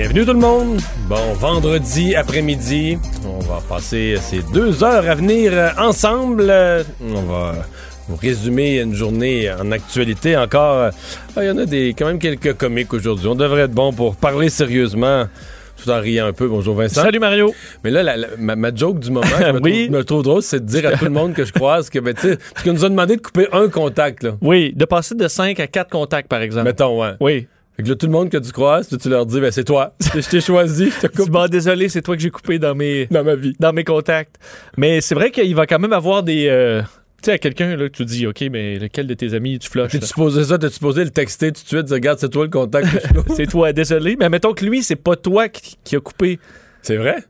[0.00, 0.78] Bienvenue tout le monde.
[1.08, 6.52] Bon, vendredi après-midi, on va passer ces deux heures à venir ensemble.
[7.04, 7.54] On va
[8.06, 10.90] vous résumer une journée en actualité encore.
[11.36, 13.26] Ah, Il y en a des quand même quelques comiques aujourd'hui.
[13.26, 15.24] On devrait être bon pour parler sérieusement.
[15.82, 16.46] Tout en riant un peu.
[16.46, 17.02] Bonjour Vincent.
[17.02, 17.52] Salut Mario.
[17.82, 19.86] Mais là, la- la- ma, ma joke du moment, que me, Oui.
[19.88, 21.98] trouve, me trouve drôle, c'est de dire à tout le monde que je croise que,
[21.98, 24.36] ben, tu sais, parce qu'on nous a demandé de couper un contact, là.
[24.42, 26.66] Oui, de passer de 5 à 4 contacts, par exemple.
[26.66, 27.14] Mettons, ouais.
[27.20, 27.48] Oui.
[27.78, 29.94] Fait que là, tout le monde que tu croises, tu leur dis, ben, c'est toi.
[30.14, 33.06] Je t'ai choisi, je te coupe Bon, désolé, c'est toi que j'ai coupé dans mes,
[33.06, 33.54] dans ma vie.
[33.60, 34.34] dans mes contacts.
[34.76, 36.48] Mais c'est vrai qu'il va quand même avoir des.
[36.48, 39.60] euh, tu sais, à quelqu'un, là, que tu dis, OK, mais lequel de tes amis
[39.60, 39.92] tu flushes?
[39.92, 40.06] T'es là?
[40.08, 42.88] supposé ça, t'es supposé le texter tout de suite, regarde, c'est toi le contact.
[43.36, 44.16] C'est toi, désolé.
[44.18, 46.40] Mais mettons que lui, c'est pas toi qui, qui a coupé.
[46.82, 47.22] C'est vrai?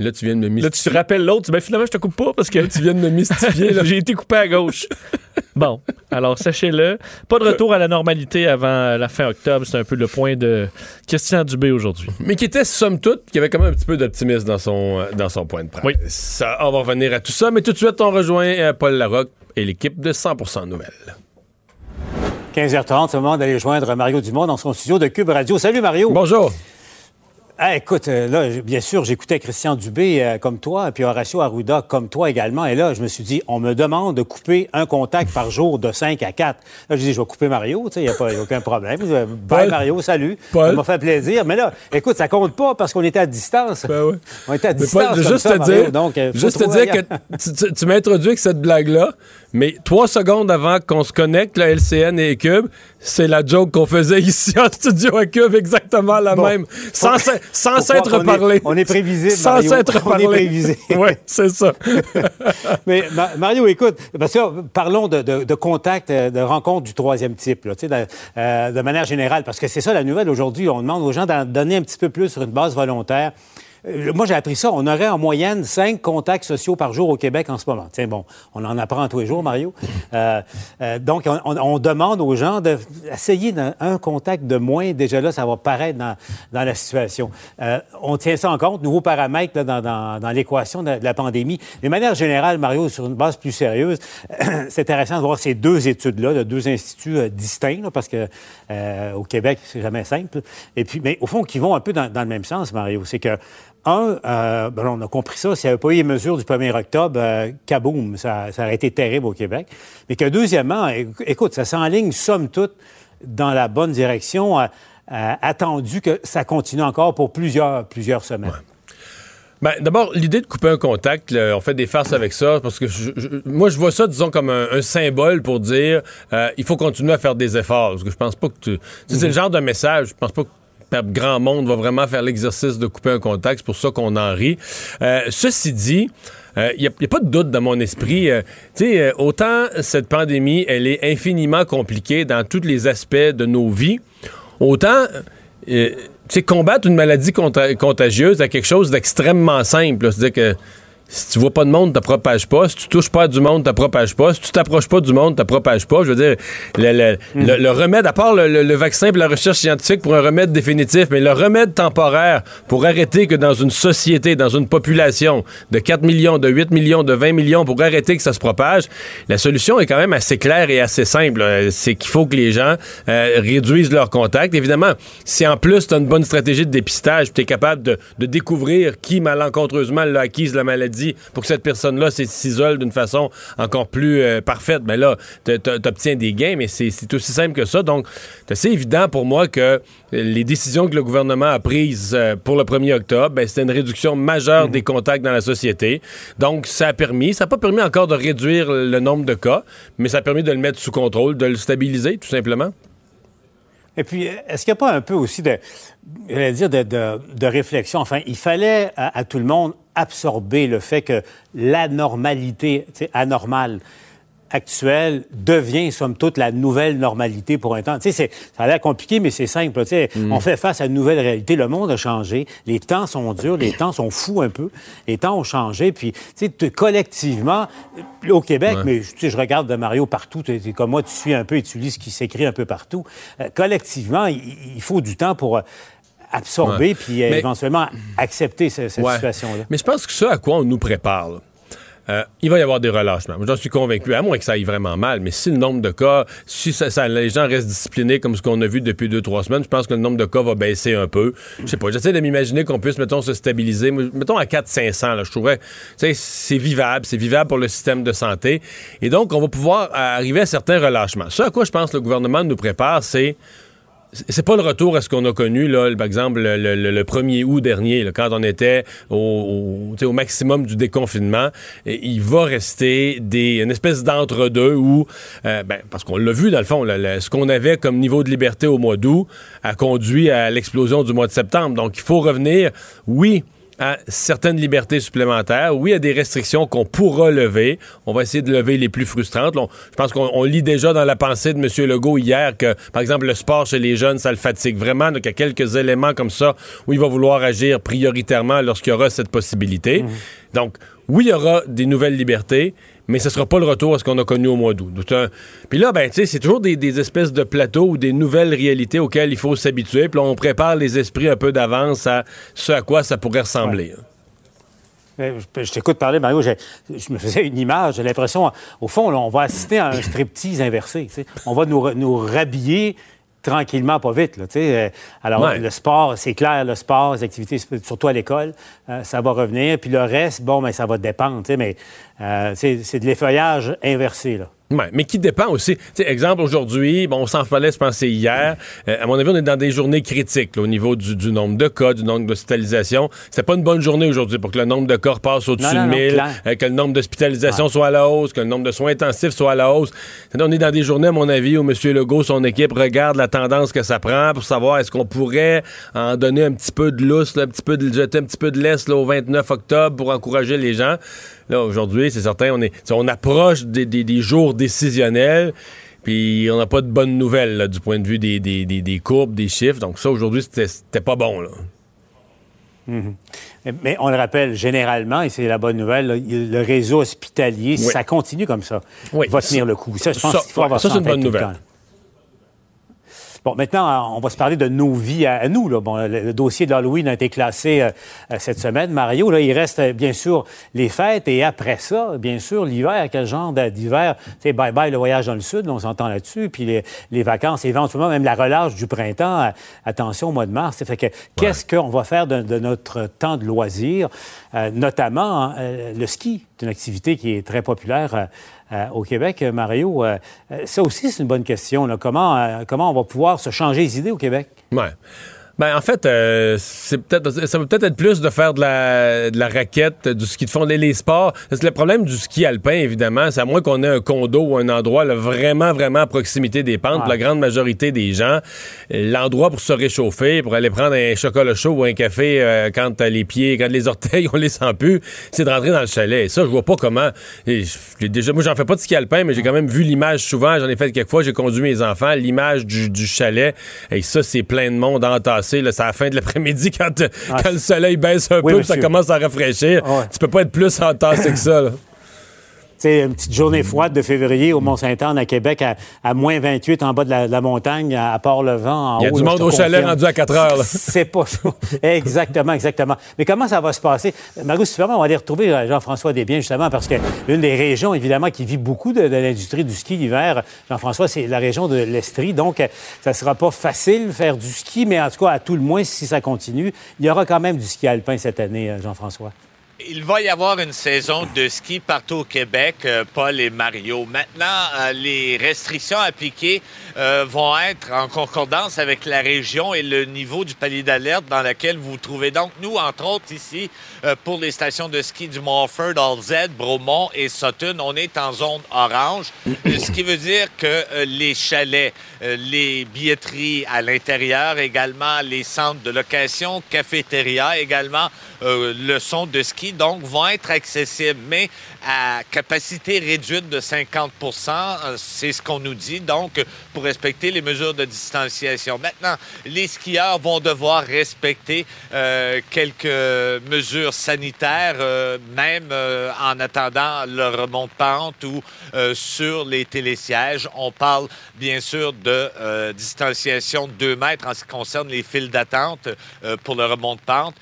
[0.00, 0.92] Là, tu viens de me Là, tu mystifier.
[0.92, 2.94] te rappelles l'autre, tu dis, ben finalement, je te coupe pas parce que Tu viens
[2.94, 3.82] de me mystifier, là.
[3.84, 4.86] j'ai été coupé à gauche.
[5.56, 5.80] bon,
[6.12, 6.98] alors sachez-le.
[7.26, 9.66] Pas de retour à la normalité avant la fin octobre.
[9.66, 10.68] C'est un peu le point de
[11.08, 12.10] Christian Dubé aujourd'hui.
[12.20, 15.04] Mais qui était, somme toute, qui avait quand même un petit peu d'optimisme dans son,
[15.16, 15.84] dans son point de presse.
[15.84, 15.94] Oui.
[16.06, 18.94] Ça, on va revenir à tout ça, mais tout de suite, on rejoint euh, Paul
[18.94, 21.16] Larocque et l'équipe de 100% Nouvelles.
[22.54, 25.58] 15h30, c'est le moment d'aller joindre Mario Dumont dans son studio de Cube Radio.
[25.58, 26.10] Salut Mario.
[26.12, 26.52] Bonjour.
[27.60, 31.82] Ah, écoute, euh, là, bien sûr, j'écoutais Christian Dubé euh, comme toi, puis Horacio Arruda
[31.88, 32.66] comme toi également.
[32.66, 35.80] Et là, je me suis dit, on me demande de couper un contact par jour
[35.80, 36.56] de 5 à 4.
[36.88, 38.42] Là, je dis, je vais couper Mario, tu sais, il n'y a, pas- y a
[38.42, 39.00] aucun problème.
[39.00, 39.70] Bye Paul.
[39.70, 40.38] Mario, salut.
[40.52, 40.68] Paul.
[40.68, 41.44] Ça m'a fait plaisir.
[41.44, 43.86] Mais là, écoute, ça compte pas parce qu'on était à distance.
[43.88, 44.14] Ben ouais.
[44.46, 45.02] On était à Mais distance.
[45.02, 45.74] Paul, comme juste ça, te Mario.
[45.82, 47.00] dire, Donc, euh, juste te dire que
[47.42, 49.14] tu, tu- tu m'introduis avec cette blague-là,
[49.52, 52.66] mais trois secondes avant qu'on se connecte, la LCN et Cube,
[53.00, 56.44] c'est la joke qu'on faisait ici en studio à Cube, exactement la Bon.
[56.46, 57.16] même, sans,
[57.52, 58.60] sans s'être parlé.
[58.64, 59.70] on est prévisible, Sans Mario.
[59.70, 60.78] s'être On est prévisible.
[60.96, 61.72] oui, c'est ça.
[62.86, 66.94] Mais Ma- Mario, écoute, parce que parlons de, de, de contact, euh, de rencontre du
[66.94, 70.68] troisième type, là, de, euh, de manière générale, parce que c'est ça la nouvelle aujourd'hui.
[70.68, 73.32] On demande aux gens d'en donner un petit peu plus sur une base volontaire.
[73.86, 74.70] Euh, Moi, j'ai appris ça.
[74.72, 77.86] On aurait en moyenne cinq contacts sociaux par jour au Québec en ce moment.
[77.92, 78.24] Tiens, bon,
[78.54, 79.72] on en apprend tous les jours, Mario.
[80.14, 80.40] Euh,
[80.80, 84.92] euh, donc, on, on- demande aux gens d'essayer d'un un contact de moins.
[84.92, 86.16] Déjà là, ça va paraître dans,
[86.50, 87.30] dans la situation.
[87.60, 91.04] Euh, on tient ça en compte, nouveau paramètre là, dans, dans- dans l'équation de, de
[91.04, 91.60] la pandémie.
[91.82, 93.98] De manière générale, Mario, sur une base plus sérieuse,
[94.70, 98.26] c'est intéressant de voir ces deux études-là, de deux instituts euh, distincts, là, parce que
[98.70, 100.40] euh, au Québec, c'est jamais simple.
[100.74, 103.04] Et puis, mais au fond, qui vont un peu dans, dans le même sens, Mario.
[103.04, 103.36] C'est que
[103.84, 106.44] un, euh, ben, on a compris ça, s'il n'y avait pas eu les mesures du
[106.44, 109.66] 1er octobre, euh, kaboum, ça, ça aurait été terrible au Québec.
[110.08, 112.74] Mais que deuxièmement, éc- écoute, ça s'enligne somme toute
[113.24, 114.66] dans la bonne direction, euh,
[115.08, 118.52] attendu que ça continue encore pour plusieurs, plusieurs semaines.
[119.60, 122.86] Ben, D'abord, l'idée de couper un contact, on fait des farces avec ça, parce que
[123.48, 126.02] moi, je vois ça, disons, comme un, symbole pour dire
[126.56, 127.90] il faut continuer à faire des efforts.
[127.90, 128.78] Parce que je pense pas que tu.
[129.08, 130.48] C'est le genre de message, je pense pas que
[130.90, 133.60] grand monde va vraiment faire l'exercice de couper un contact.
[133.60, 134.58] C'est pour ça qu'on en rit.
[135.02, 136.10] Euh, ceci dit,
[136.56, 138.30] il n'y a, pas de doute dans mon esprit.
[138.30, 138.42] euh,
[138.80, 144.00] euh, autant cette pandémie, elle est infiniment compliquée dans tous les aspects de nos vies,
[144.60, 145.06] autant.
[145.68, 145.90] euh,
[146.28, 150.12] tu combattre une maladie conta- contagieuse à quelque chose d'extrêmement simple.
[150.12, 150.58] C'est-à-dire que
[151.08, 152.68] si tu vois pas de monde, tu propages pas.
[152.68, 154.34] Si tu touches pas à du monde, tu propages pas.
[154.34, 156.02] Si tu t'approches pas du monde, tu propages pas.
[156.04, 156.36] Je veux dire,
[156.76, 160.20] le, le- le- le remède, à part le vaccin et la recherche scientifique pour un
[160.20, 165.44] remède définitif, mais le remède temporaire pour arrêter que dans une société, dans une population
[165.70, 168.84] de 4 millions, de 8 millions, de 20 millions, pour arrêter que ça se propage,
[169.28, 171.40] la solution est quand même assez claire et assez simple.
[171.40, 172.74] Euh, C'est qu'il faut que les gens
[173.08, 174.54] euh, réduisent leurs contacts.
[174.54, 174.92] Évidemment,
[175.24, 178.26] si en plus tu as une bonne stratégie de dépistage, tu es capable de, de
[178.26, 180.97] découvrir qui malencontreusement l'a acquise la maladie
[181.32, 185.52] pour que cette personne-là s'isole d'une façon encore plus euh, parfaite, mais là, tu
[185.84, 187.82] obtiens des gains, mais c'est aussi simple que ça.
[187.82, 188.06] Donc,
[188.46, 189.78] c'est assez évident pour moi que euh,
[190.12, 193.70] les décisions que le gouvernement a prises euh, pour le 1er octobre, ben, c'était une
[193.70, 196.00] réduction majeure des contacts dans la société.
[196.38, 199.64] Donc, ça a permis, ça n'a pas permis encore de réduire le nombre de cas,
[199.98, 202.72] mais ça a permis de le mettre sous contrôle, de le stabiliser, tout simplement.
[203.98, 205.58] Et puis, est-ce qu'il n'y a pas un peu aussi de,
[206.52, 207.98] dire, de, réflexion?
[207.98, 211.22] Enfin, il fallait à, tout le monde absorber le fait que
[211.52, 213.80] l'anormalité, tu sais, anormale,
[214.50, 217.98] actuelle devient, somme toute, la nouvelle normalité pour un temps.
[217.98, 219.80] Tu sais, ça a l'air compliqué, mais c'est simple.
[219.82, 221.56] Tu sais, On fait face à une nouvelle réalité.
[221.56, 222.46] Le monde a changé.
[222.66, 223.56] Les temps sont durs.
[223.56, 224.70] Les temps sont fous un peu.
[225.06, 225.92] Les temps ont changé.
[225.92, 227.66] Puis, tu sais, collectivement,
[228.28, 230.42] au Québec, mais tu sais, je regarde de Mario partout.
[230.42, 232.64] Tu comme moi, tu suis un peu et tu lis ce qui s'écrit un peu
[232.64, 233.04] partout.
[233.40, 235.58] Euh, collectivement, il, faut du temps pour...
[235.58, 235.62] Euh,
[236.30, 237.86] absorber puis éventuellement
[238.16, 239.64] accepter cette, situation-là.
[239.70, 241.40] Mais je pense que ça à quoi on nous prépare,
[242.10, 243.36] euh, il va y avoir des relâchements.
[243.46, 245.20] J'en suis convaincu, à moins que ça aille vraiment mal.
[245.20, 248.60] Mais si le nombre de cas, si ça, les gens restent disciplinés comme ce qu'on
[248.62, 250.94] a vu depuis deux, trois semaines, je pense que le nombre de cas va baisser
[250.94, 251.34] un peu.
[251.60, 253.90] Je sais pas, j'essaie de m'imaginer qu'on puisse, mettons, se stabiliser.
[253.90, 255.60] Mettons à 400-500, là, je trouverais,
[255.96, 258.62] c'est vivable, c'est vivable pour le système de santé.
[259.02, 261.28] Et donc, on va pouvoir arriver à certains relâchements.
[261.28, 263.36] Ce à quoi je pense que le gouvernement nous prépare, c'est
[264.12, 267.60] c'est pas le retour à ce qu'on a connu, là, par exemple, le, 1er août
[267.60, 271.48] dernier, quand on était au, au, maximum du déconfinement.
[271.84, 275.06] il va rester des, une espèce d'entre-deux où,
[275.44, 278.30] euh, ben, parce qu'on l'a vu dans le fond, ce qu'on avait comme niveau de
[278.30, 279.26] liberté au mois d'août
[279.62, 281.74] a conduit à l'explosion du mois de septembre.
[281.74, 282.70] Donc, il faut revenir,
[283.06, 283.44] oui,
[283.78, 285.76] à certaines libertés supplémentaires.
[285.76, 287.78] Oui, il y a des restrictions qu'on pourra lever.
[288.06, 289.54] On va essayer de lever les plus frustrantes.
[289.54, 291.88] je pense qu'on lit déjà dans la pensée de M.
[291.88, 295.12] Legault hier que, par exemple, le sport chez les jeunes, ça le fatigue vraiment.
[295.12, 298.90] Donc, il y a quelques éléments comme ça où il va vouloir agir prioritairement lorsqu'il
[298.90, 300.02] y aura cette possibilité.
[300.02, 300.08] Mmh.
[300.54, 300.76] Donc,
[301.08, 302.74] oui, il y aura des nouvelles libertés,
[303.08, 304.92] mais ce sera pas le retour à ce qu'on a connu au mois d'août.
[305.68, 308.98] Puis là, ben, tu sais, c'est toujours des, espèces de plateaux ou des nouvelles réalités
[308.98, 310.08] auxquelles il faut s'habituer.
[310.08, 312.24] Puis là, on prépare les esprits un peu d'avance à
[312.54, 313.94] ce à quoi ça pourrait ressembler.
[315.18, 316.52] Je, t'écoute parler, Mario, je,
[317.12, 321.08] me faisais une image, j'ai l'impression, au fond, on va assister à un striptease inversé.
[321.44, 322.94] On va nous, nous rhabiller
[323.48, 324.36] tranquillement, pas vite.
[324.36, 324.88] Là, euh,
[325.22, 328.52] Alors, le sport, c'est clair, le sport, les activités, surtout à l'école,
[328.88, 329.78] euh, ça va revenir.
[329.78, 331.42] Puis le reste, bon, mais ça va dépendre.
[331.56, 331.76] Mais
[332.20, 334.38] euh, c'est de l'effeuillage inversé.
[334.38, 335.78] Là mais qui dépend aussi.
[335.98, 338.56] exemple, aujourd'hui, bon, on s'en fallait se penser hier.
[338.86, 341.68] Euh, à mon avis, on est dans des journées critiques au niveau du, nombre de
[341.68, 343.08] cas, du nombre d'hospitalisations.
[343.30, 345.88] C'est pas une bonne journée aujourd'hui pour que le nombre de cas passe au-dessus de
[345.88, 348.92] 1000, euh, que le nombre d'hospitalisations soit à la hausse, que le nombre de soins
[348.92, 349.90] intensifs soit à la hausse.
[350.38, 351.74] On est dans des journées, à mon avis, où M.
[351.94, 355.62] Legault, son équipe, regarde la tendance que ça prend pour savoir est-ce qu'on pourrait
[355.94, 358.50] en donner un petit peu de lousse, un petit peu de, jeter un petit peu
[358.50, 360.96] de laisse au 29 octobre pour encourager les gens.
[361.48, 365.52] Là, aujourd'hui, c'est certain, on, est, on approche des, jours décisionnels.
[366.02, 369.80] Puis on n'a pas de bonnes nouvelles du point de vue des, courbes, des chiffres.
[369.80, 371.40] Donc ça, aujourd'hui, c'était pas bon.
[371.40, 371.50] Là.
[372.88, 373.74] Mm-hmm.
[373.82, 378.46] Mais on le rappelle, généralement, et c'est la bonne nouvelle, le réseau hospitalier, ça continue
[378.46, 378.80] comme ça,
[379.12, 379.26] oui.
[379.28, 379.98] va tenir le coup.
[379.98, 381.56] Ça, je pense qu'il faut avoir ça, c'est une bonne nouvelle.
[383.48, 385.70] Bon, maintenant, on va se parler de nos vies à, nous.
[385.70, 385.80] Là.
[385.80, 387.90] Bon, le, dossier d'Halloween a été classé euh,
[388.30, 388.90] euh, cette semaine.
[388.90, 393.08] Mario, là, il reste euh, bien sûr les fêtes et après ça, bien sûr, l'hiver.
[393.10, 394.16] Quel genre d'hiver?
[394.40, 396.50] C'est bye-bye le voyage dans le sud, on s'entend là-dessus.
[396.50, 399.50] Puis les, les, vacances, éventuellement, même la relâche du printemps.
[399.86, 400.84] attention au mois de mars.
[400.84, 404.10] Fait que qu'est-ce qu'on va faire de, notre temps de loisir?
[404.74, 406.44] notamment le ski.
[406.58, 408.28] C'est une activité qui est très populaire
[408.72, 410.04] euh, au Québec, Mario.
[410.04, 410.18] Euh,
[410.64, 411.88] ça aussi, c'est une bonne question.
[411.98, 414.48] Comment, euh, comment on va pouvoir se changer les idées au Québec?
[415.58, 419.28] Ben, en fait, euh, c'est peut-être, ça peut peut-être être plus de faire de la,
[419.32, 421.32] de la raquette, du ski de fond, les, les sports.
[421.50, 424.40] Parce que le problème du ski alpin, évidemment, c'est à moins qu'on ait un condo
[424.40, 427.00] ou un endroit vraiment, vraiment à proximité des pentes.
[427.00, 428.38] Pour la grande majorité des gens,
[428.88, 433.00] l'endroit pour se réchauffer, pour aller prendre un chocolat chaud ou un café euh, quand
[433.00, 435.00] les pieds, quand les orteils, on les sent plus,
[435.32, 436.26] c'est de rentrer dans le chalet.
[436.26, 437.10] Et ça, je vois pas comment.
[438.00, 440.56] déjà, moi, j'en fais pas de ski alpin, mais j'ai quand même vu l'image souvent.
[440.60, 441.24] J'en ai fait quelques fois.
[441.24, 442.14] J'ai conduit mes enfants.
[442.14, 443.56] L'image du, du chalet.
[443.90, 447.58] Et ça, c'est plein de monde entassé c'est à la fin de l'après-midi quand, le
[447.58, 449.82] soleil baisse un peu, ça commence à rafraîchir.
[450.12, 451.62] Tu peux pas être plus entassé que ça.
[452.82, 455.62] Sais, une petite journée froide de février au Mont-Saint-Anne à Québec
[456.02, 458.98] à, moins 28 en bas de la, montagne, à, Port-le-Vent.
[459.00, 460.58] Il y a du monde au chalet rendu à 4 heures.
[460.64, 461.54] C'est pas chaud.
[461.82, 462.96] exactement, exactement.
[463.18, 464.14] Mais comment ça va se passer?
[464.44, 466.94] Marie, si on va aller retrouver euh, Jean-François Desbiens, justement, parce que
[467.26, 471.38] l'une des régions, évidemment, qui vit beaucoup de, l'industrie du ski l'hiver, Jean-François, c'est la
[471.38, 472.32] région de l'Estrie.
[472.32, 472.62] Donc,
[473.02, 475.62] ça sera pas facile de faire du ski, mais en tout cas, à tout le
[475.62, 478.80] moins, si ça continue, il y aura quand même du ski alpin cette année, euh,
[478.80, 479.32] Jean-François.
[479.86, 484.06] Il va y avoir une saison de ski partout au Québec, euh, Paul et Mario.
[484.06, 484.44] Maintenant,
[484.74, 486.62] euh, les restrictions appliquées
[486.96, 491.42] euh, vont être en concordance avec la région et le niveau du palier d'alerte dans
[491.42, 492.32] lequel vous vous trouvez.
[492.32, 493.70] Donc, nous, entre autres, ici,
[494.24, 498.62] pour les stations de ski du Montford, Alzette, Bromont et Sutton, on est en zone
[498.72, 499.26] orange,
[499.64, 505.90] ce qui veut dire que les chalets, les billetteries à l'intérieur, également les centres de
[505.90, 508.08] location, cafétéria, également
[508.40, 511.50] le son de ski ski, donc vont être accessibles, mais
[511.86, 514.12] à capacité réduite de 50
[514.48, 518.78] euh, c'est ce qu'on nous dit, donc pour respecter les mesures de distanciation.
[518.78, 522.84] Maintenant, les skieurs vont devoir respecter euh, quelques
[523.48, 525.68] mesures sanitaires, euh, même
[526.20, 528.42] en attendant le remont de pente ou
[528.94, 530.48] sur les télésièges.
[530.54, 535.30] On parle bien sûr de distanciation de 2 mètres en ce qui concerne les files
[535.30, 535.88] d'attente
[536.44, 537.34] pour le remont de pente.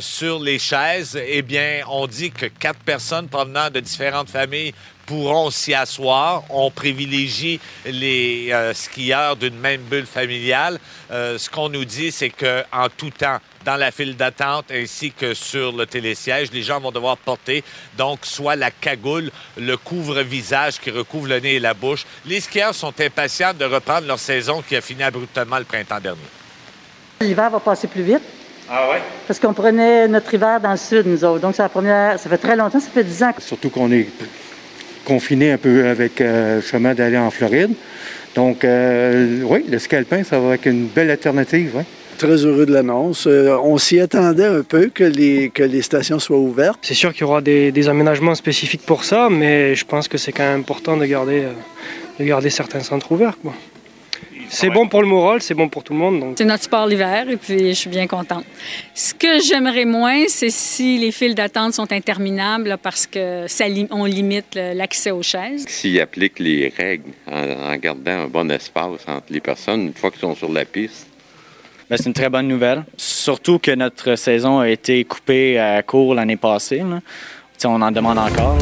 [0.00, 4.72] sur les chaises, eh bien, on dit que quatre personnes provenant de différentes familles
[5.06, 6.42] pourront s'y asseoir.
[6.50, 10.78] On privilégie les euh, skieurs d'une même bulle familiale.
[11.10, 15.34] Euh, ce qu'on nous dit, c'est qu'en tout temps, dans la file d'attente ainsi que
[15.34, 17.64] sur le télésiège, les gens vont devoir porter
[17.96, 22.04] donc soit la cagoule, le couvre-visage qui recouvre le nez et la bouche.
[22.24, 26.20] Les skieurs sont impatients de reprendre leur saison qui a fini abruptement le printemps dernier.
[27.20, 28.22] L'hiver va passer plus vite.
[28.68, 29.00] Ah ouais?
[29.26, 31.40] Parce qu'on prenait notre hiver dans le sud, nous autres.
[31.40, 32.18] Donc, c'est la première.
[32.18, 33.32] Ça fait très longtemps, ça fait 10 ans.
[33.38, 34.08] Surtout qu'on est
[35.04, 37.74] confiné un peu avec euh, le chemin d'aller en Floride.
[38.34, 41.84] Donc, euh, oui, le scalpin, ça va être une belle alternative.
[42.18, 43.26] Très heureux de l'annonce.
[43.26, 46.80] Euh, on s'y attendait un peu que les, que les stations soient ouvertes.
[46.82, 50.18] C'est sûr qu'il y aura des, des, aménagements spécifiques pour ça, mais je pense que
[50.18, 51.44] c'est quand même important de garder,
[52.18, 53.36] de garder certains centres ouverts.
[53.40, 53.52] Quoi.
[54.48, 56.34] C'est bon pour le moral, c'est bon pour tout le monde.
[56.36, 58.44] C'est notre sport l'hiver et puis je suis bien contente.
[58.94, 64.04] Ce que j'aimerais moins, c'est si les files d'attente sont interminables parce que ça on
[64.04, 65.64] limite l'accès aux chaises.
[65.68, 70.20] S'ils appliquent les règles en, gardant un bon espace entre les personnes une fois qu'ils
[70.20, 71.08] sont sur la piste.
[71.88, 72.84] Ben, c'est une très bonne nouvelle.
[72.96, 76.82] Surtout que notre saison a été coupée à court l'année passée.
[77.64, 78.58] On en demande encore.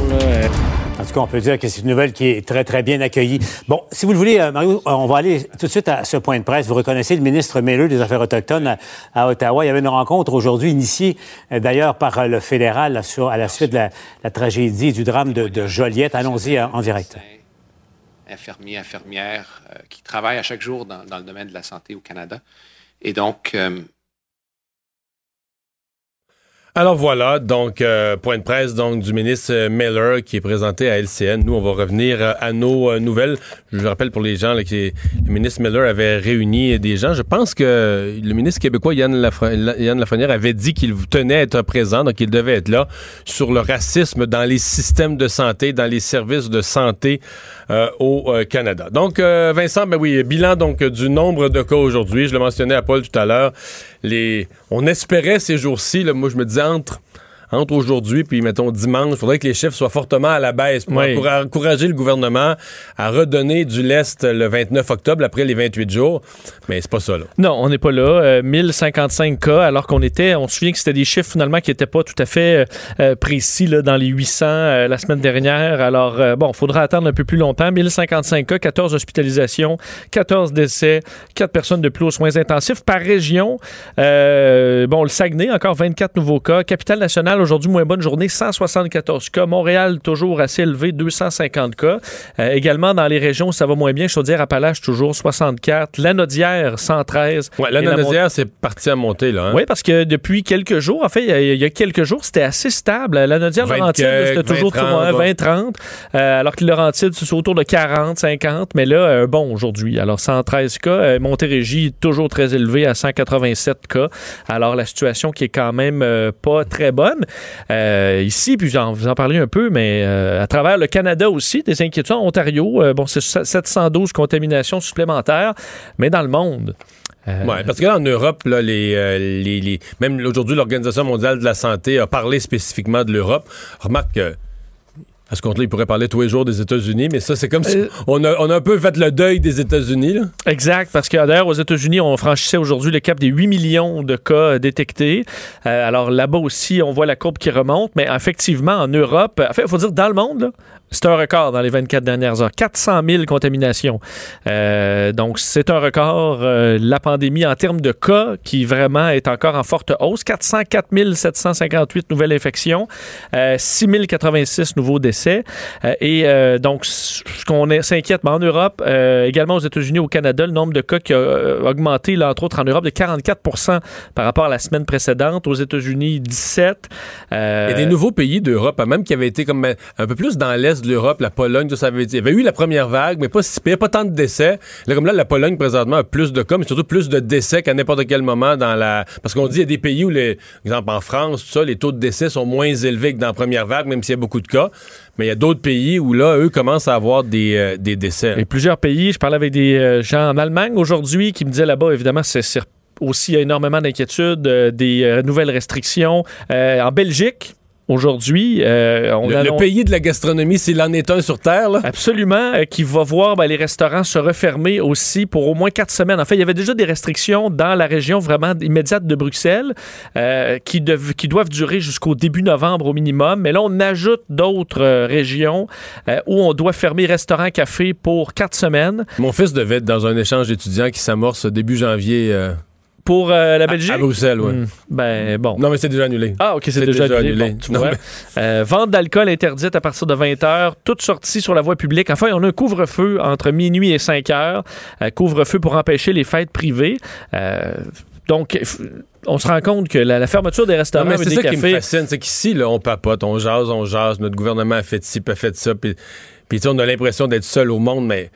[1.04, 2.98] En tout cas, on peut dire que c'est une nouvelle qui est très, très bien
[3.02, 3.38] accueillie.
[3.68, 6.02] Bon, si vous le voulez, euh, Mario, euh, on va aller tout de suite à
[6.02, 6.66] ce point de presse.
[6.66, 8.78] Vous reconnaissez le ministre Miller des Affaires autochtones
[9.12, 9.66] à, Ottawa.
[9.66, 11.18] Il y avait une rencontre aujourd'hui initiée
[11.52, 13.80] euh, d'ailleurs par le fédéral à la suite de
[14.22, 16.14] la, tragédie du drame de, Joliette.
[16.14, 17.18] Allons-y en direct.
[18.26, 22.40] Infirmiers, infirmières qui travaillent à chaque jour dans, le domaine de la santé au Canada.
[23.02, 23.54] Et donc,
[26.76, 30.90] alors voilà, donc euh, point de presse donc du ministre euh, Miller qui est présenté
[30.90, 31.44] à LCN.
[31.44, 33.36] Nous, on va revenir euh, à nos nouvelles.
[33.72, 37.14] Je rappelle pour les gens là, que le ministre Miller avait réuni des gens.
[37.14, 42.02] Je pense que le ministre québécois Yann, Lafrenière avait dit qu'il tenait à être présent,
[42.02, 42.88] donc il devait être là
[43.24, 47.20] sur le racisme dans les systèmes de santé, dans les services de santé
[47.98, 48.88] au Canada.
[48.90, 52.28] Donc Vincent, ben oui, bilan donc du nombre de cas aujourd'hui.
[52.28, 53.52] Je le mentionnais à Paul tout à l'heure.
[54.70, 57.00] On espérait ces jours-ci, moi je me disais entre
[57.54, 60.84] entre aujourd'hui puis mettons dimanche, il faudrait que les chiffres soient fortement à la baisse
[60.84, 62.54] pour encourager le gouvernement
[62.96, 66.22] à redonner du lest le 29 octobre après les 28 jours.
[66.68, 67.24] Mais c'est pas ça là.
[67.38, 68.42] Non, on n'est pas là.
[68.42, 71.70] 1055 euh, cas alors qu'on était, on se souvient que c'était des chiffres finalement qui
[71.70, 72.64] n'étaient pas tout à fait euh,
[73.00, 74.46] euh, précis là, dans les 800
[74.88, 75.80] la semaine dernière.
[75.80, 77.70] Alors bon, il faudra attendre un peu plus longtemps.
[77.70, 79.78] 1055 cas, 14 hospitalisations,
[80.10, 81.00] 14 décès,
[81.34, 83.58] 4 personnes de plus aux soins intensifs par région.
[83.96, 89.46] bon, le Saguenay encore 24 nouveaux cas, capitale nationale aujourd'hui, moins bonne journée, 174 cas.
[89.46, 91.98] Montréal, toujours assez élevé, 250 cas.
[92.38, 95.98] Euh, également, dans les régions où ça va moins bien, Chaudière-Appalaches, toujours 64.
[95.98, 97.50] Lanaudière, 113.
[97.58, 99.44] Ouais, Lanaudière, c'est parti à monter, là.
[99.44, 99.52] Hein?
[99.54, 102.70] Oui, parce que depuis quelques jours, en fait, il y, a quelques jours, c'était assez
[102.70, 103.22] stable.
[103.24, 105.74] Lanaudière, Laurentide, c'était toujours 20-30.
[106.14, 108.70] Euh, alors que Laurentide, c'est autour de 40, 50.
[108.74, 110.00] Mais là, euh, bon, aujourd'hui.
[110.00, 111.18] Alors, 113 cas.
[111.18, 114.08] Montérégie, toujours très élevé à 187 cas.
[114.48, 116.04] Alors, la situation qui est quand même
[116.42, 117.23] pas très bonne.
[117.70, 121.62] Euh, ici, puis vous en parlez un peu, mais euh, à travers le Canada aussi,
[121.62, 122.82] des inquiétudes en Ontario.
[122.82, 125.54] Euh, bon, c'est 712 contaminations supplémentaires,
[125.98, 126.74] mais dans le monde.
[127.26, 131.54] Oui, parce que là, en Europe, là, les, les, même aujourd'hui, l'Organisation mondiale de la
[131.54, 133.48] santé a parlé spécifiquement de l'Europe.
[133.80, 134.34] Remarque que
[135.30, 137.64] à ce compte-là, il pourrait parler tous les jours des États-Unis, mais ça, c'est comme
[137.64, 140.18] si on a, on a, un peu fait le deuil des États-Unis.
[140.46, 144.16] Exact, parce que d'ailleurs, aux États-Unis, on franchissait aujourd'hui le cap des 8 millions de
[144.16, 145.24] cas détectés.
[145.64, 149.62] alors là-bas aussi, on voit la courbe qui remonte, mais effectivement, en Europe, en fait,
[149.62, 150.50] il faut dire dans le monde, là,
[150.94, 152.52] c'est un record dans les 24 dernières heures.
[152.52, 153.98] 400 000 contaminations.
[154.46, 156.38] Euh, donc, c'est un record.
[156.42, 160.22] Euh, la pandémie, en termes de cas, qui vraiment est encore en forte hausse.
[160.22, 162.86] 404 758 nouvelles infections.
[163.34, 165.42] Euh, 6 086 nouveaux décès.
[165.84, 168.82] Euh, et donc, ce qu'on s'inquiète, en Europe,
[169.26, 172.60] également aux États-Unis, au Canada, le nombre de cas qui a augmenté, là, entre autres
[172.60, 173.40] en Europe, de 44
[174.14, 175.46] par rapport à la semaine précédente.
[175.46, 176.88] Aux États-Unis, 17.
[177.32, 180.36] Il y a des nouveaux pays d'Europe, même qui avaient été comme un peu plus
[180.36, 182.16] dans l'Est de l'Europe, la Pologne, tout ça avait dit.
[182.16, 184.58] Il y avait eu la première vague, mais pas, si- a pas tant de décès.
[184.86, 187.62] Là, comme là, la Pologne, présentement, a plus de cas, mais surtout plus de décès
[187.62, 189.04] qu'à n'importe quel moment dans la.
[189.22, 191.64] Parce qu'on dit, il y a des pays où, les, exemple, en France, tout ça,
[191.64, 194.18] les taux de décès sont moins élevés que dans la première vague, même s'il y
[194.18, 194.70] a beaucoup de cas.
[195.18, 197.96] Mais il y a d'autres pays où, là, eux, commencent à avoir des, euh, des
[197.96, 198.34] décès.
[198.38, 201.66] Et plusieurs pays, je parlais avec des euh, gens en Allemagne aujourd'hui qui me disaient
[201.66, 202.42] là-bas, évidemment, c'est
[203.00, 206.24] aussi énormément d'inquiétudes, euh, des euh, nouvelles restrictions.
[206.50, 207.54] En Belgique,
[207.88, 211.70] aujourd'hui, euh, on Le, le pays de la gastronomie, s'il en est un sur Terre,
[211.70, 211.80] là.
[211.84, 215.90] Absolument, euh, qui va voir ben, les restaurants se refermer aussi pour au moins quatre
[215.90, 216.20] semaines.
[216.20, 219.74] En fait, il y avait déjà des restrictions dans la région vraiment immédiate de Bruxelles
[220.16, 220.82] euh, qui,
[221.16, 223.40] qui doivent durer jusqu'au début novembre au minimum.
[223.40, 225.66] Mais là, on ajoute d'autres régions
[226.26, 229.04] où on doit fermer restaurants, cafés pour quatre semaines.
[229.18, 232.34] Mon fils devait être dans un échange d'étudiants qui s'amorce début janvier.
[233.04, 233.90] Pour euh, la à- Belgique?
[233.92, 234.52] À, Bruxelles, oui.
[234.52, 234.66] Hmm.
[234.88, 235.56] Ben bon.
[235.58, 236.34] Non, mais c'est déjà annulé.
[236.38, 237.32] Ah, ok, c'est déjà, déjà annulé.
[237.32, 237.50] annulé.
[237.50, 237.90] Bon, tu Non, vois.
[237.90, 241.76] mais- Euh, vente d'alcool interdite à partir de 20 h, toute sortie sur la voie
[241.76, 242.08] publique.
[242.10, 244.64] Enfin, on a un couvre-feu entre minuit et 5 heures.
[245.02, 246.96] Euh, couvre-feu pour empêcher les fêtes privées.
[248.26, 248.58] Donc,
[249.26, 252.06] on se rend compte que la, la fermeture des restaurants c'est ça qui me fascine,
[252.08, 255.34] c'est qu'ici, là, on papote, on jase, on jase, notre gouvernement a fait ci, a
[255.34, 255.94] fait ça, puis...
[256.48, 258.30] Puis, tu sais, on a l'impression d'être seul au monde, mais,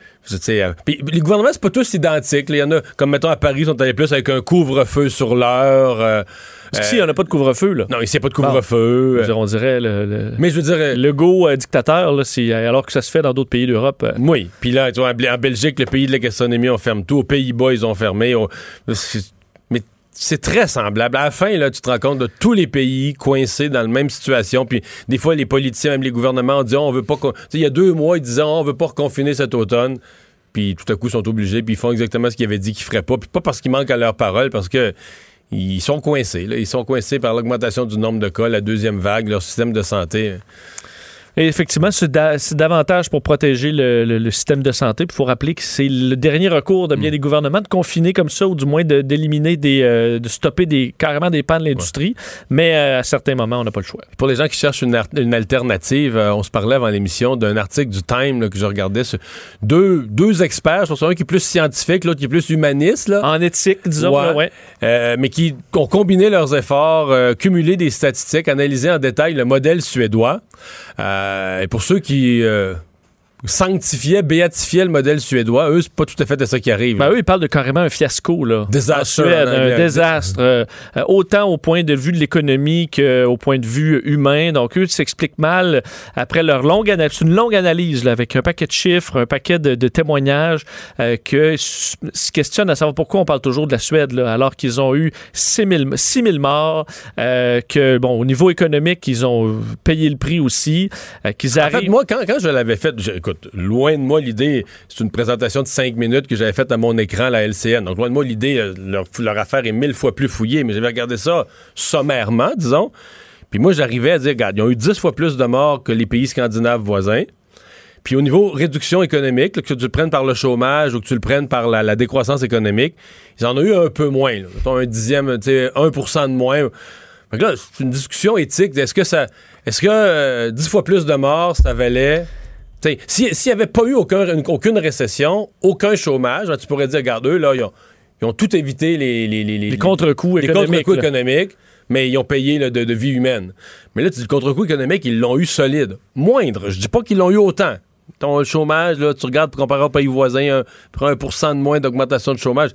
[0.49, 2.47] euh, puis les gouvernements, c'est pas tous identiques.
[2.49, 5.09] Il y en a, comme mettons à Paris, ils sont allés plus avec un couvre-feu
[5.09, 6.01] sur l'heure.
[6.01, 6.23] euh,
[6.71, 7.73] Parce euh, il n'y en a pas de couvre-feu.
[7.73, 7.85] Là.
[7.89, 9.21] Non, ici, il n'y a pas de couvre-feu.
[9.25, 12.23] Dire, on dirait le, le, Mais je veux dire, euh, le go euh, dictateur, là,
[12.67, 14.03] alors que ça se fait dans d'autres pays d'Europe.
[14.03, 14.49] euh, Oui.
[14.59, 17.05] Puis là, tu vois, en Bel- en Belgique, le pays de la gastronomie, on ferme
[17.05, 17.19] tout.
[17.19, 18.33] Aux Pays-Bas, ils ont fermé.
[18.35, 18.47] On-
[20.19, 21.17] c'est- très semblable.
[21.17, 23.87] À la fin, là, tu te rends compte de tous les pays coincés dans la
[23.87, 24.65] même situation.
[24.65, 27.17] Puis des fois, les politiciens, même les gouvernements, disent on veut pas.
[27.53, 29.97] Il y a deux mois, ils disaient on veut pas reconfiner cet automne.
[30.53, 31.61] Puis tout à coup, ils sont obligés.
[31.63, 33.17] Puis ils font exactement ce qu'ils avaient dit qu'ils feraient pas.
[33.17, 34.93] Puis pas parce qu'ils manquent à leur parole, parce que.
[35.51, 36.47] Ils sont coincés.
[36.47, 39.81] Ils sont coincés par l'augmentation du nombre de cas, la deuxième vague, leur système de
[39.81, 40.35] santé.
[41.39, 45.05] Et effectivement, c'est da- c'est davantage pour protéger le, le- le système de santé.
[45.09, 48.27] Il faut rappeler que c'est le dernier recours de bien des gouvernements de confiner comme
[48.29, 51.63] ça, ou du moins de- d'éliminer des, euh, de stopper des, carrément des pans de
[51.63, 52.13] l'industrie.
[52.49, 54.01] Mais euh, à certains moments, on n'a pas le choix.
[54.17, 54.93] Pour les gens qui cherchent une,
[55.33, 59.05] alternative, euh, on se parlait avant l'émission d'un article du Time là, que je regardais
[59.05, 59.19] sur
[59.61, 60.83] deux, deux experts.
[60.83, 63.07] Je pense un qui est plus scientifique, l'autre qui est plus humaniste.
[63.07, 63.21] Là.
[63.23, 64.13] En éthique, disons.
[64.13, 64.25] Ouais.
[64.25, 64.33] là,
[64.81, 65.17] ouais.
[65.17, 70.41] Mais qui ont combiné leurs efforts, cumulé des statistiques, analysé en détail le modèle suédois.
[70.99, 71.28] Euh,
[71.61, 72.75] et pour ceux qui euh,
[73.45, 76.97] sanctifiaient, béatifiaient le modèle suédois, eux, c'est pas tout à fait de ça qui arrive.
[76.97, 78.43] Ben, eux, ils parlent de carrément un fiasco.
[78.45, 80.39] Là, Disaster En Suède, en un désastre.
[80.39, 80.65] euh,
[80.97, 84.51] euh, autant au point de vue de l'économie qu'au point de vue humain.
[84.51, 85.83] Donc, eux s'expliquent mal
[86.15, 87.21] après leur longue analyse.
[87.21, 90.63] Une longue analyse là, avec un paquet de chiffres, un paquet de, de témoignages
[90.99, 94.55] euh, que se questionnent à savoir pourquoi on parle toujours de la Suède là, alors
[94.55, 96.85] qu'ils ont eu 6 000, 6 000 morts,
[97.19, 100.89] euh, que, bon, au niveau économique, ils ont payé le prix aussi,
[101.25, 101.79] euh, qu'ils En arrivent...
[101.79, 103.11] fait, moi, quand, quand je l'avais fait, je-
[103.53, 106.97] loin de moi l'idée, c'est une présentation de cinq minutes que j'avais faite à mon
[106.97, 107.83] écran la LCN.
[107.85, 108.73] Donc, loin de moi l'idée, euh,
[109.19, 112.91] leur, affaire est mille fois plus fouillée, mais j'avais regardé ça sommairement, disons.
[113.49, 115.91] Puis moi, j'arrivais à dire, regarde, ils ont eu dix fois plus de morts que
[115.91, 117.23] les pays scandinaves voisins.
[118.03, 121.13] Puis au niveau réduction économique, que tu le prennes par le chômage ou que tu
[121.13, 122.95] le prennes par la, décroissance économique,
[123.39, 124.33] ils en ont eu un peu moins.
[124.33, 124.47] là.
[124.65, 126.69] Un dixième, tu sais, 1% de moins.
[127.31, 128.77] Fait là, c'est une discussion éthique.
[128.77, 129.27] Est-ce que ça.
[129.65, 132.25] Est-ce que euh, 10 fois plus de morts, ça valait.
[133.07, 136.97] Si- S'il n'y avait pas eu aucun- une- aucune récession, aucun chômage, tu pourrais dire,
[136.99, 137.71] regarde, eux, là, ils ont,
[138.21, 139.57] ils ont tout évité les, les, les,
[140.41, 141.57] Les contre-coups économiques,
[141.89, 143.53] mais ils ont payé là, de, de vie humaine.
[143.95, 145.97] Mais là, tu dis, le contre-coup économique, ils l'ont eu solide.
[146.15, 146.69] Moindre.
[146.69, 147.75] Je dis pas qu'ils l'ont eu autant.
[148.17, 151.59] Ton chômage, là, tu regardes comparé au pays voisin, un, prends un pour cent de
[151.59, 152.71] moins d'augmentation de chômage.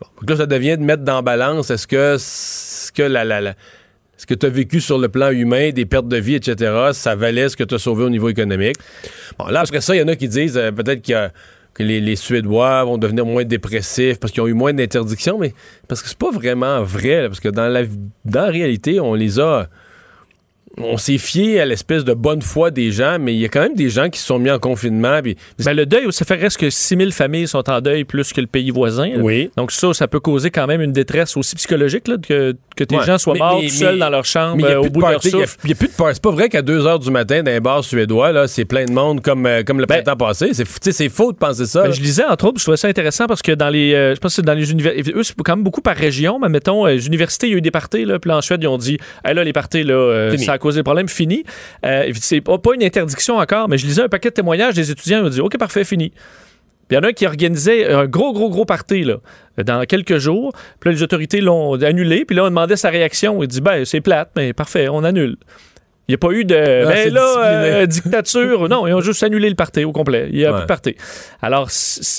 [0.00, 3.40] Bon, donc là, ça devient de mettre dans balance, est-ce que, ce que la, la,
[3.40, 3.54] la-
[4.16, 7.14] ce que tu as vécu sur le plan humain, des pertes de vie, etc., ça
[7.14, 8.76] valait ce que tu as sauvé au niveau économique.
[9.38, 12.84] Bon, là, après ça, il y en a qui disent euh, peut-être que les, Suédois
[12.84, 15.52] vont devenir moins dépressifs parce qu'ils ont eu moins d'interdictions, mais
[15.88, 17.82] parce que c'est pas vraiment vrai, parce que dans la,
[18.24, 19.68] dans la réalité, on les a.
[20.78, 23.62] On s'est fié à l'espèce de bonne foi des gens, mais il y a quand
[23.62, 25.20] même des gens qui se sont mis en confinement.
[25.22, 28.40] Ben, le deuil, ça fait reste que 6 000 familles sont en deuil plus que
[28.42, 29.08] le pays voisin.
[29.08, 29.18] là.
[29.22, 29.50] Oui.
[29.56, 32.96] Donc ça, ça peut causer quand même une détresse aussi psychologique là, que, que tes
[32.96, 33.04] Ouais.
[33.06, 34.88] gens soient Mais- morts mais- seuls mais- dans leur chambre mais euh, plus au de
[34.90, 35.56] bout de leur souffle.
[35.64, 36.14] Il n'y a, plus de party.
[36.14, 38.84] C'est pas vrai qu'à 2 h du matin, dans les bars suédois, là, c'est plein
[38.84, 40.50] de monde comme, euh, comme le printemps passé.
[40.52, 41.84] C'est, faux de penser ça.
[41.84, 44.20] Ben, je lisais entre autres, je trouvais ça intéressant parce que dans les, euh, je
[44.20, 46.84] pense que c'est dans les universités, eux c'est quand même beaucoup par région, mais mettons
[46.86, 48.98] les universités, il y a eu des parties là, puis en Suède ils ont dit,
[49.24, 51.44] hey, là les parties là, ça a causé des problèmes, fini.
[51.84, 55.20] Euh, c'est pas, une interdiction encore, mais je lisais un paquet de témoignages des étudiants,
[55.20, 56.12] ils ont dit, ok parfait, fini.
[56.90, 59.06] Il y en a un qui organisait un gros, gros, gros party
[59.58, 60.52] dans quelques jours.
[60.78, 62.24] Puis là, les autorités l'ont annulé.
[62.24, 63.42] Puis là, on demandait sa réaction.
[63.42, 65.36] Il dit, ben, c'est plate, mais parfait, on annule.
[66.08, 66.54] Il n'y a pas eu de.
[66.54, 68.68] Ah, ben là, euh, dictature.
[68.68, 70.28] non, ils ont juste annulé le party au complet.
[70.30, 70.56] Il n'y a Ouais.
[70.58, 70.94] plus de party.
[71.42, 71.68] Alors,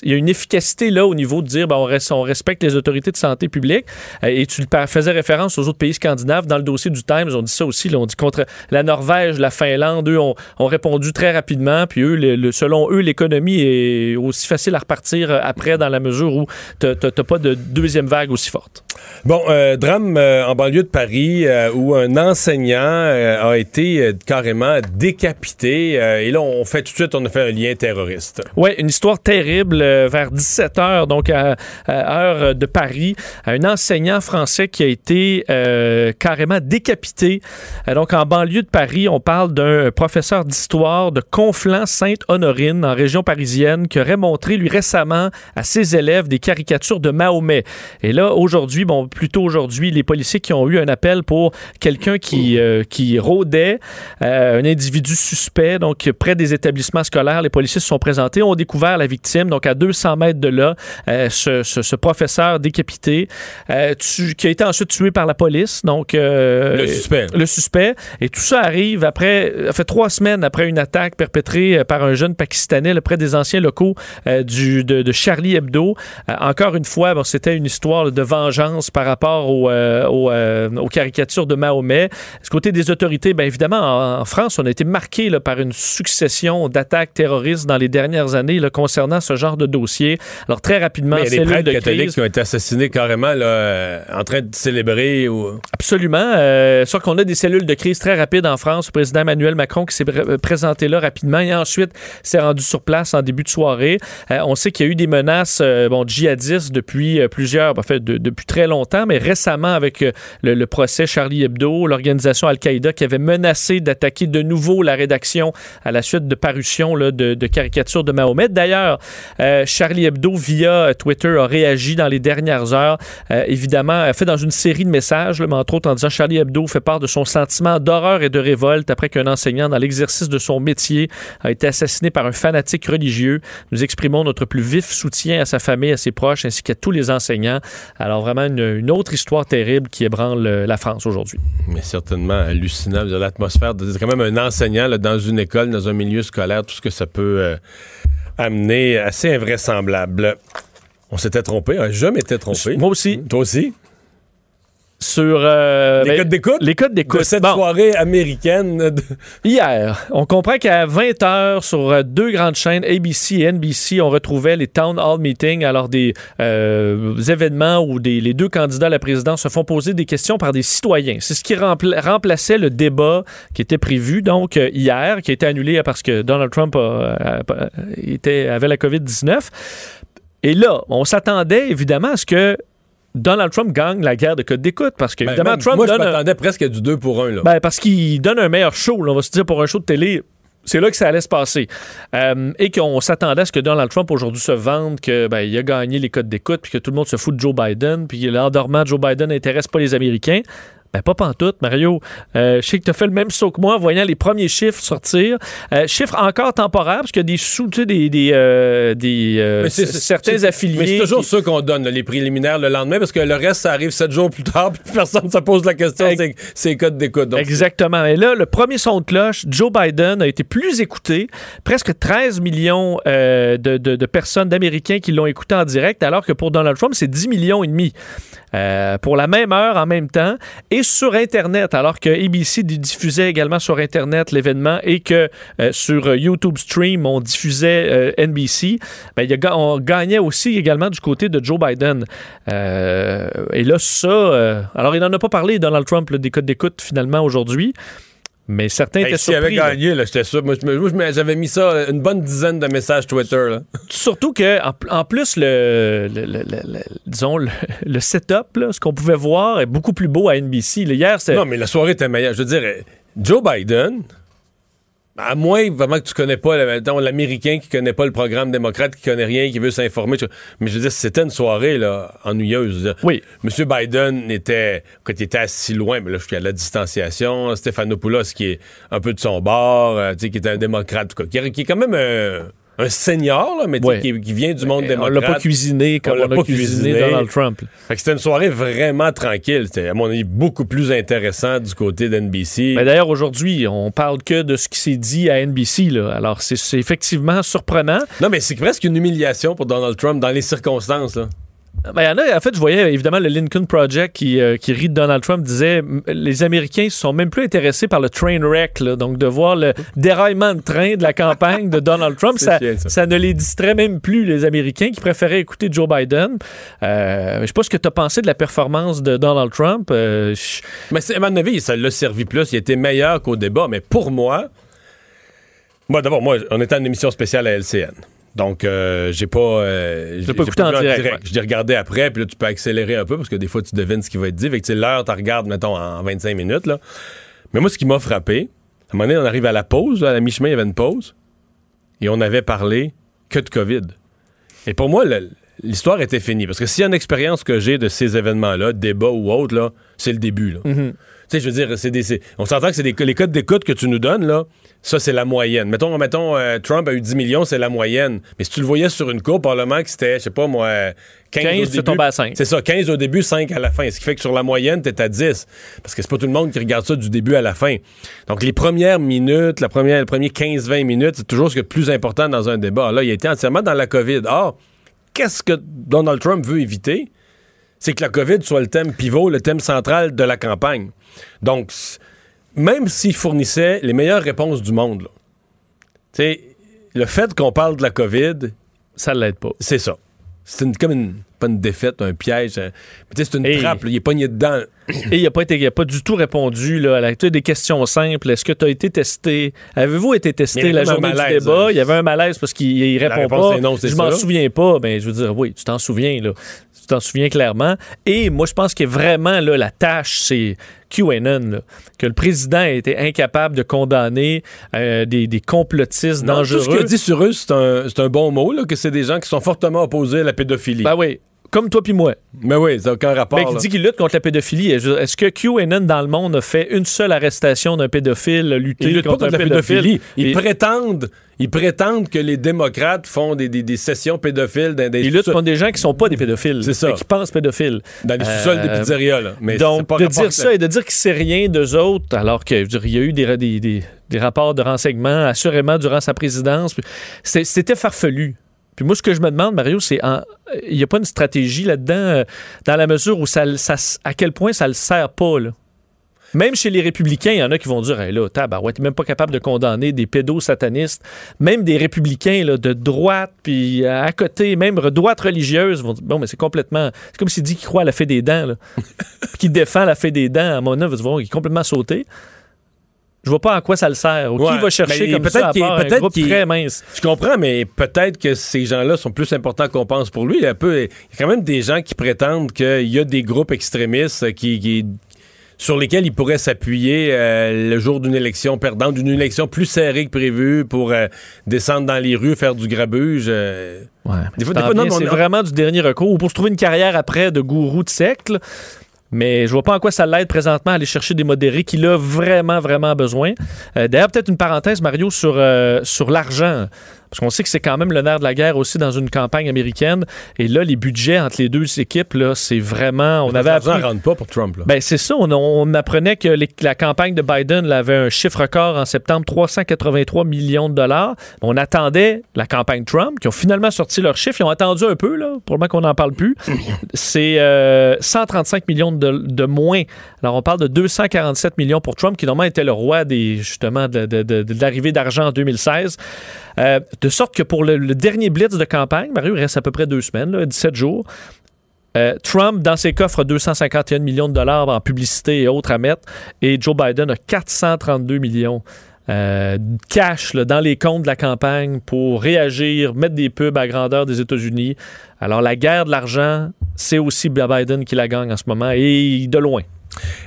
[0.04, 2.64] il y a une efficacité là au niveau de dire ben, on, res- on respecte
[2.64, 3.86] les autorités de santé publique.
[4.26, 6.48] Euh, et tu faisais référence aux autres pays scandinaves.
[6.48, 7.88] Dans le dossier du Times, on dit ça aussi.
[7.88, 11.88] là, on dit contre la Norvège, la Finlande, eux ont, ont répondu très rapidement.
[11.88, 15.88] Puis eux, le- le- selon eux, l'économie est aussi facile à repartir euh, après dans
[15.90, 16.46] la mesure où
[16.82, 18.84] tu n'as pas de deuxième vague aussi forte.
[19.24, 26.02] Bon, euh, drame en banlieue de Paris où un enseignant a été euh, carrément décapité.
[26.02, 28.42] euh, et là, on fait tout de suite, on a fait un lien terroriste.
[28.56, 33.16] Oui, une histoire terrible euh, vers 17 h donc à, à heure de Paris.
[33.46, 35.44] Un enseignant français qui a été
[36.20, 37.42] carrément décapité.
[37.94, 43.88] Donc en banlieue de Paris, on parle d'un professeur d'histoire de Conflans-Sainte-Honorine en région parisienne
[43.88, 47.64] qui aurait montré lui récemment à ses élèves des caricatures de Mahomet.
[48.02, 52.18] Et là, aujourd'hui, bon, plutôt aujourd'hui, les policiers qui ont eu un appel pour quelqu'un
[52.18, 52.60] qui,
[52.90, 53.67] qui rôdait,
[54.22, 58.56] euh, un individu suspect, donc près des établissements scolaires, les policiers se sont présentés, ont
[58.56, 60.76] découvert la victime, donc à 200 mètres de là,
[61.08, 63.28] euh, ce, ce- ce professeur décapité,
[63.70, 67.28] euh, tu- qui a été ensuite tué par la police, donc Le suspect.
[67.34, 67.96] le suspect.
[68.22, 72.14] Et tout ça arrive après, ça fait trois semaines après une attaque perpétrée par un
[72.14, 73.96] jeune Pakistanais là, près des anciens locaux
[74.44, 75.96] du, de, de Charlie Hebdo.
[76.40, 80.88] Encore une fois, bon, c'était une histoire là, de vengeance par rapport au, au, aux
[80.88, 82.10] caricatures de Mahomet.
[82.44, 85.60] Du côté des autorités, bien évidemment, en, en France, on a été marqué là, par
[85.60, 90.18] une succession d'attaques terroristes dans les dernières années là, concernant ce genre de dossier.
[90.48, 92.14] Alors très rapidement, Mais il y a des cellule prêtres de catholiques crise.
[92.14, 95.28] qui ont été assassinés carrément là, euh, en train de célébrer.
[95.28, 95.60] Ou...
[95.74, 96.34] Absolument.
[96.36, 98.88] Euh, sûr qu'on a des cellules de crise très rapides en France.
[98.88, 101.92] Le président Emmanuel Macron qui s'est pr- présenté là rapidement et ensuite
[102.24, 103.98] s'est rendu sur place en début de soirée.
[104.32, 107.78] Euh, on sait qu'il y a eu des menaces euh, bon, djihadistes depuis euh, plusieurs,
[107.78, 110.12] en fait, de- depuis très longtemps, mais récemment avec euh,
[110.44, 113.47] le, le procès Charlie Hebdo, l'organisation Al-Qaïda qui avait menacé
[113.82, 118.50] d'attaquer de nouveau la rédaction à la suite de parutions de, de caricatures de Mahomet.
[118.50, 119.00] D'ailleurs,
[119.40, 122.98] euh, Charlie Hebdo, via Twitter, a réagi dans les dernières heures.
[123.32, 126.38] Euh, évidemment, a fait dans une série de messages, mais entre autres en disant Charlie
[126.38, 130.30] Hebdo fait part de son sentiment d'horreur et de révolte après qu'un enseignant, dans l'exercice
[130.30, 131.10] de son métier,
[131.42, 133.42] a été assassiné par un fanatique religieux.
[133.72, 136.92] Nous exprimons notre plus vif soutien à sa famille, à ses proches, ainsi qu'à tous
[136.92, 137.60] les enseignants.
[137.98, 141.40] Alors vraiment une, autre histoire terrible qui ébranle euh, la France aujourd'hui.
[141.68, 143.00] Mais certainement hallucinant.
[143.00, 145.94] Je veux dire, L'atmosphère, de- quand même un enseignant là, dans une école, dans un
[145.94, 147.58] milieu scolaire, tout ce que ça peut euh,
[148.38, 150.38] amener, assez invraisemblable.
[151.12, 152.76] On s'était trompé, hein, je m'étais trompé.
[152.78, 153.20] Moi aussi.
[153.30, 153.74] Toi aussi?
[155.00, 156.58] Sur euh, Les ben, codes d'écoute?
[156.60, 157.20] Les codes d'écoute.
[157.20, 157.54] De cette Bon.
[157.54, 158.90] soirée américaine.
[158.90, 159.04] de-
[159.46, 164.56] Hier, on comprend qu'à 20h, sur euh, deux grandes chaînes, ABC et NBC, on retrouvait
[164.56, 168.98] les Town Hall Meetings, alors des euh, événements où des, les deux candidats à la
[168.98, 171.18] présidence se font poser des questions par des citoyens.
[171.20, 175.46] C'est ce qui rempla- remplaçait le débat qui était prévu, donc, hier, qui a été
[175.46, 177.70] annulé parce que Donald Trump a- a- a-
[178.04, 179.50] était, avait la COVID-19.
[180.44, 182.58] Et là, on s'attendait évidemment à ce que
[183.18, 185.88] Donald Trump gagne la guerre de code d'écoute parce que, Ben, évidemment, même, Trump moi,
[185.88, 187.32] je un- m'attendais presque à du 2 pour 1.
[187.32, 187.42] Là.
[187.44, 189.80] ben, parce qu'il donne un meilleur show, là, on va se dire, pour un show
[189.80, 190.22] de télé.
[190.66, 191.68] C'est là que ça allait se passer.
[192.14, 195.58] Euh, et qu'on s'attendait à ce que Donald Trump aujourd'hui se vende que ben, il
[195.58, 198.06] a gagné les codes d'écoute, puis que tout le monde se fout de Joe Biden,
[198.06, 200.42] puis l'endormement de Joe Biden n'intéresse pas les Américains.
[200.98, 202.00] Ben, pas pantoute, Mario.
[202.36, 204.16] Euh, je sais que tu as fait le même saut que moi en voyant les
[204.16, 205.38] premiers chiffres sortir.
[205.72, 208.96] Euh, chiffres encore temporaires, parce qu'il y a des sous, tu sais, des, des, euh,
[208.96, 210.78] des, euh, Mais c'est- c'est- certains affiliés.
[210.80, 213.36] Mais c'est toujours qui- ceux qu'on donne, là, les préliminaires le lendemain, parce que le
[213.36, 216.36] reste, ça arrive sept jours plus tard, puis personne ne se pose la question, c'est
[216.56, 217.30] c'est les codes d'écoute.
[217.30, 218.04] Donc, Exactement.
[218.06, 221.28] Et là, le premier son de cloche, Joe Biden a été plus écouté.
[221.64, 226.34] Presque 13 millions de, de- de personnes, d'Américains qui l'ont écouté en direct, alors que
[226.34, 227.94] pour Donald Trump, c'est 10 millions et demi.
[228.54, 230.38] Euh, pour la même heure, en même temps,
[230.72, 235.30] et sur Internet, alors que ABC di- diffusait également sur Internet l'événement et que
[235.60, 238.80] euh, sur euh, YouTube Stream, on diffusait NBC,
[239.18, 242.06] ben, on gagnait aussi également du côté de Joe Biden.
[242.48, 244.68] Et là, ça...
[244.76, 247.74] alors, il n'en a pas parlé, Donald Trump, là, des codes d'écoute, finalement, aujourd'hui.
[248.50, 249.56] Mais certains Hey, étaient s'il avait surpris.
[249.58, 249.76] là.
[249.76, 250.42] gagné, là, j'étais sûr.
[250.44, 250.56] Moi,
[251.12, 253.48] j'avais mis ça, une bonne dizaine de messages Twitter.
[253.50, 253.62] Là.
[253.90, 257.38] Surtout que, en, en plus, le, le- le- le- le- disons,
[257.86, 260.84] le, setup, là, ce qu'on pouvait voir est beaucoup plus beau à NBC.
[260.84, 261.36] Hier, c'est.
[261.36, 262.34] Non, mais la soirée était meilleure.
[262.34, 262.62] Je veux dire,
[263.22, 264.04] Joe Biden,
[265.18, 269.04] à moins vraiment que tu connais pas, l'Américain qui connaît pas le programme démocrate, qui
[269.04, 270.18] connaît rien, qui veut s'informer.
[270.60, 272.94] Mais je veux dire, c'était une soirée là, ennuyeuse.
[273.04, 273.24] Oui.
[273.44, 273.66] M.
[273.66, 277.56] Biden était, quand il était assis loin, mais là, je suis à la distanciation.
[277.56, 278.60] Stéphanopoulos, qui est
[278.92, 281.62] un peu de son bord, euh, tu sais, qui est un démocrate, quoi, qui, qui
[281.62, 285.14] est quand même un, un senior, là, mais qui, qui vient du monde on démocrate.
[285.14, 287.00] l'a pas cuisiné comme on, l'a pas cuisiné, cuisiné.
[287.00, 287.62] Donald Trump.
[287.88, 289.64] Fait que c'était une soirée vraiment tranquille.
[289.66, 292.74] C'était, à mon avis, beaucoup plus intéressant du côté d'NBC.
[292.76, 295.90] Mais d'ailleurs, aujourd'hui, on parle que de ce qui s'est dit à NBC.
[295.90, 296.12] Là.
[296.12, 298.00] Alors, c'est c'est effectivement surprenant.
[298.22, 301.16] Non, mais c'est presque une humiliation pour Donald Trump dans les circonstances.
[301.16, 301.30] Là.
[301.84, 304.58] Ben, il y en a, en fait, je voyais évidemment le Lincoln Project qui, euh,
[304.58, 308.10] qui rit de Donald Trump disait les Américains ne sont même plus intéressés par le
[308.10, 308.96] train wreck, là.
[308.96, 312.74] donc de voir le déraillement de train de la campagne de Donald Trump, ça, chiant,
[312.78, 312.90] ça.
[312.90, 316.38] ça ne les distrait même plus, les Américains qui préféraient écouter Joe Biden.
[316.84, 319.90] Euh, je sais pas ce que tu as pensé de la performance de Donald Trump.
[319.92, 320.36] Euh,
[320.92, 322.52] Mais à mon avis, ça l'a servi plus.
[322.52, 323.68] Il était meilleur qu'au débat.
[323.70, 324.50] Mais pour moi,
[325.90, 327.94] moi d'abord, moi, on était en émission spéciale à LCN.
[328.38, 329.40] Donc, euh, j'ai pas.
[329.40, 331.20] euh, l'as pas écouté en direct, ouais.
[331.24, 333.62] Je l'ai regardé après, puis là, tu peux accélérer un peu parce que des fois,
[333.64, 334.50] tu devines ce qui va être dit.
[334.50, 336.68] Fait que, l'heure, tu regardes, mettons, en 25 minutes.
[336.68, 336.78] Là.
[337.54, 338.50] Mais moi, ce qui m'a frappé,
[338.90, 340.02] à un moment donné, on arrive à la pause.
[340.02, 341.16] là, à la mi-chemin, il y avait une pause.
[342.00, 342.94] Et on avait parlé
[343.30, 343.82] que de COVID.
[344.68, 345.04] Et pour moi,
[345.64, 346.46] l'histoire était finie.
[346.46, 349.56] Parce que s'il y a une expérience que j'ai de ces événements-là, débat ou autre,
[349.56, 350.52] là, c'est le début.
[350.52, 350.60] Là.
[350.64, 350.94] Mhm.
[350.94, 350.98] Tu
[351.30, 353.74] sais, je veux dire, c'est des, on s'entend que c'est des, les codes d'écoute que
[353.74, 354.46] tu nous donnes, là,
[354.82, 355.70] ça, c'est la moyenne.
[355.70, 358.22] Mettons, mettons euh, Trump a eu 10 millions, c'est la moyenne.
[358.38, 360.68] Mais si tu le voyais sur une courbe, probablement que c'était, je sais pas moi,
[360.68, 360.94] euh,
[361.32, 361.84] 15, 15, au tu début.
[361.84, 362.34] tombes à 5.
[362.38, 363.90] C'est ça, 15 au début, 5 à la fin.
[363.90, 365.46] Ce qui fait que sur la moyenne, t'es à 10.
[365.84, 367.76] Parce que c'est pas tout le monde qui regarde ça du début à la fin.
[368.28, 371.64] Donc, les premières minutes, la première, les premiers 15-20 minutes, c'est toujours ce qui est
[371.64, 372.92] le plus important dans un débat.
[372.92, 374.22] Là, il a été entièrement dans la COVID.
[374.26, 374.58] Or,
[375.14, 377.10] qu'est-ce que Donald Trump veut éviter?
[377.80, 380.92] C'est que la COVID soit le thème pivot, le thème central de la campagne.
[381.42, 381.72] Donc,
[382.56, 385.10] même s'il fournissait les meilleures réponses du monde, là,
[386.94, 388.52] le fait qu'on parle de la COVID,
[388.96, 389.52] ça l'aide pas.
[389.60, 389.98] C'est ça.
[390.50, 392.58] C'est une, comme une, pas une défaite, un piège.
[392.58, 392.70] hein.
[393.18, 394.62] Mais c'est une Et- trappe, là, il est pogné dedans.
[395.12, 397.42] Et il n'a pas, été- il a pas du tout répondu là, à la, des
[397.42, 398.30] questions simples.
[398.30, 399.54] Est-ce que tu as été testé?
[399.76, 401.66] Avez-vous été Mais testé la journée du malaise, débat?
[401.66, 401.68] hein.
[401.72, 403.60] Il y avait un malaise parce qu'il répond pas.
[403.60, 404.80] non, je m'en souviens pas.
[404.80, 406.22] Ben, je veux dire, oui, tu t'en souviens.
[406.22, 406.32] Là.
[406.80, 407.76] Tu t'en souviens clairement.
[408.06, 410.56] Et moi, je pense que vraiment, là, la tâche, c'est
[410.90, 411.40] QAnon.
[411.52, 411.60] là.
[411.98, 414.44] Que le président a été incapable de condamner
[414.76, 416.60] euh, des, des complotistes Non, dangereux.
[416.60, 418.92] Tout ce qu'il a dit sur eux, c'est un, un bon mot, là, que c'est
[418.92, 420.84] des gens qui sont fortement opposés à la pédophilie.
[420.84, 421.20] Ben oui,
[421.52, 422.16] comme toi puis moi.
[422.42, 423.40] Mais oui, ça n'a aucun rapport.
[423.40, 424.72] Mais qui dit qu'il lutte contre la pédophilie.
[424.72, 429.08] Est-ce que QAnon dans le monde a fait une seule arrestation d'un pédophile, lutter contre,
[429.10, 429.78] contre la pédophile?
[429.78, 430.02] pédophilie.
[430.18, 434.90] Ils Et- prétendent, ils prétendent que les démocrates font des, des- des sessions pédophiles dans
[434.92, 436.62] des Ils luttent contre des gens qui sont pas des pédophiles.
[436.64, 436.92] C'est ça.
[436.92, 437.82] Qui pensent pédophiles.
[438.04, 439.22] dans les sous-sols des Euh, pizzerias.
[439.22, 439.34] Là.
[439.42, 442.44] Mais Donc, pas de dire ça et de dire qu'il sait rien d'eux autres, alors
[442.44, 443.26] qu'il y a eu des,
[443.60, 446.76] des, rapports de renseignement assurément durant sa présidence,
[447.24, 448.36] c'était farfelu.
[448.78, 450.00] Puis moi, ce que je me demande, Mario, c'est
[450.70, 452.24] il n'y a pas une stratégie là-dedans, euh,
[452.66, 453.44] dans la mesure où ça,
[454.04, 455.52] à quel point ça le sert pas, là?
[456.34, 458.94] Même chez les républicains, il y en a qui vont dire hey, là, tabarouette, même
[458.94, 461.02] pas capable de condamner des pédosatanistes.
[461.40, 466.20] Même des républicains là, de droite, puis à côté, même droite religieuse, vont dire bon,
[466.20, 466.92] mais c'est complètement.
[467.08, 468.56] C'est comme s'il dit qu'il croit à la fée des dents, là.
[468.76, 470.58] puis qu'il défend la fée des dents.
[470.58, 472.06] À mon avis, il est complètement sauté.
[473.28, 474.34] Je vois pas à quoi ça le sert.
[474.34, 476.82] Ou Ouais, qui va chercher comme ça à part un peut-être groupe très mince?
[476.96, 480.38] Je comprends, mais peut-être que ces gens-là sont plus importants qu'on pense pour lui.
[480.38, 482.88] Il y a, un peu, il y a quand même des gens qui prétendent qu'il
[482.88, 484.86] y a des groupes extrémistes qui, qui-
[485.58, 490.06] sur lesquels il pourrait s'appuyer euh, le jour d'une élection perdante, d'une élection plus serrée
[490.06, 491.08] que prévu pour euh,
[491.48, 493.26] descendre dans les rues, faire du grabuge.
[493.28, 493.82] euh.
[494.38, 494.62] Des fois, des
[494.92, 497.90] c'est vraiment du dernier recours ou pour se trouver une carrière après de gourou de
[497.90, 498.32] secte.
[499.12, 501.86] Mais je vois pas en quoi ça l'aide présentement à aller chercher des modérés qu'il
[501.86, 503.34] a vraiment, vraiment besoin.
[503.78, 506.68] Euh, D'ailleurs, peut-être une parenthèse, Mario, sur, euh, sur l'argent.
[507.10, 509.10] Parce qu'on sait que c'est quand même le nerf de la guerre aussi dans une
[509.10, 510.06] campagne américaine.
[510.38, 513.24] Et là, les budgets entre les deux équipes, là, c'est vraiment.
[513.26, 513.82] On avait appris.
[513.82, 514.58] rentre pas pour Trump.
[514.58, 514.64] là.
[514.68, 515.16] Ben, c'est ça.
[515.18, 518.86] On, on apprenait que les- la campagne de Biden là, avait un chiffre record en
[518.86, 521.16] septembre, 383 millions de dollars.
[521.42, 524.42] On attendait la campagne Trump, qui ont finalement sorti leur chiffre.
[524.42, 526.36] Ils ont attendu un peu, là, probablement qu'on n'en parle plus.
[526.94, 529.84] C'est euh, 135 millions de, de moins.
[530.24, 533.88] Alors, on parle de 247 millions pour Trump, qui normalement était le roi des, justement
[533.88, 535.98] de, de- de- de l'arrivée d'argent en 2016.
[536.60, 539.72] Euh, de sorte que pour le, dernier blitz de campagne, Mario, il reste à peu
[539.72, 541.06] près deux semaines, là, 17 jours.
[541.96, 545.78] Euh, Trump, dans ses coffres, a 251 millions de dollars en publicité et autres à
[545.78, 546.02] mettre.
[546.42, 548.62] Et Joe Biden a 432 millions
[549.10, 553.68] euh, de cash dans les comptes de la campagne pour réagir, mettre des pubs à
[553.68, 554.76] grandeur des États-Unis.
[555.20, 559.26] Alors, la guerre de l'argent, c'est aussi Biden qui la gagne en ce moment et
[559.28, 559.62] de loin.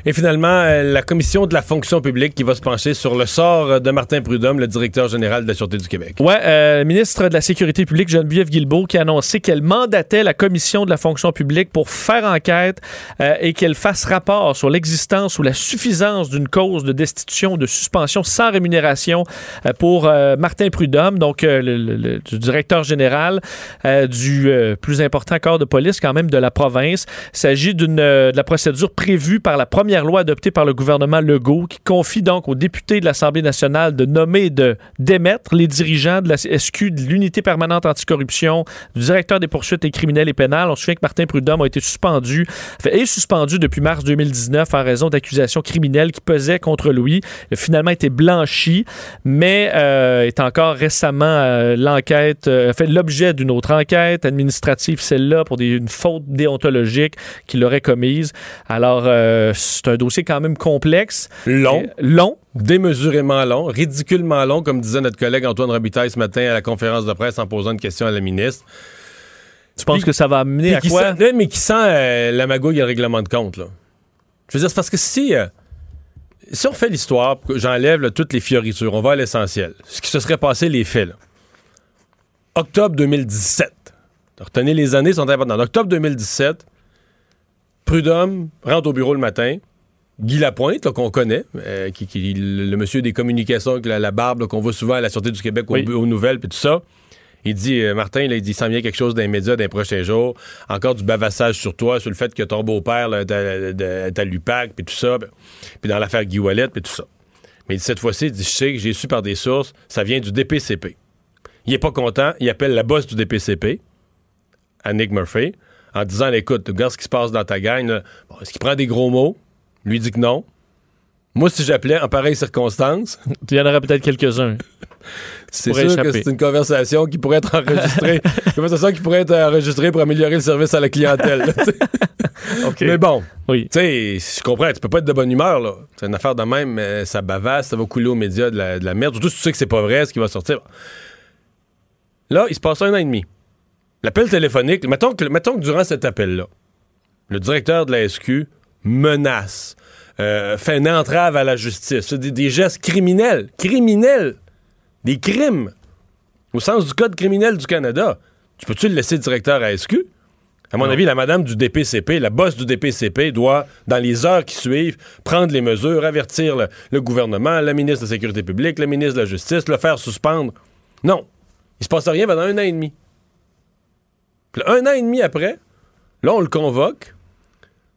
[0.07, 3.27] Et finalement, euh, la commission de la fonction publique qui va se pencher sur le
[3.27, 6.17] sort euh, de Martin Prudhomme, le directeur général de la Sûreté du Québec.
[6.21, 10.35] Ouais, euh, ministre de la Sécurité publique, Geneviève Guilbeault, qui a annoncé qu'elle mandatait la
[10.35, 12.81] commission de la fonction publique pour faire enquête
[13.21, 17.67] euh, et qu'elle fasse rapport sur l'existence ou la suffisance d'une cause de destitution de
[17.67, 19.25] suspension sans rémunération
[19.67, 23.41] euh, pour euh, Martin Prudhomme, donc le, le- le- directeur général
[24.09, 27.07] du plus important corps de police quand même de la province.
[27.35, 31.21] Il s'agit d'une de la procédure prévue par la première loi adoptée par le gouvernement
[31.21, 35.67] Legault qui confie donc aux députés de l'Assemblée nationale de nommer et de démettre les
[35.67, 38.65] dirigeants de la SQ, de l'unité permanente anticorruption,
[38.97, 40.71] du directeur des poursuites et criminelles et pénales.
[40.71, 42.47] On se souvient que Martin Prudhomme a été suspendu,
[42.91, 47.21] est suspendu depuis mars 2019 en raison d'accusations criminelles qui pesaient contre lui.
[47.51, 48.87] Il a finalement été blanchi,
[49.27, 55.45] mais euh, est encore récemment euh, l'enquête, euh, fait l'objet d'une autre enquête administrative, celle-là,
[55.45, 58.33] pour des- une faute déontologique qu'il aurait commise.
[58.71, 59.03] Alors,
[59.55, 61.29] c'est un dossier quand même complexe.
[61.47, 61.83] Long.
[61.85, 62.39] Euh, long.
[62.55, 67.07] Démesurément long, ridiculement long, comme disait notre collègue Antoine Robitaille ce matin à la conférence
[67.07, 68.65] de presse en posant une question à la ministre.
[69.77, 71.17] Tu penses que ça va amener à qui quoi?
[71.17, 73.67] sent- mais qui sent euh, la magouille et le règlement de compte, là.
[74.49, 75.47] Je veux dire, c'est parce que si, euh,
[76.51, 79.75] si on fait l'histoire, j'enlève toutes les fioritures, on va à l'essentiel.
[79.85, 81.15] Ce qui se serait passé, les faits, là.
[82.57, 83.73] Octobre 2017.
[84.41, 85.53] Retenez les années, sont importantes.
[85.59, 86.67] En octobre 2017,
[87.91, 89.57] Prudhomme rentre au bureau le matin.
[90.21, 94.47] Guy Lapointe, qu'on connaît, euh, qui, qui- le, monsieur des communications avec la, la barbe
[94.47, 95.85] qu'on voit souvent à la Sûreté du Québec, Oui.
[95.89, 96.83] aux, nouvelles, puis tout ça.
[97.45, 99.57] Il dit, euh, Martin, là, il dit, il s'en vient quelque chose dans les médias
[99.57, 100.35] dans les prochains jours.
[100.69, 103.33] Encore du bavassage sur toi, sur le fait que ton beau-père est
[104.19, 105.19] à- l'UPAC, puis tout ça.
[105.81, 107.07] Puis dans l'affaire Guy Wallet, puis tout ça.
[107.69, 109.73] Mais il dit, cette fois-ci, il dit, je sais que j'ai su par des sources,
[109.89, 110.97] ça vient du DPCP.
[111.67, 113.81] Il est pas content, il appelle la boss du DPCP,
[114.85, 115.55] Annick Murphy,
[115.95, 118.03] en disant, écoute, regarde ce qui se passe dans ta gang.
[118.29, 119.37] Bon, Est-ce qu'il prend des gros mots?
[119.85, 120.45] Lui dit que non.
[121.35, 123.19] Moi, si j'appelais en pareille circonstance,
[123.51, 124.57] Il y en aurait peut-être quelques-uns.
[125.51, 128.21] c'est sûr que c'est une conversation qui pourrait être enregistrée.
[128.47, 131.39] une conversation qui pourrait être enregistrée pour améliorer le service à la clientèle.
[131.39, 131.53] là.
[132.81, 133.69] Mais bon, Oui.
[133.71, 135.75] tu sais, je comprends, tu peux pas être de bonne humeur, là.
[135.97, 138.79] C'est une affaire de même, mais ça bavasse, ça va couler aux médias de la,
[138.79, 139.15] de la merde.
[139.15, 140.61] Surtout si tu sais que c'est pas vrai ce qui va sortir.
[142.29, 143.25] Là, il se passe un an et demi.
[144.03, 146.47] L'appel téléphonique, mettons que, mettons que durant cet appel-là,
[147.29, 148.47] le directeur de la SQ
[148.83, 149.77] menace,
[150.19, 154.37] euh, fait une entrave à la justice, fait des, des gestes criminels, criminels,
[155.05, 155.73] des crimes,
[156.53, 158.19] au sens du Code criminel du Canada.
[158.59, 160.07] Tu peux-tu le laisser directeur à SQ?
[160.73, 164.45] À mon avis, la madame du DPCP, la boss du DPCP, doit, dans les heures
[164.45, 168.79] qui suivent, prendre les mesures, avertir le, le gouvernement, la ministre de la Sécurité publique,
[168.79, 170.55] le ministre de la Justice, le faire suspendre.
[171.03, 171.27] Non.
[171.81, 172.93] Il se passe rien pendant un an et demi.
[174.53, 175.59] Puis un an et demi après,
[176.23, 177.15] là, on le convoque.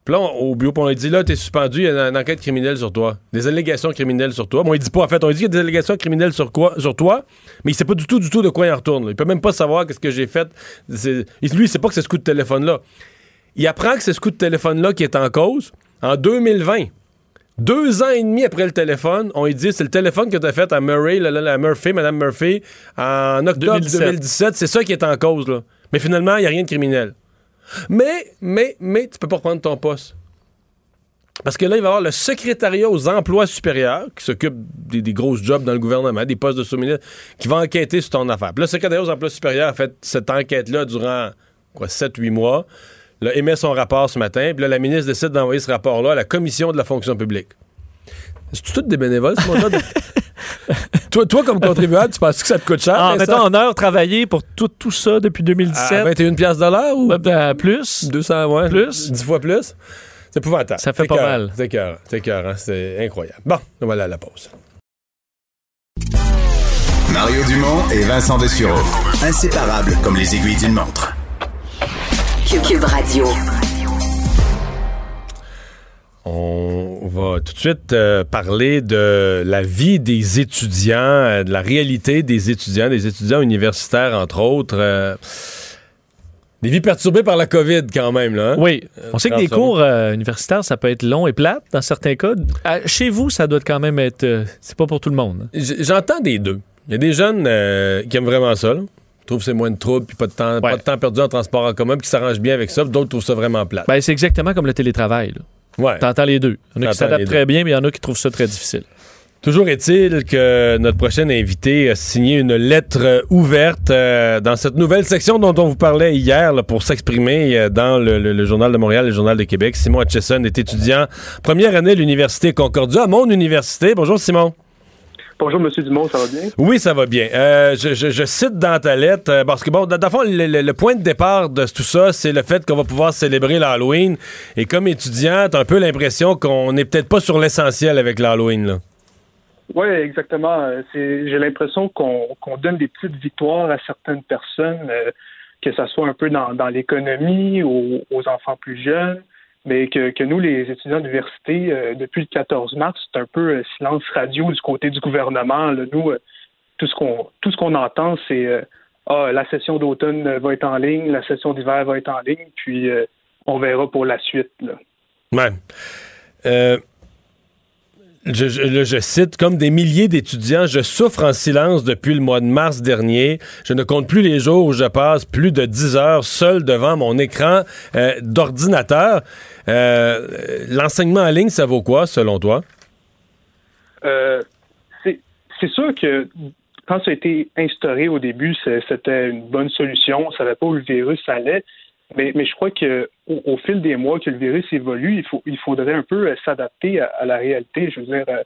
[0.04, 2.16] Puis là, on- au bureau, on lui dit là, t'es suspendu, il y a une,
[2.16, 3.16] enquête criminelle sur toi.
[3.32, 4.62] Des allégations criminelles sur toi.
[4.62, 6.34] Bon, il dit pas, en fait, on lui dit qu'il y a des allégations criminelles
[6.34, 7.24] sur, quoi, sur toi,
[7.64, 9.04] mais il sait pas du tout, du tout de quoi il en retourne.
[9.06, 9.10] là.
[9.12, 10.48] Il peut même pas savoir qu'est-ce que j'ai fait.
[10.88, 12.80] Lui, il sait pas que c'est ce coup de téléphone-là.
[13.56, 16.86] Il apprend que c'est ce coup de téléphone-là qui est en cause en 2020.
[17.56, 20.46] Deux ans et demi après le téléphone, on lui dit c'est le téléphone que tu
[20.46, 22.62] as fait à Murray, la, la- la Murphy, Madame Murphy,
[22.98, 24.00] en octobre 2017.
[24.00, 24.56] 2017.
[24.56, 25.62] C'est ça qui est en cause, là.
[25.94, 27.14] Mais finalement, il n'y a rien de criminel.
[27.88, 30.16] Mais, mais, mais, tu peux pas reprendre ton poste.
[31.44, 35.12] Parce que là, il va y avoir le secrétariat aux emplois supérieurs qui s'occupe des,
[35.12, 37.06] grosses jobs dans le gouvernement, des postes de sous-ministre,
[37.38, 38.52] qui va enquêter sur ton affaire.
[38.52, 41.30] Puis le secrétariat aux emplois supérieurs a fait cette enquête-là durant,
[41.74, 42.66] quoi, 7-8 mois.
[43.32, 44.50] Émet son rapport ce matin.
[44.52, 47.50] Puis là, la ministre décide d'envoyer ce rapport-là à la commission de la fonction publique.
[48.52, 49.78] C'est tout des bénévoles, ce montant?
[51.10, 52.94] toi, toi, comme contribuable, tu penses que ça te coûte cher?
[52.96, 53.32] Ah, Vincent?
[53.32, 55.92] mettons en heure travaillée pour tout, tout ça depuis 2017.
[55.92, 57.18] À 21 piastres de l'heure ou?
[57.18, 58.04] Ben, plus.
[58.04, 58.68] 200, ouais.
[58.68, 59.10] Plus.
[59.10, 59.74] 10 fois plus.
[60.30, 60.80] C'est épouvantable.
[60.80, 61.52] Ça fait pas mal.
[61.56, 61.96] C'est écœurant.
[62.08, 62.54] C'est écœurant.
[62.56, 63.40] C'est incroyable.
[63.46, 64.50] Bon, on va aller à la pause.
[67.12, 68.82] Mario Dumont et Vincent Dessureau.
[69.22, 71.14] Inséparables comme les aiguilles d'une montre.
[72.48, 73.26] Cube Radio.
[76.26, 81.60] On va tout de suite euh, parler de la vie des étudiants, euh, de la
[81.60, 84.76] réalité des étudiants, des étudiants universitaires, entre autres.
[84.78, 85.16] euh,
[86.62, 88.34] des vies perturbées par la COVID, quand même.
[88.34, 88.56] Là, hein?
[88.58, 88.82] Oui.
[89.12, 92.32] On sait que des cours universitaires, ça peut être long et plate dans certains cas.
[92.64, 94.44] À- chez vous, ça doit quand même être.
[94.62, 95.48] c'est pas pour tout le monde.
[95.54, 95.58] hein?
[95.80, 96.60] J'entends des deux.
[96.88, 97.42] Il y a des jeunes
[98.08, 98.72] qui aiment vraiment ça.
[98.72, 98.80] là.
[98.80, 101.20] Ils trouvent que c'est moins de troubles, puis pas de temps, pas de temps perdu
[101.20, 102.82] en transport en commun, puis qui s'arrangent bien avec ça.
[102.82, 103.84] puis D'autres trouvent ça vraiment plate.
[103.86, 105.32] Ben, c'est exactement comme le télétravail.
[105.36, 105.42] là.
[105.78, 105.98] Ouais.
[105.98, 106.56] T'entends les deux.
[106.76, 108.16] Il y en a qui s'adaptent très bien, mais il y en a qui trouvent
[108.18, 108.84] ça très difficile.
[109.42, 115.04] Toujours est-il que notre prochain invité a signé une lettre ouverte euh, dans cette nouvelle
[115.04, 118.72] section dont on vous parlait hier là, pour s'exprimer euh, dans le, le- le Journal
[118.72, 119.76] de Montréal et le Journal de Québec.
[119.76, 121.06] Simon Hutchison est étudiant
[121.42, 123.94] première année à l'Université Concordia, à mon université.
[123.94, 124.54] Bonjour Simon.
[125.38, 126.50] Bonjour, Monsieur Dumont, ça va bien?
[126.58, 127.28] Oui, ça va bien.
[127.34, 130.22] Euh, je, je- je cite dans ta lettre, euh, parce que, bon, dans le fond,
[130.22, 133.12] le, le- le point de départ de tout ça, c'est le fait qu'on va pouvoir
[133.12, 134.16] célébrer l'Halloween.
[134.56, 138.66] Et comme étudiant, t'as un peu l'impression qu'on n'est peut-être pas sur l'essentiel avec l'Halloween,
[138.66, 138.78] là.
[139.74, 140.60] Oui, exactement.
[140.60, 142.28] Euh, J'ai l'impression qu'on
[142.62, 145.10] donne des petites victoires à certaines personnes, euh,
[145.62, 149.22] que ce soit un peu dans, dans l'économie, aux, aux enfants plus jeunes,
[149.64, 153.56] mais que, que nous, les étudiants d'université, euh, depuis le 14 mars, c'est un peu
[153.56, 155.70] euh, silence radio du côté du gouvernement.
[155.70, 155.84] là.
[155.92, 156.18] Nous, euh,
[156.76, 158.62] tout ce qu'on tout ce qu'on entend, c'est euh,
[159.06, 162.48] ah, la session d'automne va être en ligne, la session d'hiver va être en ligne,
[162.56, 163.06] puis euh,
[163.46, 164.50] on verra pour la suite.
[164.60, 164.74] Là.
[165.32, 165.50] Ouais.
[168.26, 172.80] Je, cite, comme des milliers d'étudiants, je souffre en silence depuis le mois de mars
[172.80, 173.38] dernier.
[173.64, 176.96] Je ne compte plus les jours où je passe plus de 10 heures seul devant
[176.96, 177.62] mon écran
[177.94, 179.20] euh, d'ordinateur.
[179.68, 180.26] Euh,
[180.70, 182.62] L'enseignement en ligne, ça vaut quoi, selon toi?
[184.04, 184.42] Euh,
[185.60, 186.26] c'est sûr que
[186.86, 188.54] quand ça a été instauré au début,
[188.88, 190.26] c'était une bonne solution.
[190.26, 191.64] On ne savait pas où le virus allait.
[192.16, 195.58] Mais, je crois que au, fil des mois que le virus évolue, il, faut, il
[195.58, 197.90] faudrait un peu euh, s'adapter à, la réalité.
[197.90, 198.42] Je veux dire, euh,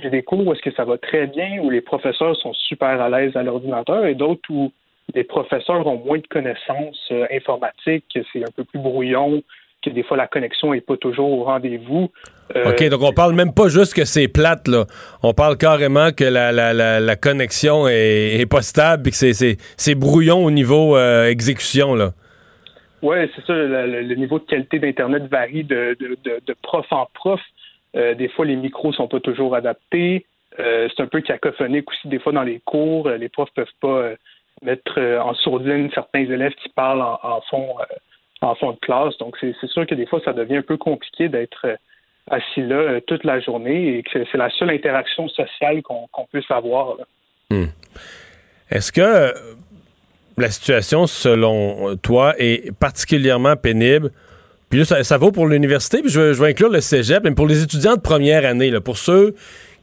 [0.00, 3.00] j'ai des cours où est-ce que ça va très bien, où les professeurs sont super
[3.00, 4.70] à l'aise à l'ordinateur, et d'autres où
[5.14, 9.42] les professeurs ont moins de connaissances euh, informatiques, que c'est un peu plus brouillon,
[9.82, 12.10] que des fois la connexion n'est pas toujours au rendez-vous.
[12.54, 14.84] Euh, OK, donc on parle même pas juste que c'est plate, là.
[15.22, 20.44] On parle carrément que la, la, la, connexion est, pas stable et que c'est- brouillon
[20.44, 22.12] au niveau exécution, là.
[23.02, 23.52] Oui, c'est ça.
[23.54, 27.40] Le, niveau de qualité d'Internet varie de, de, de- prof en prof.
[27.96, 30.26] Euh, des fois, les micros sont pas toujours adaptés.
[30.58, 33.06] Euh, c'est un peu cacophonique aussi, des fois, dans les cours.
[33.06, 34.10] Euh, Les profs peuvent pas
[34.62, 37.76] mettre en sourdine certains élèves qui parlent en, fond,
[38.40, 39.16] en fond de classe.
[39.18, 41.78] Donc, c'est sûr que des fois, ça devient un peu compliqué d'être
[42.30, 46.50] assis là toute la journée et que c'est la seule interaction sociale qu'on qu'on puisse
[46.50, 46.96] avoir.
[47.50, 47.66] Hmm.
[48.70, 49.32] Est-ce que
[50.42, 54.10] la situation, selon toi, est particulièrement pénible?
[54.70, 57.46] Puis là, ça, ça vaut pour l'université, puis je vais, inclure le cégep, mais pour
[57.46, 59.34] les étudiants de première année, pour ceux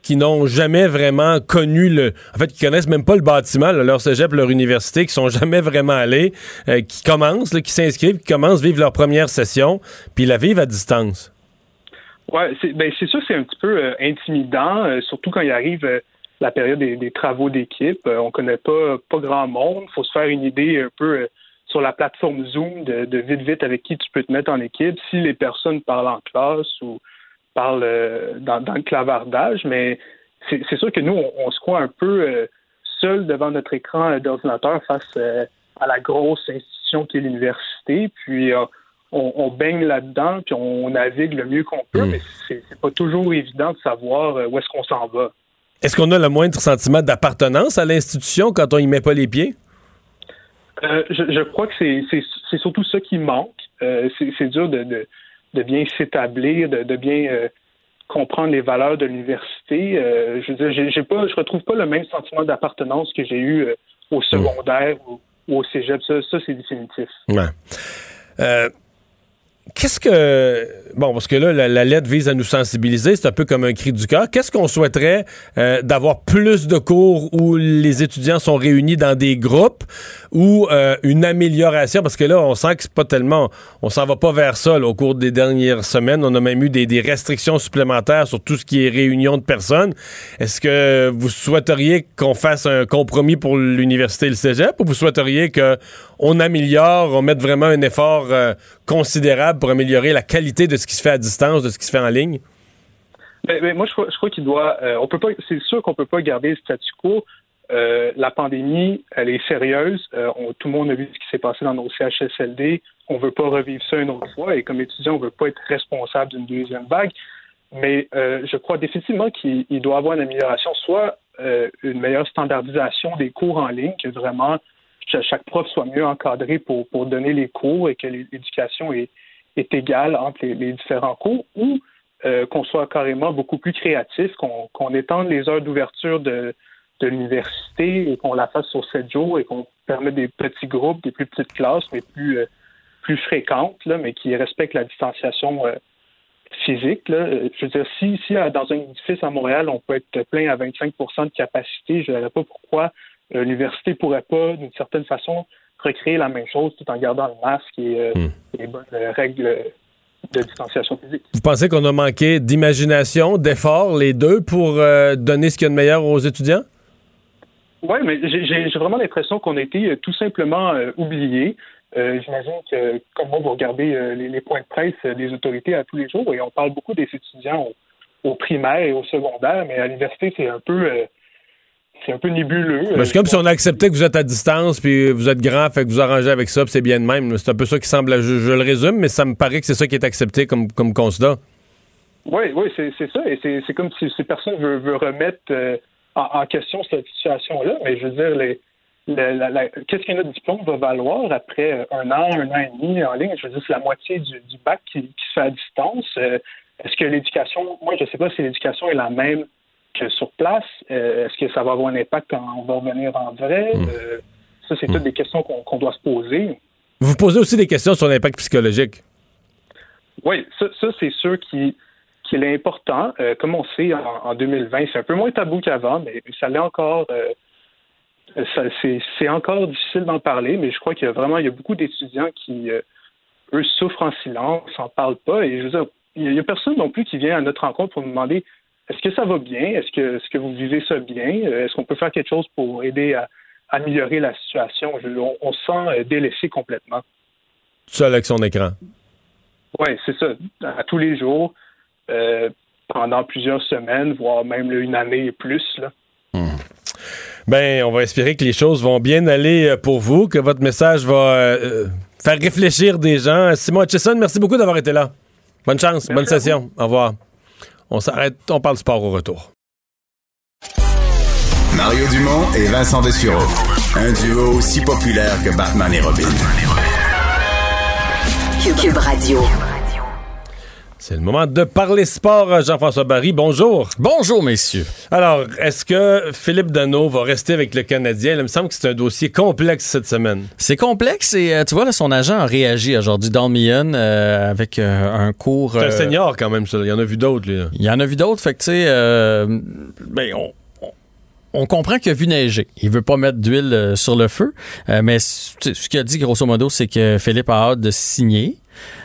[0.03, 2.14] qui n'ont jamais vraiment connu le.
[2.36, 5.62] En fait, qui connaissent même pas le bâtiment, leur cégep, leur université, qui sont jamais
[5.62, 6.32] vraiment allés,
[6.70, 9.82] euh, qui commencent, qui s'inscrivent, qui commencent à vivre leur première session,
[10.14, 11.32] puis la vivent à distance.
[12.62, 15.51] C'est ben, c'est sûr que c'est un petit peu euh, intimidant, euh, surtout quand il
[15.51, 15.99] arrive euh,
[16.40, 18.06] la période des, des travaux d'équipe.
[18.08, 19.86] Euh, on connaît pas pas grand monde.
[19.94, 21.28] faut se faire une idée un peu euh,
[21.68, 24.60] sur la plateforme Zoom de, de vite vite avec qui tu peux te mettre en
[24.60, 24.98] équipe.
[25.10, 27.00] Si les personnes parlent en classe ou
[27.54, 30.00] parlent euh, dans, dans le clavardage, mais
[30.50, 32.48] c'est sûr que nous, on, on se croit un peu
[33.02, 38.10] seul devant notre écran d'ordinateur face à la grosse institution qui est l'université.
[38.10, 38.68] Puis on,
[39.12, 43.72] on baigne là-dedans, puis on navigue le mieux qu'on peut, mais c'est pas toujours évident
[43.72, 45.32] de savoir où est-ce qu'on s'en va.
[45.82, 49.28] Est-ce qu'on a le moindre sentiment d'appartenance à l'institution quand on y met pas les
[49.28, 49.56] pieds?
[50.84, 53.52] Euh, je, je crois que c'est- surtout ça qui manque.
[53.82, 55.08] Euh, c'est dur de, de,
[55.54, 57.50] de bien s'établir, de, de bien euh,
[58.08, 59.94] comprendre les valeurs de l'université.
[60.46, 63.38] Je veux dire, j'ai- j'ai pas, je retrouve pas le même sentiment d'appartenance que j'ai
[63.38, 63.68] eu
[64.12, 66.02] au secondaire ou, ou au cégep.
[66.04, 67.10] Ça, ça c'est définitif.
[67.30, 67.50] Ouais.
[69.74, 70.68] Qu'est-ce que.
[70.95, 73.63] Bon, parce que là, la, la lettre vise à nous sensibiliser, c'est un peu comme
[73.63, 74.30] un cri du cœur.
[74.30, 75.26] Qu'est-ce qu'on souhaiterait
[75.57, 79.84] euh, d'avoir plus de cours où les étudiants sont réunis dans des groupes?
[80.36, 82.02] Ou euh, une amélioration?
[82.02, 83.50] Parce que là, on sent que c'est pas tellement.
[83.82, 86.24] On s'en va pas vers ça là, au cours des dernières semaines.
[86.26, 89.94] On a même eu des, restrictions supplémentaires sur tout ce qui est réunion de personnes.
[90.40, 94.94] Est-ce que vous souhaiteriez qu'on fasse un compromis pour l'université et le cégep ou vous
[94.94, 98.54] souhaiteriez qu'on améliore, on mette vraiment un effort euh,
[98.86, 101.86] considérable pour améliorer la qualité de ce qui se fait à distance, de ce qui
[101.86, 102.40] se fait en ligne?
[103.46, 104.78] Ben, ben, moi, je crois, je crois qu'il doit.
[104.84, 105.30] euh, on peut pas.
[105.48, 107.24] C'est sûr qu'on peut pas garder le statu quo.
[107.72, 110.07] Euh, la pandémie, elle est sérieuse.
[110.13, 112.82] Euh, tout le monde a vu ce qui s'est passé dans nos CHSLD.
[113.07, 114.55] On veut pas revivre ça une autre fois.
[114.55, 117.11] Et comme étudiant, on veut pas être responsable d'une deuxième vague.
[117.72, 121.18] Mais euh, je crois définitivement qu'il il doit y avoir une amélioration, soit
[121.84, 124.57] une meilleure standardisation des cours en ligne, que vraiment
[125.05, 129.09] cha- chaque prof soit mieux encadré pour, donner les cours et que l'éducation est,
[129.57, 131.82] égale entre les, différents cours, ou
[132.24, 136.55] qu'on soit carrément beaucoup plus créatif, qu'on étende les heures d'ouverture de,
[137.02, 141.04] de l'université et qu'on la fasse sur sept jours et qu'on permette des petits groupes,
[141.04, 142.46] des plus petites classes, mais plus, euh,
[143.02, 145.76] plus fréquentes, là, mais qui respectent la distanciation euh,
[146.66, 147.08] physique.
[147.10, 147.28] Là.
[147.30, 150.50] Je veux dire, si, si euh, dans un édifice à Montréal, on peut être plein
[150.50, 152.93] à 25% de capacité, je ne verrais pas pourquoi
[153.34, 155.46] euh, l'université ne pourrait pas, d'une certaine façon,
[155.80, 158.28] recréer la même chose tout en gardant le masque et euh, Hmm.
[158.58, 159.58] les bonnes euh, règles
[160.32, 161.24] de distanciation physique.
[161.34, 165.68] Vous pensez qu'on a manqué d'imagination, d'effort, les deux, pour euh, donner ce qu'il y
[165.68, 166.64] a de meilleur aux étudiants?
[167.88, 171.56] Oui, mais j'ai- vraiment l'impression qu'on a été euh, tout simplement euh, oubliés.
[171.98, 175.76] Euh, J'imagine que, comme moi, vous regardez euh, les, les points de presse des autorités
[175.76, 177.68] à tous les jours et on parle beaucoup des étudiants
[178.24, 180.90] au, au primaire et au secondaire, mais à l'université, c'est un peu
[182.06, 182.84] c'est un peu nébuleux.
[183.06, 185.86] C'est comme si on acceptait que vous êtes à distance, puis vous êtes grand, fait
[185.86, 187.38] que vous arrangez avec ça, puis c'est bien de même.
[187.38, 189.66] C'est un peu ça qui semble, je, je le résume, mais ça me paraît que
[189.66, 191.36] c'est ça qui est accepté comme, comme constat.
[192.26, 193.22] Oui, oui, c'est ça.
[193.28, 195.40] Et c'est comme si, si personne veut, veut remettre
[196.16, 197.78] en, en question cette situation-là.
[197.84, 198.59] Mais je veux dire, les,
[199.88, 203.13] qu'est-ce que notre diplôme va valoir après euh, un an, un an et demi en
[203.13, 203.36] ligne?
[203.38, 206.05] Je veux dire, c'est la moitié du, du bac qui, qui se fait à distance.
[206.18, 206.39] Euh,
[206.84, 209.45] Est-ce que l'éducation, moi, je ne sais pas si l'éducation est la même
[209.93, 210.66] que sur place.
[210.91, 213.72] Euh, Est-ce que ça va avoir un impact quand on va revenir en vrai?
[213.76, 214.18] Euh,
[214.68, 216.59] ça, c'est toutes des questions qu'on qu'on doit se poser.
[216.99, 219.03] Vous vous posez aussi des questions sur l'impact psychologique.
[220.24, 221.76] Oui, ça, ça, c'est sûr qu'il
[222.30, 223.14] qu'il est important.
[223.20, 226.50] Euh, comme on sait, en, en 2020, c'est un peu moins tabou qu'avant, mais ça
[226.50, 227.06] l'est encore.
[227.10, 227.30] euh,
[229.18, 231.52] c'est encore difficile d'en parler, mais je crois qu'il y a vraiment il y a
[231.52, 232.82] beaucoup d'étudiants qui, euh,
[233.54, 235.46] eux, souffrent en silence, s'en parlent pas.
[235.46, 237.94] Et je veux dire, il n'y a personne non plus qui vient à notre rencontre
[237.94, 238.44] pour nous demander
[238.90, 239.62] est-ce que ça va bien?
[239.62, 241.28] Est-ce que, est-ce que vous vivez ça bien?
[241.28, 243.30] Est-ce qu'on peut faire quelque chose pour aider à
[243.70, 244.94] améliorer la situation?
[245.02, 247.02] Je- on, on se sent délaissé complètement.
[247.88, 248.72] Seul avec son écran.
[249.80, 250.28] Oui, c'est ça.
[250.78, 251.54] À tous les jours,
[252.10, 252.49] euh,
[252.88, 255.64] pendant plusieurs semaines, voire même là, une année et plus.
[255.78, 255.91] Là.
[257.47, 260.62] Ben, on va espérer que les choses vont bien aller euh, pour vous, que votre
[260.62, 261.88] message va euh, euh,
[262.24, 263.51] faire réfléchir des gens.
[263.56, 265.12] Simon Hutchison, merci beaucoup d'avoir été là.
[265.66, 266.72] Bonne chance, bonne session.
[266.78, 267.14] Au revoir.
[267.91, 269.51] On s'arrête, on parle sport au retour.
[271.78, 273.45] Mario Dumont et Vincent Dessureau.
[273.95, 276.24] Un duo aussi populaire que Batman et Robin.
[278.82, 279.39] Cube Radio.
[281.08, 282.64] C'est le moment de parler sport.
[282.64, 283.91] Jean-François Barry, bonjour.
[283.99, 284.88] Bonjour, messieurs.
[285.12, 288.34] Alors, est-ce que Philippe Dano va rester avec le Canadien?
[288.38, 290.47] Il me semble que c'est un dossier complexe cette semaine.
[290.58, 294.49] C'est complexe et euh, tu vois, là, son agent a réagi aujourd'hui, Don Millon, euh,
[294.49, 295.74] avec euh, un cours.
[295.74, 296.80] C'est un euh, senior quand même, ça.
[296.80, 297.47] Il y en a vu d'autres.
[297.47, 299.45] Il y en a vu d'autres, fait que tu sais, euh,
[300.08, 300.53] ben, on,
[301.62, 302.68] on- comprend qu'il a vu neiger.
[302.82, 304.53] Il veut pas mettre d'huile euh, sur le feu,
[304.89, 308.58] euh, mais ce qu'il a dit grosso modo, c'est que Philippe a hâte de signer.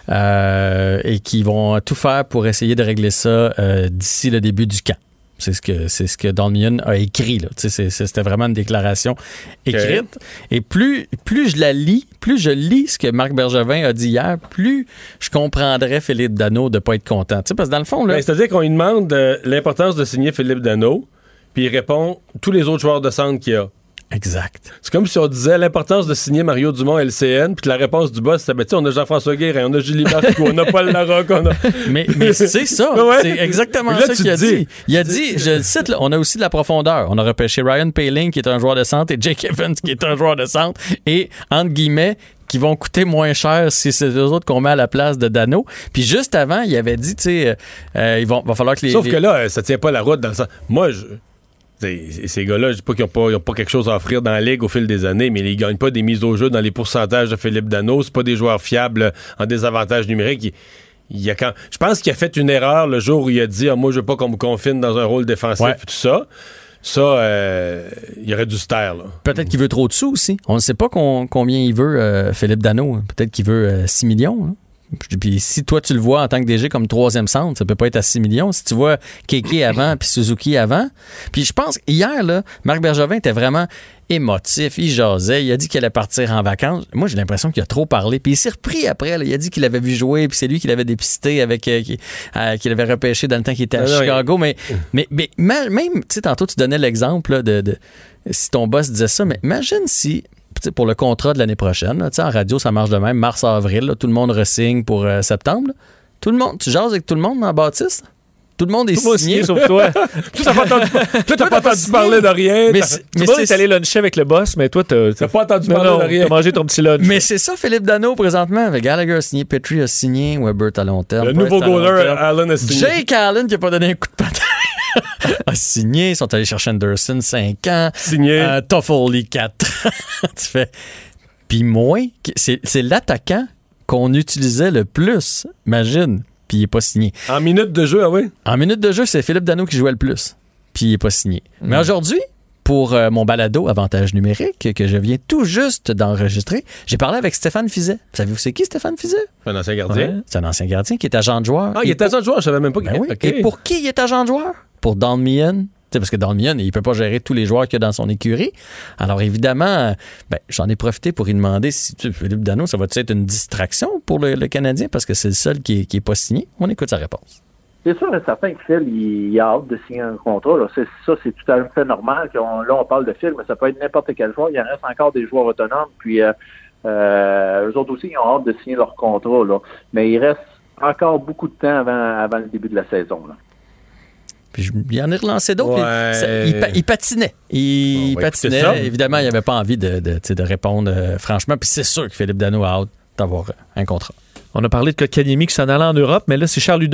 [0.09, 3.29] euh, et qu'ils vont tout faire pour essayer de régler ça
[3.59, 4.97] euh, d'ici le début du camp.
[5.39, 9.15] C'est ce que c'est ce que Don Millon a écrit C'était vraiment une déclaration
[9.65, 10.19] écrite.
[10.51, 14.09] Et plus plus je la lis, plus je lis ce que Marc Bergevin a dit
[14.09, 14.87] hier, plus
[15.19, 17.41] je comprendrais Philippe Dano de pas être content.
[17.57, 19.11] Parce que dans le fond là, Ben, C'est-à-dire qu'on lui demande
[19.45, 21.07] l'importance de signer Philippe Dano,
[21.55, 23.69] puis il répond tous les autres joueurs de centre qu'il y a.
[24.13, 24.73] Exact.
[24.83, 28.11] C'est comme si on disait l'importance de signer Mario Dumont LCN, puis que la réponse
[28.11, 30.59] du boss, c'était ben, tu sais, on a Jean-François Guérin, on a Julie Marcoux, on
[30.59, 31.53] a Paul Larocque, on a.
[31.89, 32.93] Mais, mais c'est ça.
[33.05, 33.19] Ouais.
[33.23, 34.69] C'est exactement Là, ça qu'il a dis- dit.
[34.89, 37.07] Il a dit, je le cite, là, on a aussi de la profondeur.
[37.09, 39.93] On a repêché Ryan Paling, qui est un joueur de centre, et Jake Evans, qui
[39.93, 44.09] est un joueur de centre, et, entre guillemets, qui vont coûter moins cher si c'est
[44.09, 45.67] eux autres qu'on met à la place de Dano.
[45.93, 47.55] Puis juste avant, il avait dit, tu sais, euh,
[47.95, 48.91] euh, il va, va falloir que les...
[48.91, 50.49] Sauf les- que là, euh, ça tient pas la route dans le sens.
[50.69, 51.05] Moi, je.
[51.81, 54.31] T'sais, Ces gars-là, je dis pas qu'ils ont pas, pas quelque chose à offrir dans
[54.31, 56.61] la ligue au fil des années, mais ils gagnent pas des mises au jeu dans
[56.61, 58.03] les pourcentages de Philippe Dano.
[58.03, 60.45] C'est pas des joueurs fiables euh, en désavantage numérique.
[60.45, 60.53] Il-
[61.13, 61.51] il y a quand...
[61.73, 63.91] Je pense qu'il a fait une erreur le jour où il a dit ah, Moi,
[63.91, 65.73] je veux pas qu'on me confine dans un rôle défensif Ouais.
[65.73, 66.27] et tout ça.
[66.83, 67.91] Ça, euh,
[68.25, 68.95] il aurait dû se taire.
[68.95, 69.05] Là.
[69.25, 70.37] Peut-être qu'il veut trop de sous aussi.
[70.47, 73.03] On ne sait pas con- combien il veut, euh, Philippe Dano.
[73.15, 74.39] Peut-être qu'il veut euh, 6 millions.
[74.51, 74.55] hein.
[75.21, 77.75] Puis si toi, tu le vois en tant que DG comme troisième centre, ça peut
[77.77, 78.51] pas être à 6 millions.
[78.53, 80.89] Si tu vois Keke avant puis Suzuki avant.
[81.33, 83.67] Puis je pense, hier, là, Marc Bergevin était vraiment
[84.09, 84.79] émotif.
[84.79, 85.45] Il jasait.
[85.45, 86.85] Il a dit qu'il allait partir en vacances.
[86.93, 88.19] Moi, j'ai l'impression qu'il a trop parlé.
[88.19, 89.17] Puis il s'est repris après.
[89.17, 89.25] là.
[89.25, 90.27] Il a dit qu'il avait vu jouer.
[90.27, 91.69] Puis c'est lui qui l'avait dépisté avec...
[91.69, 91.99] euh, qui-
[92.37, 94.37] euh, qu'il avait repêché dans le temps qu'il était à Chicago.
[94.39, 94.57] Mais,
[94.93, 97.77] mais, mais ma- même, tu sais, tantôt, tu donnais l'exemple de, de-
[98.33, 100.25] si ton boss disait ça, mais imagine si,
[100.75, 103.95] pour le contrat de l'année prochaine, là, tu en radio, ça marche de même, mars-avril,
[103.99, 105.69] tout le monde resigne pour euh, septembre.
[105.69, 105.75] là.
[106.21, 108.03] Tout le monde, tu jases avec tout le monde la bâtisse?
[108.59, 109.43] Tout le monde est Tout signé.
[109.43, 109.89] sauf toi.
[109.93, 110.03] Toi,
[110.45, 110.91] t'as pas entendu,
[111.27, 112.71] toi, t'as pas entendu parler de rien.
[112.75, 115.29] Mais Tout le monde c'est- est allé luncher avec le boss, mais toi, t'as T'as
[115.29, 116.23] pas entendu Non, parler non, de rien.
[116.25, 117.01] t'as mangé ton petit lunch.
[117.05, 120.85] Mais c'est ça, Philippe Dano, présentement, avec Gallagher a signé, Petrie a signé, Weber à
[120.85, 121.29] long terme.
[121.29, 122.07] Le nouveau goaler.
[122.19, 122.81] Allen a signé.
[122.81, 124.43] Jake Allen, qui a pas donné un coup de patin,
[125.47, 126.11] a signé.
[126.11, 127.91] Ils sont allés chercher Anderson 5 ans.
[127.95, 128.41] Signé.
[128.41, 129.67] Euh, Toffoli 4
[130.37, 130.71] Tu fais.
[131.49, 131.99] Puis moi,
[132.37, 133.47] c'est c'est l'attaquant
[133.87, 135.47] qu'on utilisait le plus.
[135.67, 136.23] Imagine.
[136.47, 137.13] puis il n'est pas signé.
[137.29, 138.31] En minute de jeu, ah oui?
[138.45, 140.37] En minute de jeu, c'est Philippe Dano qui jouait le plus,
[140.73, 141.43] puis il n'est pas signé.
[141.61, 142.21] Mais aujourd'hui,
[142.63, 147.35] pour euh, mon balado Avantage numérique que je viens tout juste d'enregistrer, j'ai parlé avec
[147.35, 147.99] Stéphane Fizet.
[148.13, 149.17] Savez-vous c'est qui Stéphane Fizet?
[149.45, 150.07] Un ancien gardien.
[150.09, 151.73] Ouais, c'est un ancien gardien qui est agent de joueur.
[151.75, 153.09] Ah, il est agent de joueur, je savais même pas qu'il ben oui.
[153.11, 153.25] OK.
[153.25, 154.55] Et pour qui il est agent de joueur?
[154.81, 155.67] Pour Don Meehan.
[155.93, 157.93] Parce que Don Meehan, il peut pas gérer tous les joueurs qu'il y a dans
[157.93, 158.53] son écurie.
[158.99, 159.95] Alors évidemment,
[160.31, 164.01] ben, j'en ai profité pour lui demander si Philippe Dano, ça va être une distraction
[164.07, 164.89] pour le, Canadien?
[164.89, 166.47] Parce que c'est le seul qui est, qui est pas signé.
[166.61, 167.43] On écoute sa réponse.
[167.83, 170.69] C'est sûr et certain que Phil, il, a hâte de signer un contrat.
[170.75, 172.31] Ça, c'est tout à fait normal.
[172.35, 174.51] là, on parle de Phil, mais ça peut être n'importe quel joueur.
[174.51, 175.89] Il en reste encore des joueurs autonomes.
[175.99, 176.33] Puis, euh,
[176.85, 179.63] euh, eux autres aussi, ils ont hâte de signer leur contrat.
[179.95, 180.41] Mais il reste
[180.81, 183.23] encore beaucoup de temps avant, avant le début de la saison.
[184.53, 185.75] Puis je- il en a relancé d'autres.
[185.75, 186.13] puis Ouais.
[186.15, 187.35] ça- il, pa- il patinait.
[187.51, 188.87] Il écouter patinait.
[188.87, 191.57] Évidemment, il n'avait pas envie de, de, répondre euh, franchement.
[191.57, 194.15] Puis c'est sûr que Philippe Dano a hâte d'avoir euh, un contrat.
[194.55, 196.89] On a parlé de Kotkaniemi qui s'en allait en Europe, mais là, c'est Charles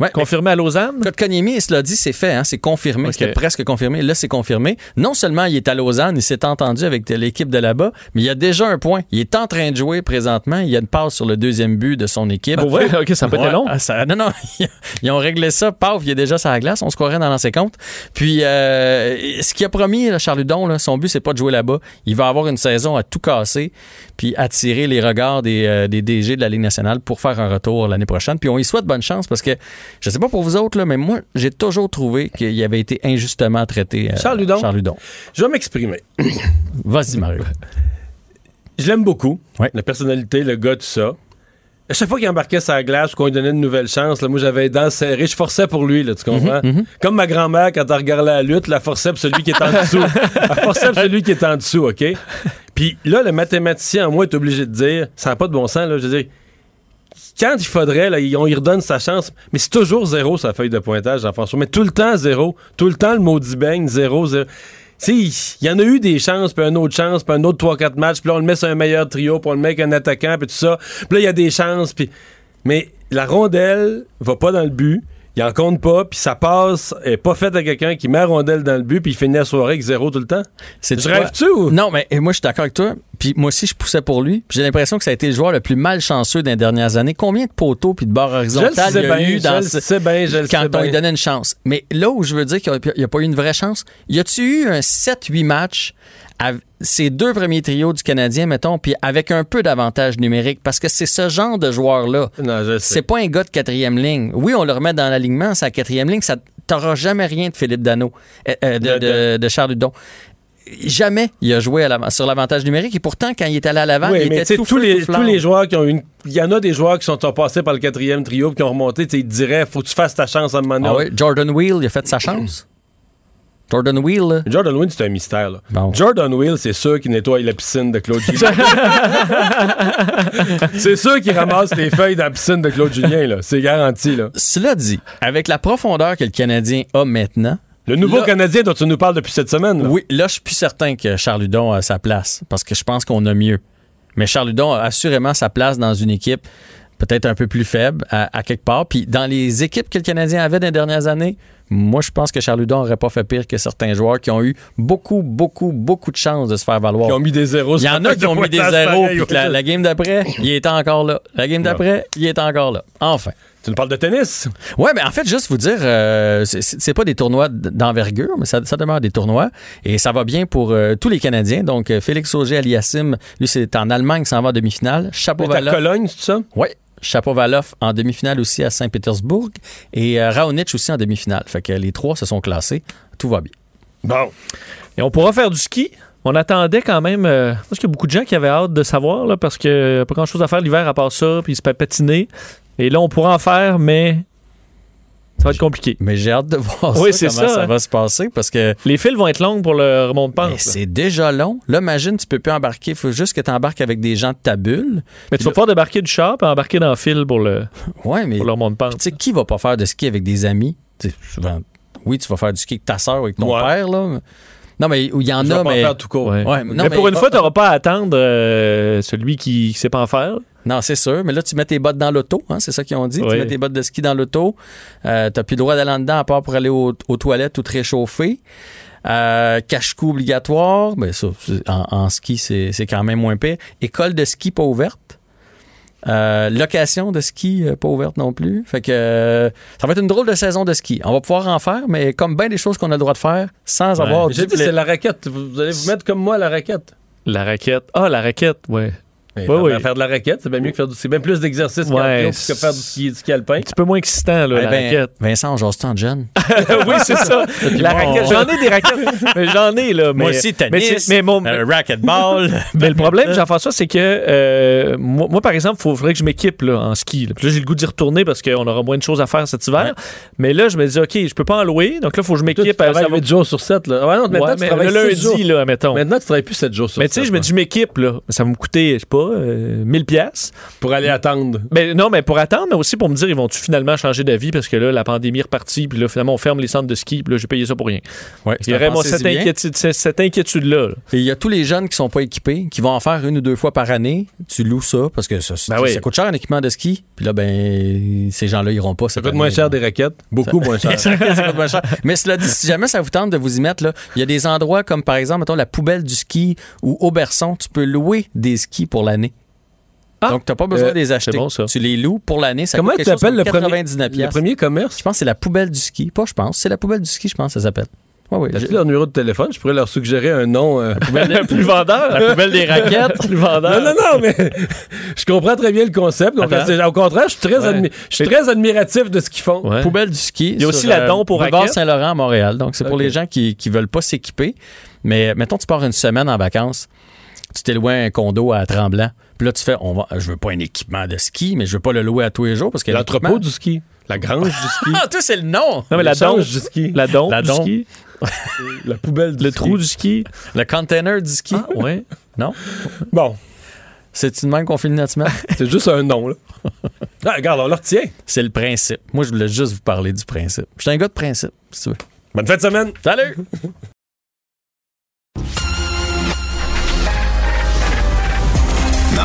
[0.00, 1.00] Ludon, confirmé à Lausanne?
[1.02, 3.14] Kotkaniemi, cela dit, c'est fait, hein, c'est confirmé, Ok.
[3.14, 4.02] c'était presque confirmé.
[4.02, 4.76] Là, c'est confirmé.
[4.96, 8.24] Non seulement il est à Lausanne, il s'est entendu avec l'équipe de là-bas, mais il
[8.24, 9.00] y a déjà un point.
[9.10, 10.58] Il est en train de jouer présentement.
[10.58, 12.58] Il y a une passe sur le deuxième but de son équipe.
[12.60, 12.86] Pour vrai?
[13.00, 13.64] Ok, ça a pas été Ouais, long.
[13.68, 14.28] ah, ça- non, non,
[15.02, 15.72] ils ont réglé ça.
[15.72, 16.82] Paf, il est déjà sur la glace.
[16.82, 17.74] On se croirait dans l'ancien compte.
[18.14, 21.38] Puis, euh, ce qu'il a promis, là, Charles Hudon, là, son but, c'est pas de
[21.38, 21.78] jouer là-bas.
[22.06, 23.72] Il va avoir une saison à tout casser,
[24.16, 27.48] puis attirer les regards des, euh, des DG de la Ligue nationale pour faire un
[27.48, 28.38] retour l'année prochaine.
[28.38, 29.56] Puis, on y souhaite bonne chance parce que,
[30.00, 33.00] je sais pas pour vous autres, là, mais moi, j'ai toujours trouvé qu'il avait été
[33.04, 34.10] injustement traité.
[34.12, 34.58] euh, Charles Hudon.
[34.60, 34.96] Charles Hudon.
[35.34, 36.00] Je vais m'exprimer.
[36.84, 37.42] Vas-y, Mario.
[38.78, 39.40] Je l'aime beaucoup.
[39.74, 41.12] La personnalité, le gars, tout ça.
[41.88, 44.26] À chaque fois qu'il embarquait sa glace ou qu'on lui donnait une nouvelle chance, là,
[44.26, 46.60] moi j'avais les dents serrées, je forçais pour lui, là, tu comprends?
[47.00, 49.70] Comme ma grand-mère, quand elle regardait la lutte, la forçait pour celui qui est en
[49.70, 50.02] dessous.
[50.02, 52.04] elle forçait pour celui qui est en dessous, OK?
[52.74, 55.68] Puis là, le mathématicien en moi est obligé de dire, ça n'a pas de bon
[55.68, 56.28] sens, là, je veux dire,
[57.38, 60.70] quand il faudrait, là, on lui redonne sa chance, mais c'est toujours zéro sa feuille
[60.70, 61.58] de pointage, Jean-François.
[61.58, 62.56] Mais tout le temps zéro.
[62.76, 64.46] Tout le temps le maudit beigne, zéro, zéro.
[65.08, 67.98] Il y en a eu des chances, puis une autre chance, puis un autre 3-4
[67.98, 69.80] matchs, puis là, on le met sur un meilleur trio, puis on le met avec
[69.80, 70.78] un attaquant, puis tout ça.
[70.78, 72.10] Puis là, il y a des chances, puis...
[72.64, 75.04] Mais la rondelle va pas dans le but,
[75.36, 78.18] il en compte pas, puis ça passe, elle est pas faite à quelqu'un qui met
[78.18, 80.42] la rondelle dans le but, puis il finit la soirée avec zéro tout le temps.
[80.80, 81.70] C'est Je rêve-tu ou?
[81.70, 82.94] Non, mais moi, je suis d'accord avec toi.
[83.18, 84.44] Puis moi aussi, je poussais pour lui.
[84.50, 87.14] J'ai l'impression que ça a été le joueur le plus malchanceux des dernières années.
[87.14, 90.00] Combien de poteaux puis de barres horizontales il y a bien, eu dans ce- sais
[90.00, 91.56] bien, quand on lui donnait une chance?
[91.64, 94.18] Mais là où je veux dire qu'il n'y a, pas eu une vraie chance, y
[94.20, 95.94] a-tu eu un 7-8 matchs
[96.38, 100.60] avec ces deux premiers trios du Canadien, mettons, puis avec un peu d'avantage numérique?
[100.62, 102.30] Parce que c'est ce genre de joueur-là.
[102.78, 104.30] C'est pas un gars de quatrième ligne.
[104.34, 106.20] Oui, on le remet dans l'alignement, c'est la quatrième ligne.
[106.20, 106.36] Ça
[106.66, 108.12] t'auras jamais rien de Philippe Dano,
[108.48, 109.92] euh, euh, de, de- de Charles Hudon.
[110.84, 113.86] Jamais il a joué à sur l'avantage numérique et pourtant, quand il est allé à
[113.86, 116.02] l'avant, Oui, il mais était tout tous les, tout tous les joueurs qui ont une.
[116.24, 118.70] Il y en a des joueurs qui sont passés par le quatrième trio qui ont
[118.70, 119.02] remonté.
[119.02, 120.88] Ils te diraient faut que tu fasses ta chance à un moment donné.
[120.88, 122.66] Ah oui, Jordan Wheel, il a fait sa chance.
[123.70, 124.42] Jordan Wheel, là.
[124.46, 125.50] Jordan Wheel, c'est un mystère.
[125.50, 125.60] là.
[125.92, 128.52] Jordan Wheel, c'est sûr qu'il nettoie la piscine de Claude Julien.
[130.74, 133.38] c'est sûr qu'il ramasse les feuilles dans la piscine de Claude Julien.
[133.40, 134.14] C'est garanti.
[134.14, 134.30] Là.
[134.36, 137.58] Cela dit, avec la profondeur que le Canadien a maintenant.
[137.86, 139.82] Le nouveau là- Canadien dont tu nous parles depuis cette semaine.
[139.82, 139.88] là.
[139.88, 142.82] Oui, là, je suis plus certain que Charles Hudon a sa place parce que je
[142.84, 143.60] pense qu'on a mieux.
[144.16, 146.46] Mais Charles Hudon a assurément sa place dans une équipe
[146.98, 148.86] peut-être un peu plus faible à, à quelque part.
[148.86, 151.36] Puis dans les équipes que le Canadien avait dans les dernières années,
[151.70, 154.42] moi, je pense que Charles Hudon n'aurait pas fait pire que certains joueurs qui ont
[154.42, 157.06] eu beaucoup, beaucoup, beaucoup de chances de se faire valoir.
[157.08, 159.34] Qui ont mis des zéros Il y en a qui ont mis des zéros, puis
[159.34, 161.20] la, la game d'après, il était encore là.
[161.34, 162.84] La game d'après, il est encore là.
[163.00, 163.32] Enfin.
[163.64, 164.46] Tu nous parles de tennis?
[164.78, 168.60] Ouais, mais en fait, juste vous dire, euh, c'est- pas des tournois d'envergure, mais ça,
[168.64, 169.50] ça demeure des tournois.
[169.84, 171.64] Et ça va bien pour euh, tous les Canadiens.
[171.64, 175.08] Donc, euh, Félix Auger-Aliassime, lui, c'est en Allemagne, s'en va en demi-finale.
[175.12, 176.38] Chapeau Cologne, c'est ça?
[176.54, 176.68] Oui.
[177.00, 179.50] Chapovalov en demi-finale aussi à Saint-Pétersbourg.
[179.92, 181.44] Et euh, Raonic aussi en demi-finale.
[181.46, 182.82] Fait que les trois se sont classés.
[183.18, 183.52] Tout va bien.
[184.04, 184.30] Bon.
[184.96, 185.90] Et on pourra faire du ski.
[186.24, 187.24] On attendait quand même.
[187.24, 189.58] euh, parce qu'il y a beaucoup de gens qui avaient hâte de savoir, là, parce
[189.58, 192.28] que pas grand chose à faire l'hiver à part ça, puis se patiner.
[192.78, 194.18] Et là, on pourra en faire, mais
[195.38, 195.96] ça va être compliqué.
[196.00, 197.66] Mais j'ai hâte de voir Oui, ça, comment ça, ça, hein.
[197.66, 198.74] va se passer parce que.
[198.84, 200.50] Les fils vont être longues pour le remonte pente.
[200.50, 201.60] Mais c'est déjà long.
[201.68, 202.92] Là, imagine, tu peux plus embarquer.
[202.92, 205.02] Il faut juste que tu embarques avec des gens de ta bulle.
[205.30, 207.64] Mais tu vas pouvoir débarquer du char et embarquer dans le fil pour le,
[208.04, 208.98] ouais, mais pour le remonte pente.
[208.98, 210.76] Tu sais, qui va pas faire de ski avec des amis?
[211.34, 211.60] Souvent,
[212.06, 213.60] oui, tu vas faire du ski avec ta soeur ou avec ton Ouais.
[213.62, 214.20] père, là.
[214.78, 215.80] Non, mais il y en Je a, en mais.
[215.82, 216.26] faire tout court.
[216.28, 219.72] Ouais, mais, non, pour une fois, tu n'auras pas à attendre euh, celui qui ne
[219.74, 220.36] sait pas en faire.
[220.66, 221.22] Non, c'est sûr.
[221.24, 223.22] Mais là, tu mets tes bottes dans l'auto, hein, c'est ça qu'ils ont dit.
[223.22, 223.28] Oui.
[223.30, 224.56] Tu mets tes bottes de ski dans l'auto.
[225.04, 227.16] Euh, tu n'as plus le droit d'aller en dedans à part pour aller aux, aux
[227.16, 228.40] toilettes ou te réchauffer.
[229.06, 230.96] Euh, cache-cou obligatoire.
[230.96, 231.28] Ben, ça,
[231.68, 233.56] en, en ski, c'est c'est quand même moins pire.
[233.80, 234.98] École de ski pas ouverte.
[236.08, 238.62] Euh, location de ski, euh, pas ouverte non plus.
[238.66, 239.50] Fait que euh,
[239.80, 241.00] ça va être une drôle de saison de ski.
[241.04, 243.18] On va pouvoir en faire, mais comme bien des choses qu'on a le droit de
[243.18, 245.26] faire sans avoir J'ai du dit, c'est la raquette.
[245.26, 246.94] Vous allez vous mettre comme moi à la raquette.
[247.24, 247.84] La raquette.
[247.92, 248.92] Ah, la raquette, ouais.
[249.36, 251.40] Mais Ouais, faire, de la raquette, c'est bien mieux que faire du, c'est bien plus
[251.40, 253.54] d'exercice Ouais, que faire du ski, du ski alpin.
[253.56, 255.10] Un petit peu moins excitant, là, Eh la ben, raquette.
[255.20, 256.26] Vincent, on jase en jeune?
[256.86, 257.44] oui, c'est ça.
[257.78, 258.26] La raquette.
[258.30, 259.34] J'en ai des raquettes.
[259.36, 260.12] mais J'en ai, là.
[260.12, 262.50] Moi mais- aussi, mais, tennis, mais mon, euh, racquetball.
[262.74, 266.24] Mais le problème, Jean-François, c'est que euh, moi, moi, par exemple, il faudrait que je
[266.24, 267.26] m'équipe là, en ski.
[267.26, 267.34] là.
[267.34, 269.46] Puis là, j'ai le goût d'y retourner parce qu'on aura moins de choses à faire
[269.48, 269.94] cet hiver.
[270.38, 271.98] Mais là, je me dis, OK, je peux pas en louer.
[272.02, 272.66] Donc là, il faut que je m'équipe.
[272.68, 273.86] euh, travailles ça va- 8 jours sur 7.
[273.86, 274.06] Là.
[274.06, 275.94] Ouais, non, maintenant, Ouais, tu mais le lundi, là, mettons.
[275.94, 277.54] Maintenant, tu travailles plus 7 jours sur Mais tu sais, 7, je me dis, je
[277.54, 278.14] m'équipe, là.
[278.28, 281.60] Ça va me coûter, je sais pas, euh, 1000 pièces Pour aller attendre.
[281.70, 284.50] Ben, non, mais pour attendre, mais aussi pour me dire, ils vont-tu finalement changer d'avis
[284.50, 286.94] parce que là, la pandémie est repartie, puis là, finalement, on ferme les centres de
[286.94, 288.00] ski, puis là, j'ai payé ça pour rien.
[288.44, 290.88] Ouais, Il y aurait cette, inquiétude, cette- cette inquiétude-là.
[290.88, 290.94] là.
[291.12, 293.26] Et il y a tous les jeunes qui sont pas équipés, qui vont en faire
[293.26, 294.26] une ou deux fois par année.
[294.48, 295.92] Tu loues ça parce que ça, Ben oui.
[295.92, 297.04] ça coûte cher un équipement de ski.
[297.16, 299.08] Puis là, ben, ces gens-là iront pas.
[299.08, 300.14] Ça coûte moins cher des raquettes.
[300.30, 300.98] Beaucoup moins cher.
[301.00, 301.82] Ça coûte moins cher.
[302.04, 304.22] Mais cela dit, si jamais ça vous tente de vous y mettre, là, il y
[304.22, 307.84] a des endroits comme par exemple, mettons, la poubelle du ski ou Auberson, tu peux
[307.84, 309.32] louer des skis pour l'année.
[310.22, 311.32] Donc, tu n'as pas besoin euh, de les acheter.
[311.32, 311.66] c'est bon, ça.
[311.66, 312.66] Tu les loues pour l'année.
[312.66, 314.98] Ça Comment tu appelles le premier, 99 le premier commerce?
[314.98, 316.10] Je pense que c'est la poubelle du ski.
[316.10, 316.56] Pas, je pense.
[316.58, 317.86] C'est la poubelle du ski, je pense, ça s'appelle.
[318.32, 318.48] Ouais, oui.
[318.50, 319.52] T'as-tu leur numéro de téléphone?
[319.52, 320.80] Je pourrais leur suggérer un nom.
[320.80, 320.94] euh,
[321.48, 322.10] plus vendeur.
[322.10, 323.18] La poubelle des raquettes.
[323.26, 323.70] plus vendeur.
[323.80, 324.34] Non, non, non, mais
[325.16, 326.34] je comprends très bien le concept.
[326.36, 327.72] Donc, au contraire, je suis très, Ouais.
[327.72, 329.68] admi- je suis très admiratif de ce qu'ils font.
[329.68, 329.82] Ouais.
[329.82, 330.54] Poubelle du ski.
[330.54, 331.74] Il y a aussi la euh, don pour raquettes.
[331.74, 332.56] Saint-Laurent à Montréal.
[332.58, 334.54] Donc, c'est pour les gens qui ne veulent pas s'équiper.
[335.04, 336.88] Mais mettons, tu pars une semaine en vacances,
[337.56, 339.10] tu t'es loué un condo à Tremblant.
[339.38, 341.72] Puis là, tu fais, on va, je veux pas un équipement de ski, mais je
[341.74, 343.82] veux pas le louer à tous les jours parce que L'entrepôt du ski.
[344.08, 344.90] La grange du ski.
[344.94, 345.84] Ah, toi, c'est le nom.
[345.90, 346.92] Non, mais la dompe du ski.
[346.92, 347.86] La La du ski.
[348.86, 349.56] La poubelle du Le ski.
[349.58, 350.24] trou du ski.
[350.54, 351.54] Le container du ski.
[351.58, 352.04] Ah, ouais.
[352.38, 352.52] Non?
[353.12, 353.34] Bon,
[354.12, 355.32] C'est une même qu'on finit notre semaine?
[355.56, 356.34] c'est juste un nom, là.
[357.24, 358.02] Ah, regarde, on le retient.
[358.26, 359.00] c'est le principe.
[359.12, 360.66] Moi, je voulais juste vous parler du principe.
[360.76, 361.96] Je suis un gars de principe, si tu veux.
[362.34, 362.92] Bonne fin de semaine.
[363.02, 363.36] Salut!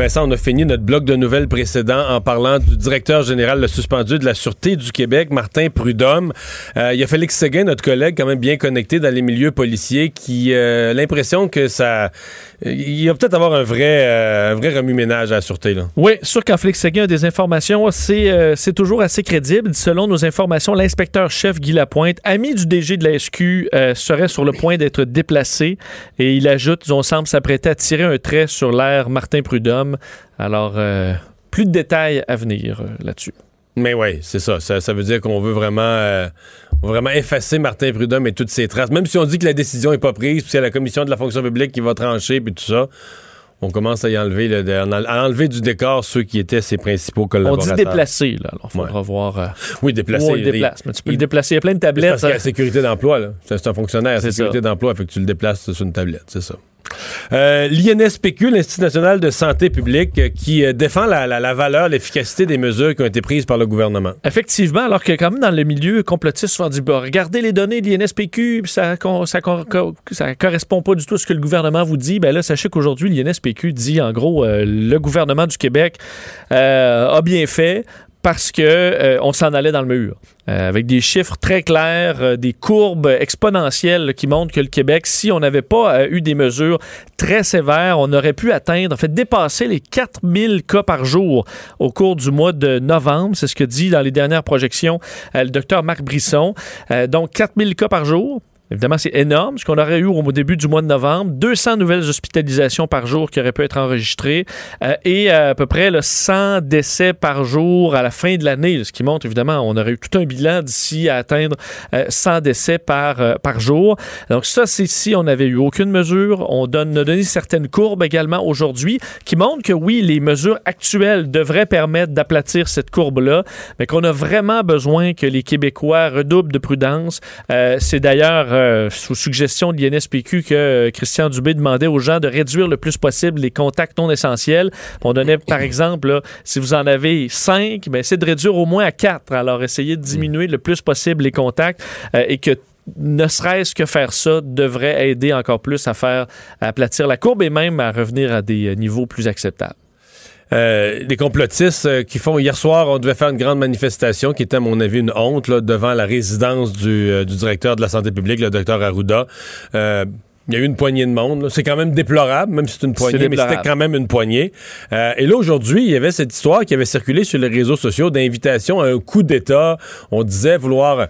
[0.00, 4.18] Vincent, on a fini notre bloc de nouvelles précédent en parlant du directeur général suspendu
[4.18, 6.32] de la Sûreté du Québec, Martin Prudhomme.
[6.78, 9.50] Euh, il y a Félix Séguin, notre collègue, quand même bien connecté dans les milieux
[9.50, 12.12] policiers, qui euh, l'impression que ça...
[12.62, 15.76] Il va peut-être avoir un vrai, euh, un vrai remue-ménage à la Sûreté.
[15.96, 19.74] Oui, sûr qu'en Félix Séguin a des informations, c'est euh, c'est toujours assez crédible.
[19.74, 24.44] Selon nos informations, l'inspecteur-chef Guy Lapointe, ami du DG de la SQ, euh, serait sur
[24.44, 25.78] le point d'être déplacé.
[26.18, 29.89] Et il ajoute, on semble s'apprêter à tirer un trait sur l'air Martin Prudhomme.
[30.38, 31.14] Alors, euh,
[31.50, 33.34] plus de détails à venir euh, là-dessus.
[33.76, 34.58] Mais oui, c'est ça.
[34.60, 34.80] ça.
[34.80, 36.28] ça veut dire qu'on veut vraiment, euh,
[36.82, 38.90] vraiment effacer Martin Prudhomme et toutes ses traces.
[38.90, 41.10] Même si on dit que la décision n'est pas prise, puis c'est la commission de
[41.10, 42.88] la fonction publique qui va trancher, puis tout ça,
[43.62, 46.78] on commence à y enlever, le- de- à enlever du décor ceux qui étaient ses
[46.78, 47.76] principaux On collaborateurs.
[47.76, 48.50] dit déplacer, là.
[48.52, 49.06] Alors, il faudra Ouais.
[49.06, 49.46] voir euh,
[49.82, 50.26] Oui, où déplacer.
[50.30, 50.84] on le il- déplace.
[50.86, 51.54] Mais tu peux il- le déplacer.
[51.54, 52.10] Il y a plein de C'est tablettes.
[52.10, 53.28] parce qu'il y a la sécurité d'emploi, là.
[53.44, 56.40] C'est un fonctionnaire C'est sécurité d'emploi, fait que tu le déplaces sur une tablette, c'est
[56.40, 56.56] ça.
[57.32, 62.58] Euh, L'INSPQ, l'Institut national de santé publique, euh, qui euh, défend la, valeur, l'efficacité des
[62.58, 64.12] mesures qui ont été prises par le gouvernement.
[64.24, 67.80] Effectivement, alors que quand même dans le milieu complotiste, souvent dit, bah, regardez les données
[67.80, 72.20] de l'INSPQ, ça, ça, correspond pas du tout à ce que le gouvernement vous dit.
[72.20, 75.98] Ben là, sachez qu'aujourd'hui, l'INSPQ dit, en gros, euh, le gouvernement du Québec
[76.50, 77.84] a bien fait
[78.22, 80.16] parce que euh, on s'en allait dans le mur.
[80.48, 85.06] Euh, avec des chiffres très clairs, euh, des courbes exponentielles qui montrent que le Québec,
[85.06, 86.78] si on n'avait pas eu des mesures
[87.16, 91.44] très sévères, on aurait pu atteindre, en fait, dépasser les 4000 cas par jour
[91.78, 93.36] au cours du mois de novembre.
[93.36, 95.00] C'est ce que dit dans les dernières projections
[95.34, 96.54] le docteur Marc Brisson.
[97.08, 98.40] Donc, 4000 cas par jour.
[98.70, 101.32] Évidemment, c'est énorme, ce qu'on aurait eu au début du mois de novembre.
[101.32, 104.44] 200 nouvelles hospitalisations par jour qui auraient pu être enregistrées
[104.84, 108.44] euh, et euh, à peu près là, 100 décès par jour à la fin de
[108.44, 111.56] l'année, ce qui montre évidemment, on aurait eu tout un bilan d'ici à atteindre
[111.94, 113.96] euh, 100 décès par, euh, par jour.
[114.28, 116.46] Donc ça, c'est si on n'avait eu aucune mesure.
[116.50, 121.30] On donne, a donné certaines courbes également aujourd'hui qui montrent que oui, les mesures actuelles
[121.30, 123.44] devraient permettre d'aplatir cette courbe-là,
[123.78, 127.20] mais qu'on a vraiment besoin que les Québécois redoublent de prudence.
[127.50, 132.20] Euh, c'est d'ailleurs euh, sous suggestion de l'INSPQ que euh, Christian Dubé demandait aux gens
[132.20, 134.70] de réduire le plus possible les contacts non essentiels.
[135.02, 138.84] On donnait, par exemple, si vous en avez cinq, ben, c'est de réduire au moins
[138.84, 139.32] à quatre.
[139.32, 141.82] Alors, essayez de diminuer le plus possible les contacts
[142.14, 142.52] euh, et que
[142.96, 146.26] ne serait-ce que faire ça devrait aider encore plus à faire
[146.60, 149.79] à aplatir la courbe et même à revenir à des euh, niveaux plus acceptables.
[150.52, 152.38] Euh, des complotistes euh, qui font.
[152.38, 155.48] Hier soir, on devait faire une grande manifestation qui était, à mon avis, une honte
[155.48, 159.26] là, devant la résidence du, euh, du directeur de la santé publique, le docteur Arruda.
[159.74, 160.04] Euh,
[160.48, 161.48] il y a eu une poignée de monde.
[161.48, 164.52] C'est quand même déplorable, même si c'est une poignée, mais c'était quand même une poignée.
[164.92, 167.76] Euh, et là, aujourd'hui, il y avait cette histoire qui avait circulé sur les réseaux
[167.76, 169.78] sociaux d'invitation à un coup d'État.
[170.10, 171.06] On disait vouloir...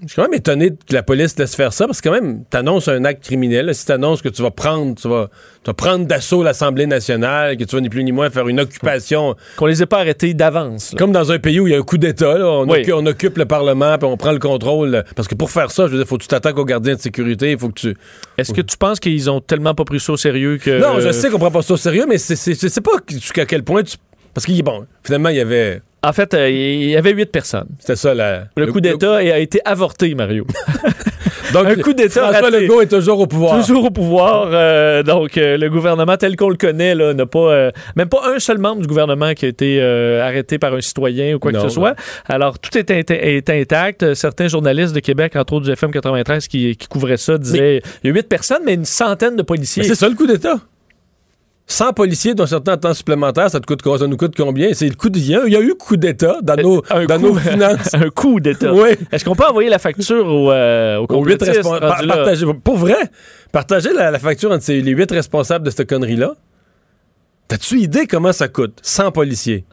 [0.00, 2.44] Je suis quand même étonné que la police laisse faire ça, parce que quand même,
[2.48, 3.74] t'annonces un acte criminel.
[3.74, 5.28] Si t'annonces que tu vas prendre, tu vas,
[5.62, 8.60] tu vas prendre d'assaut l'Assemblée nationale, que tu vas ni plus ni moins faire une
[8.60, 9.36] occupation...
[9.56, 10.94] Qu'on les ait pas arrêtés d'avance.
[10.96, 12.80] Comme dans un pays où il y a un coup d'État, on, Oui.
[12.80, 15.04] occupe, on occupe le Parlement, puis on prend le contrôle.
[15.14, 17.00] Parce que pour faire ça, je veux dire, faut que tu t'attaques aux gardiens de
[17.00, 17.96] sécurité, il faut que tu...
[18.38, 20.80] Est-ce que tu penses qu'ils ont tellement pas pris ça au sérieux que.
[20.80, 23.82] Non, je sais qu'on prend pas ça au sérieux, mais c'est, pas jusqu'à quel point
[23.82, 23.96] tu...
[24.34, 25.82] Parce qu'il bon, finalement, il y avait...
[26.04, 27.68] En fait, euh, il y avait huit personnes.
[27.78, 28.44] C'était ça, la...
[28.56, 30.46] Le, coup d'État a été avorté, Mario.
[31.52, 32.60] Donc, un coup d'État François raté.
[32.60, 33.60] Legault est toujours au pouvoir.
[33.60, 34.48] Toujours au pouvoir.
[34.52, 38.38] euh, donc, euh, le gouvernement tel qu'on le connaît, là, n'a pas, même pas un
[38.38, 41.68] seul membre du gouvernement qui a été arrêté par un citoyen ou quoi Non, que
[41.68, 41.94] ce soit.
[42.26, 44.14] Alors, tout est, int- est intact.
[44.14, 48.06] Certains journalistes de Québec, entre autres du FM 93, qui, qui couvraient ça, disaient il
[48.08, 49.82] y a huit personnes, mais une centaine de policiers.
[49.82, 50.54] Mais c'est ça le coup d'État?
[51.72, 53.98] 100 policiers, dont certains temps supplémentaire, ça, te coûte, quoi?
[53.98, 54.74] ça nous coûte combien?
[54.74, 55.42] C'est le coup d'État.
[55.46, 57.94] Il y a eu coup d'État dans nos, un dans coup- nos finances.
[57.94, 58.72] un coup d'État.
[58.74, 58.90] Oui.
[59.10, 62.06] Est-ce qu'on peut envoyer la facture au, euh, au Aux huit complotistes respon- par- rendus
[62.08, 62.14] là?
[62.16, 62.98] partager- Pour vrai,
[63.52, 66.34] partager la, la facture entre ces- les huit responsables de cette connerie-là.
[67.48, 68.78] T'as-tu idée comment ça coûte?
[68.82, 69.64] 100 policiers?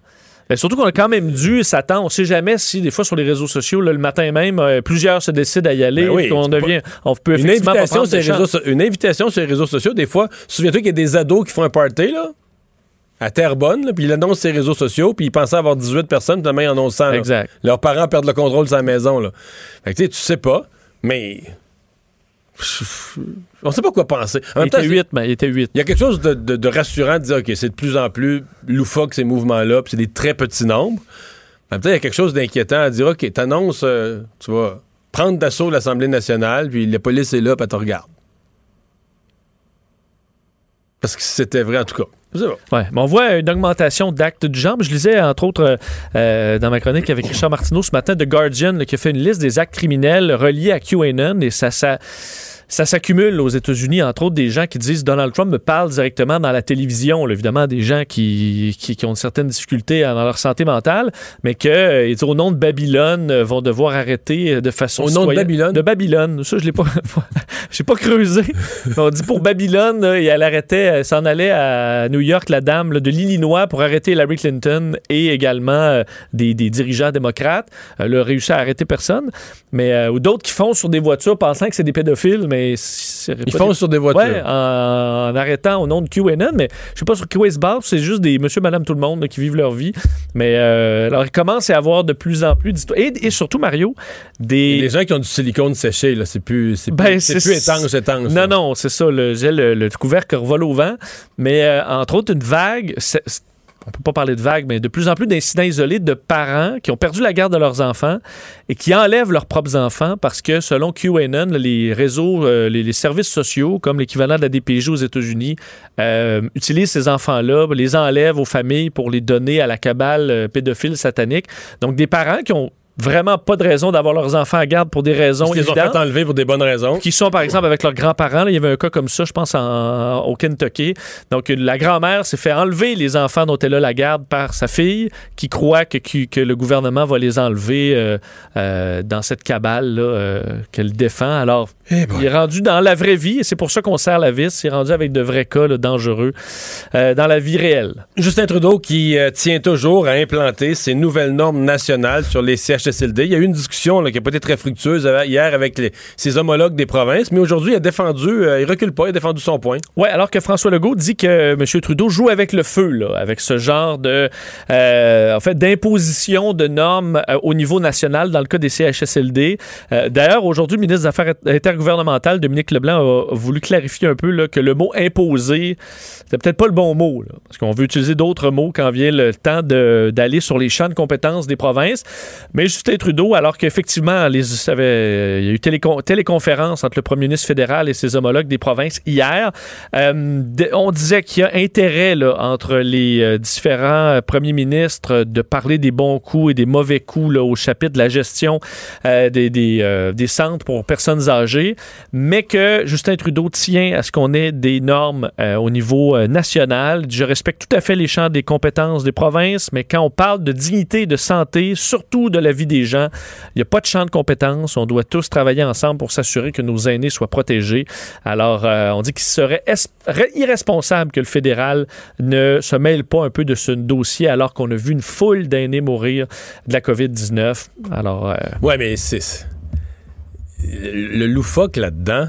[0.50, 2.06] Ben, surtout qu'on a quand même dû s'attendre.
[2.06, 4.82] On sait jamais si, des fois, sur les réseaux sociaux, là, le matin même, euh,
[4.82, 6.06] plusieurs se décident à y aller.
[6.06, 6.82] Ben oui, on devient.
[7.06, 10.08] On peut Une effectivement invitation, sur réseaux, so- une invitation sur les réseaux sociaux, des
[10.08, 12.32] fois, souviens-toi qu'il y a des ados qui font un party, là,
[13.20, 16.08] à Terrebonne, là, puis ils annoncent sur les réseaux sociaux, puis ils pensaient avoir 18
[16.08, 17.10] personnes, puis demain, ils en ont 100.
[17.12, 17.18] là.
[17.18, 17.50] Exact.
[17.64, 19.32] Leurs parents perdent le contrôle de sa maison, là.
[19.84, 20.64] Fait que, tu sais, tu sais pas,
[21.04, 21.44] mais...
[23.64, 24.40] On sait pas quoi penser.
[24.56, 25.72] En Il même était temps, 8, mais il était 8.
[25.74, 27.96] il y a quelque chose de, de- de rassurant de dire, OK, c'est de plus
[27.98, 31.02] en plus loufoque, ces mouvements-là, puis c'est des très petits nombres.
[31.72, 34.52] En même temps, il y a quelque chose d'inquiétant à dire, OK, t'annonces, euh, tu
[34.52, 34.82] vas
[35.12, 38.08] prendre d'assaut l'Assemblée nationale, puis la police est là, puis elle te regarde.
[41.02, 42.10] Parce que c'était vrai, en tout cas.
[42.72, 44.76] Ouais, mais on voit une augmentation d'actes du genre.
[44.82, 45.76] Je lisais, entre autres, euh,
[46.16, 49.10] euh, dans ma chronique avec Richard Martineau ce matin, de Guardian, là, qui a fait
[49.12, 51.98] une liste des actes criminels reliés à QAnon et ça, ça,
[52.70, 56.40] ça s'accumule aux États-Unis, entre autres, des gens qui disent Donald Trump me parle directement
[56.40, 57.26] dans la télévision.
[57.26, 57.34] là.
[57.34, 61.12] évidemment, des gens qui, qui, qui ont certaines difficultés dans leur santé mentale,
[61.44, 64.72] mais que, euh, ils disent, au nom de Babylone, euh, vont devoir arrêter euh, de
[64.72, 65.36] façon Au nom de.
[65.36, 65.74] Babylone?
[65.74, 66.44] De Babylone.
[66.44, 66.86] Ça, je l'ai pas,
[67.72, 68.44] j'ai pas creusé.
[68.86, 72.62] Mais on dit pour Babylone, là, et elle arrêtait, s'en allait à New York, la
[72.62, 76.04] dame là, de l'Illinois, pour arrêter Hillary Clinton et également euh,
[76.34, 77.68] des, des dirigeants démocrates.
[77.98, 79.32] Elle a réussi à arrêter personne.
[79.72, 82.59] Mais, euh, ou d'autres qui font sur des voitures pensant que c'est des pédophiles, mais
[82.78, 84.22] c'est Ils font des- sur des voitures.
[84.22, 84.50] Ouais, en,
[85.32, 88.22] en arrêtant au nom de QAnon, mais je sais pas sur quoi se c'est juste
[88.22, 89.92] des monsieur, madame, tout le monde là, qui vivent leur vie.
[90.34, 92.98] Mais euh, alors, il commence à y avoir de plus en plus d'histoires.
[93.00, 93.94] Et, et surtout, Mario,
[94.40, 94.80] des.
[94.80, 97.94] Les gens qui ont du silicone séché, là, c'est plus, c'est Ben, plus, c'est étanche,
[97.94, 98.32] étanche.
[98.32, 99.06] Non, non, c'est ça.
[99.10, 100.96] Le, le, le couvercle revole au vent.
[101.38, 102.94] Mais euh, entre autres, une vague.
[103.88, 106.78] On peut pas parler de vague, mais de plus en plus d'incidents isolés de parents
[106.82, 108.20] qui ont perdu la garde de leurs enfants
[108.68, 112.94] et qui enlèvent leurs propres enfants parce que, selon QAnon, les réseaux, euh, les, les
[112.94, 115.56] services sociaux, comme l'équivalent de la DPJ aux États-Unis,
[116.00, 120.48] euh, utilisent ces enfants-là, les enlèvent aux familles pour les donner à la cabale euh,
[120.48, 121.46] pédophile satanique.
[121.82, 125.04] Donc, des parents qui ont vraiment pas de raison d'avoir leurs enfants à garde pour
[125.04, 126.98] des raisons Ils les ont fait enlever pour des bonnes raisons.
[127.00, 128.48] qui sont par exemple avec leurs grands-parents.
[128.48, 130.94] Il y avait un cas comme ça, je pense, en- au Kentucky.
[131.32, 134.68] Donc, la grand-mère s'est fait enlever les enfants dont elle a la garde par sa
[134.68, 138.18] fille, qui croit que, que, que le gouvernement va les enlever euh,
[138.58, 141.40] euh, dans cette cabale-là euh, qu'elle défend.
[141.40, 144.32] Alors, il est rendu dans la vraie vie, et c'est pour ça qu'on serre la
[144.32, 144.64] vis.
[144.64, 146.34] Il est rendu avec de vrais cas là, dangereux
[146.94, 147.94] dans la vie réelle.
[148.18, 152.58] Justin Trudeau qui tient toujours à implanter ces nouvelles normes nationales sur les
[152.92, 153.26] CHSLD.
[153.26, 155.82] Il y a eu une discussion là, qui n'a pas été très fructueuse hier avec
[156.18, 159.14] ses homologues des provinces, mais aujourd'hui, il a défendu, euh, il recule pas, il a
[159.14, 159.78] défendu son point.
[159.96, 161.82] Ouais, alors que François Legault dit que M.
[161.82, 164.30] Trudeau joue avec le feu, là, avec ce genre de,
[164.72, 169.58] euh, en fait, d'imposition de normes euh, au niveau national dans le cas des CHSLD.
[169.92, 174.30] Euh, D'ailleurs, aujourd'hui, le ministre des Affaires intergouvernementales, Dominique Leblanc, a, voulu clarifier un peu
[174.30, 175.78] là, que le mot imposer,
[176.30, 179.34] c'est peut-être pas le bon mot, parce qu'on veut utiliser d'autres mots quand vient le
[179.34, 182.04] temps d'aller sur les champs de compétences des provinces.
[182.54, 187.28] Mais Justin Trudeau, alors qu'effectivement, avait- il y a eu télécon- téléconférence entre le premier
[187.28, 189.52] ministre fédéral et ses homologues des provinces hier.
[189.98, 195.42] Euh, on disait qu'il y a intérêt entre les euh, différents euh, premiers ministres de
[195.42, 198.62] parler des bons coups et des mauvais coups au chapitre de la gestion
[199.06, 201.76] euh, des, des, euh, centres pour personnes âgées,
[202.14, 206.28] mais que Justin Trudeau tient à ce qu'on ait des normes euh, au niveau euh,
[206.28, 207.08] national.
[207.10, 210.46] Je respecte tout à fait les champs des compétences des provinces, mais quand on parle
[210.46, 213.10] de dignité, de santé, surtout de la vie des gens,
[213.56, 214.78] il n'y a pas de champ de compétences.
[214.78, 217.86] On doit tous travailler ensemble pour s'assurer que nos aînés soient protégés.
[218.24, 219.62] Alors, euh, on dit qu'il serait
[220.36, 221.86] irresponsable que le fédéral
[222.20, 225.50] ne se mêle pas un peu de ce dossier alors qu'on a vu une foule
[225.50, 226.28] d'aînés mourir
[226.68, 227.68] de la COVID-19.
[227.92, 229.46] Alors, euh, Ouais, mais c'est.
[230.64, 232.28] Le loufoque là-dedans,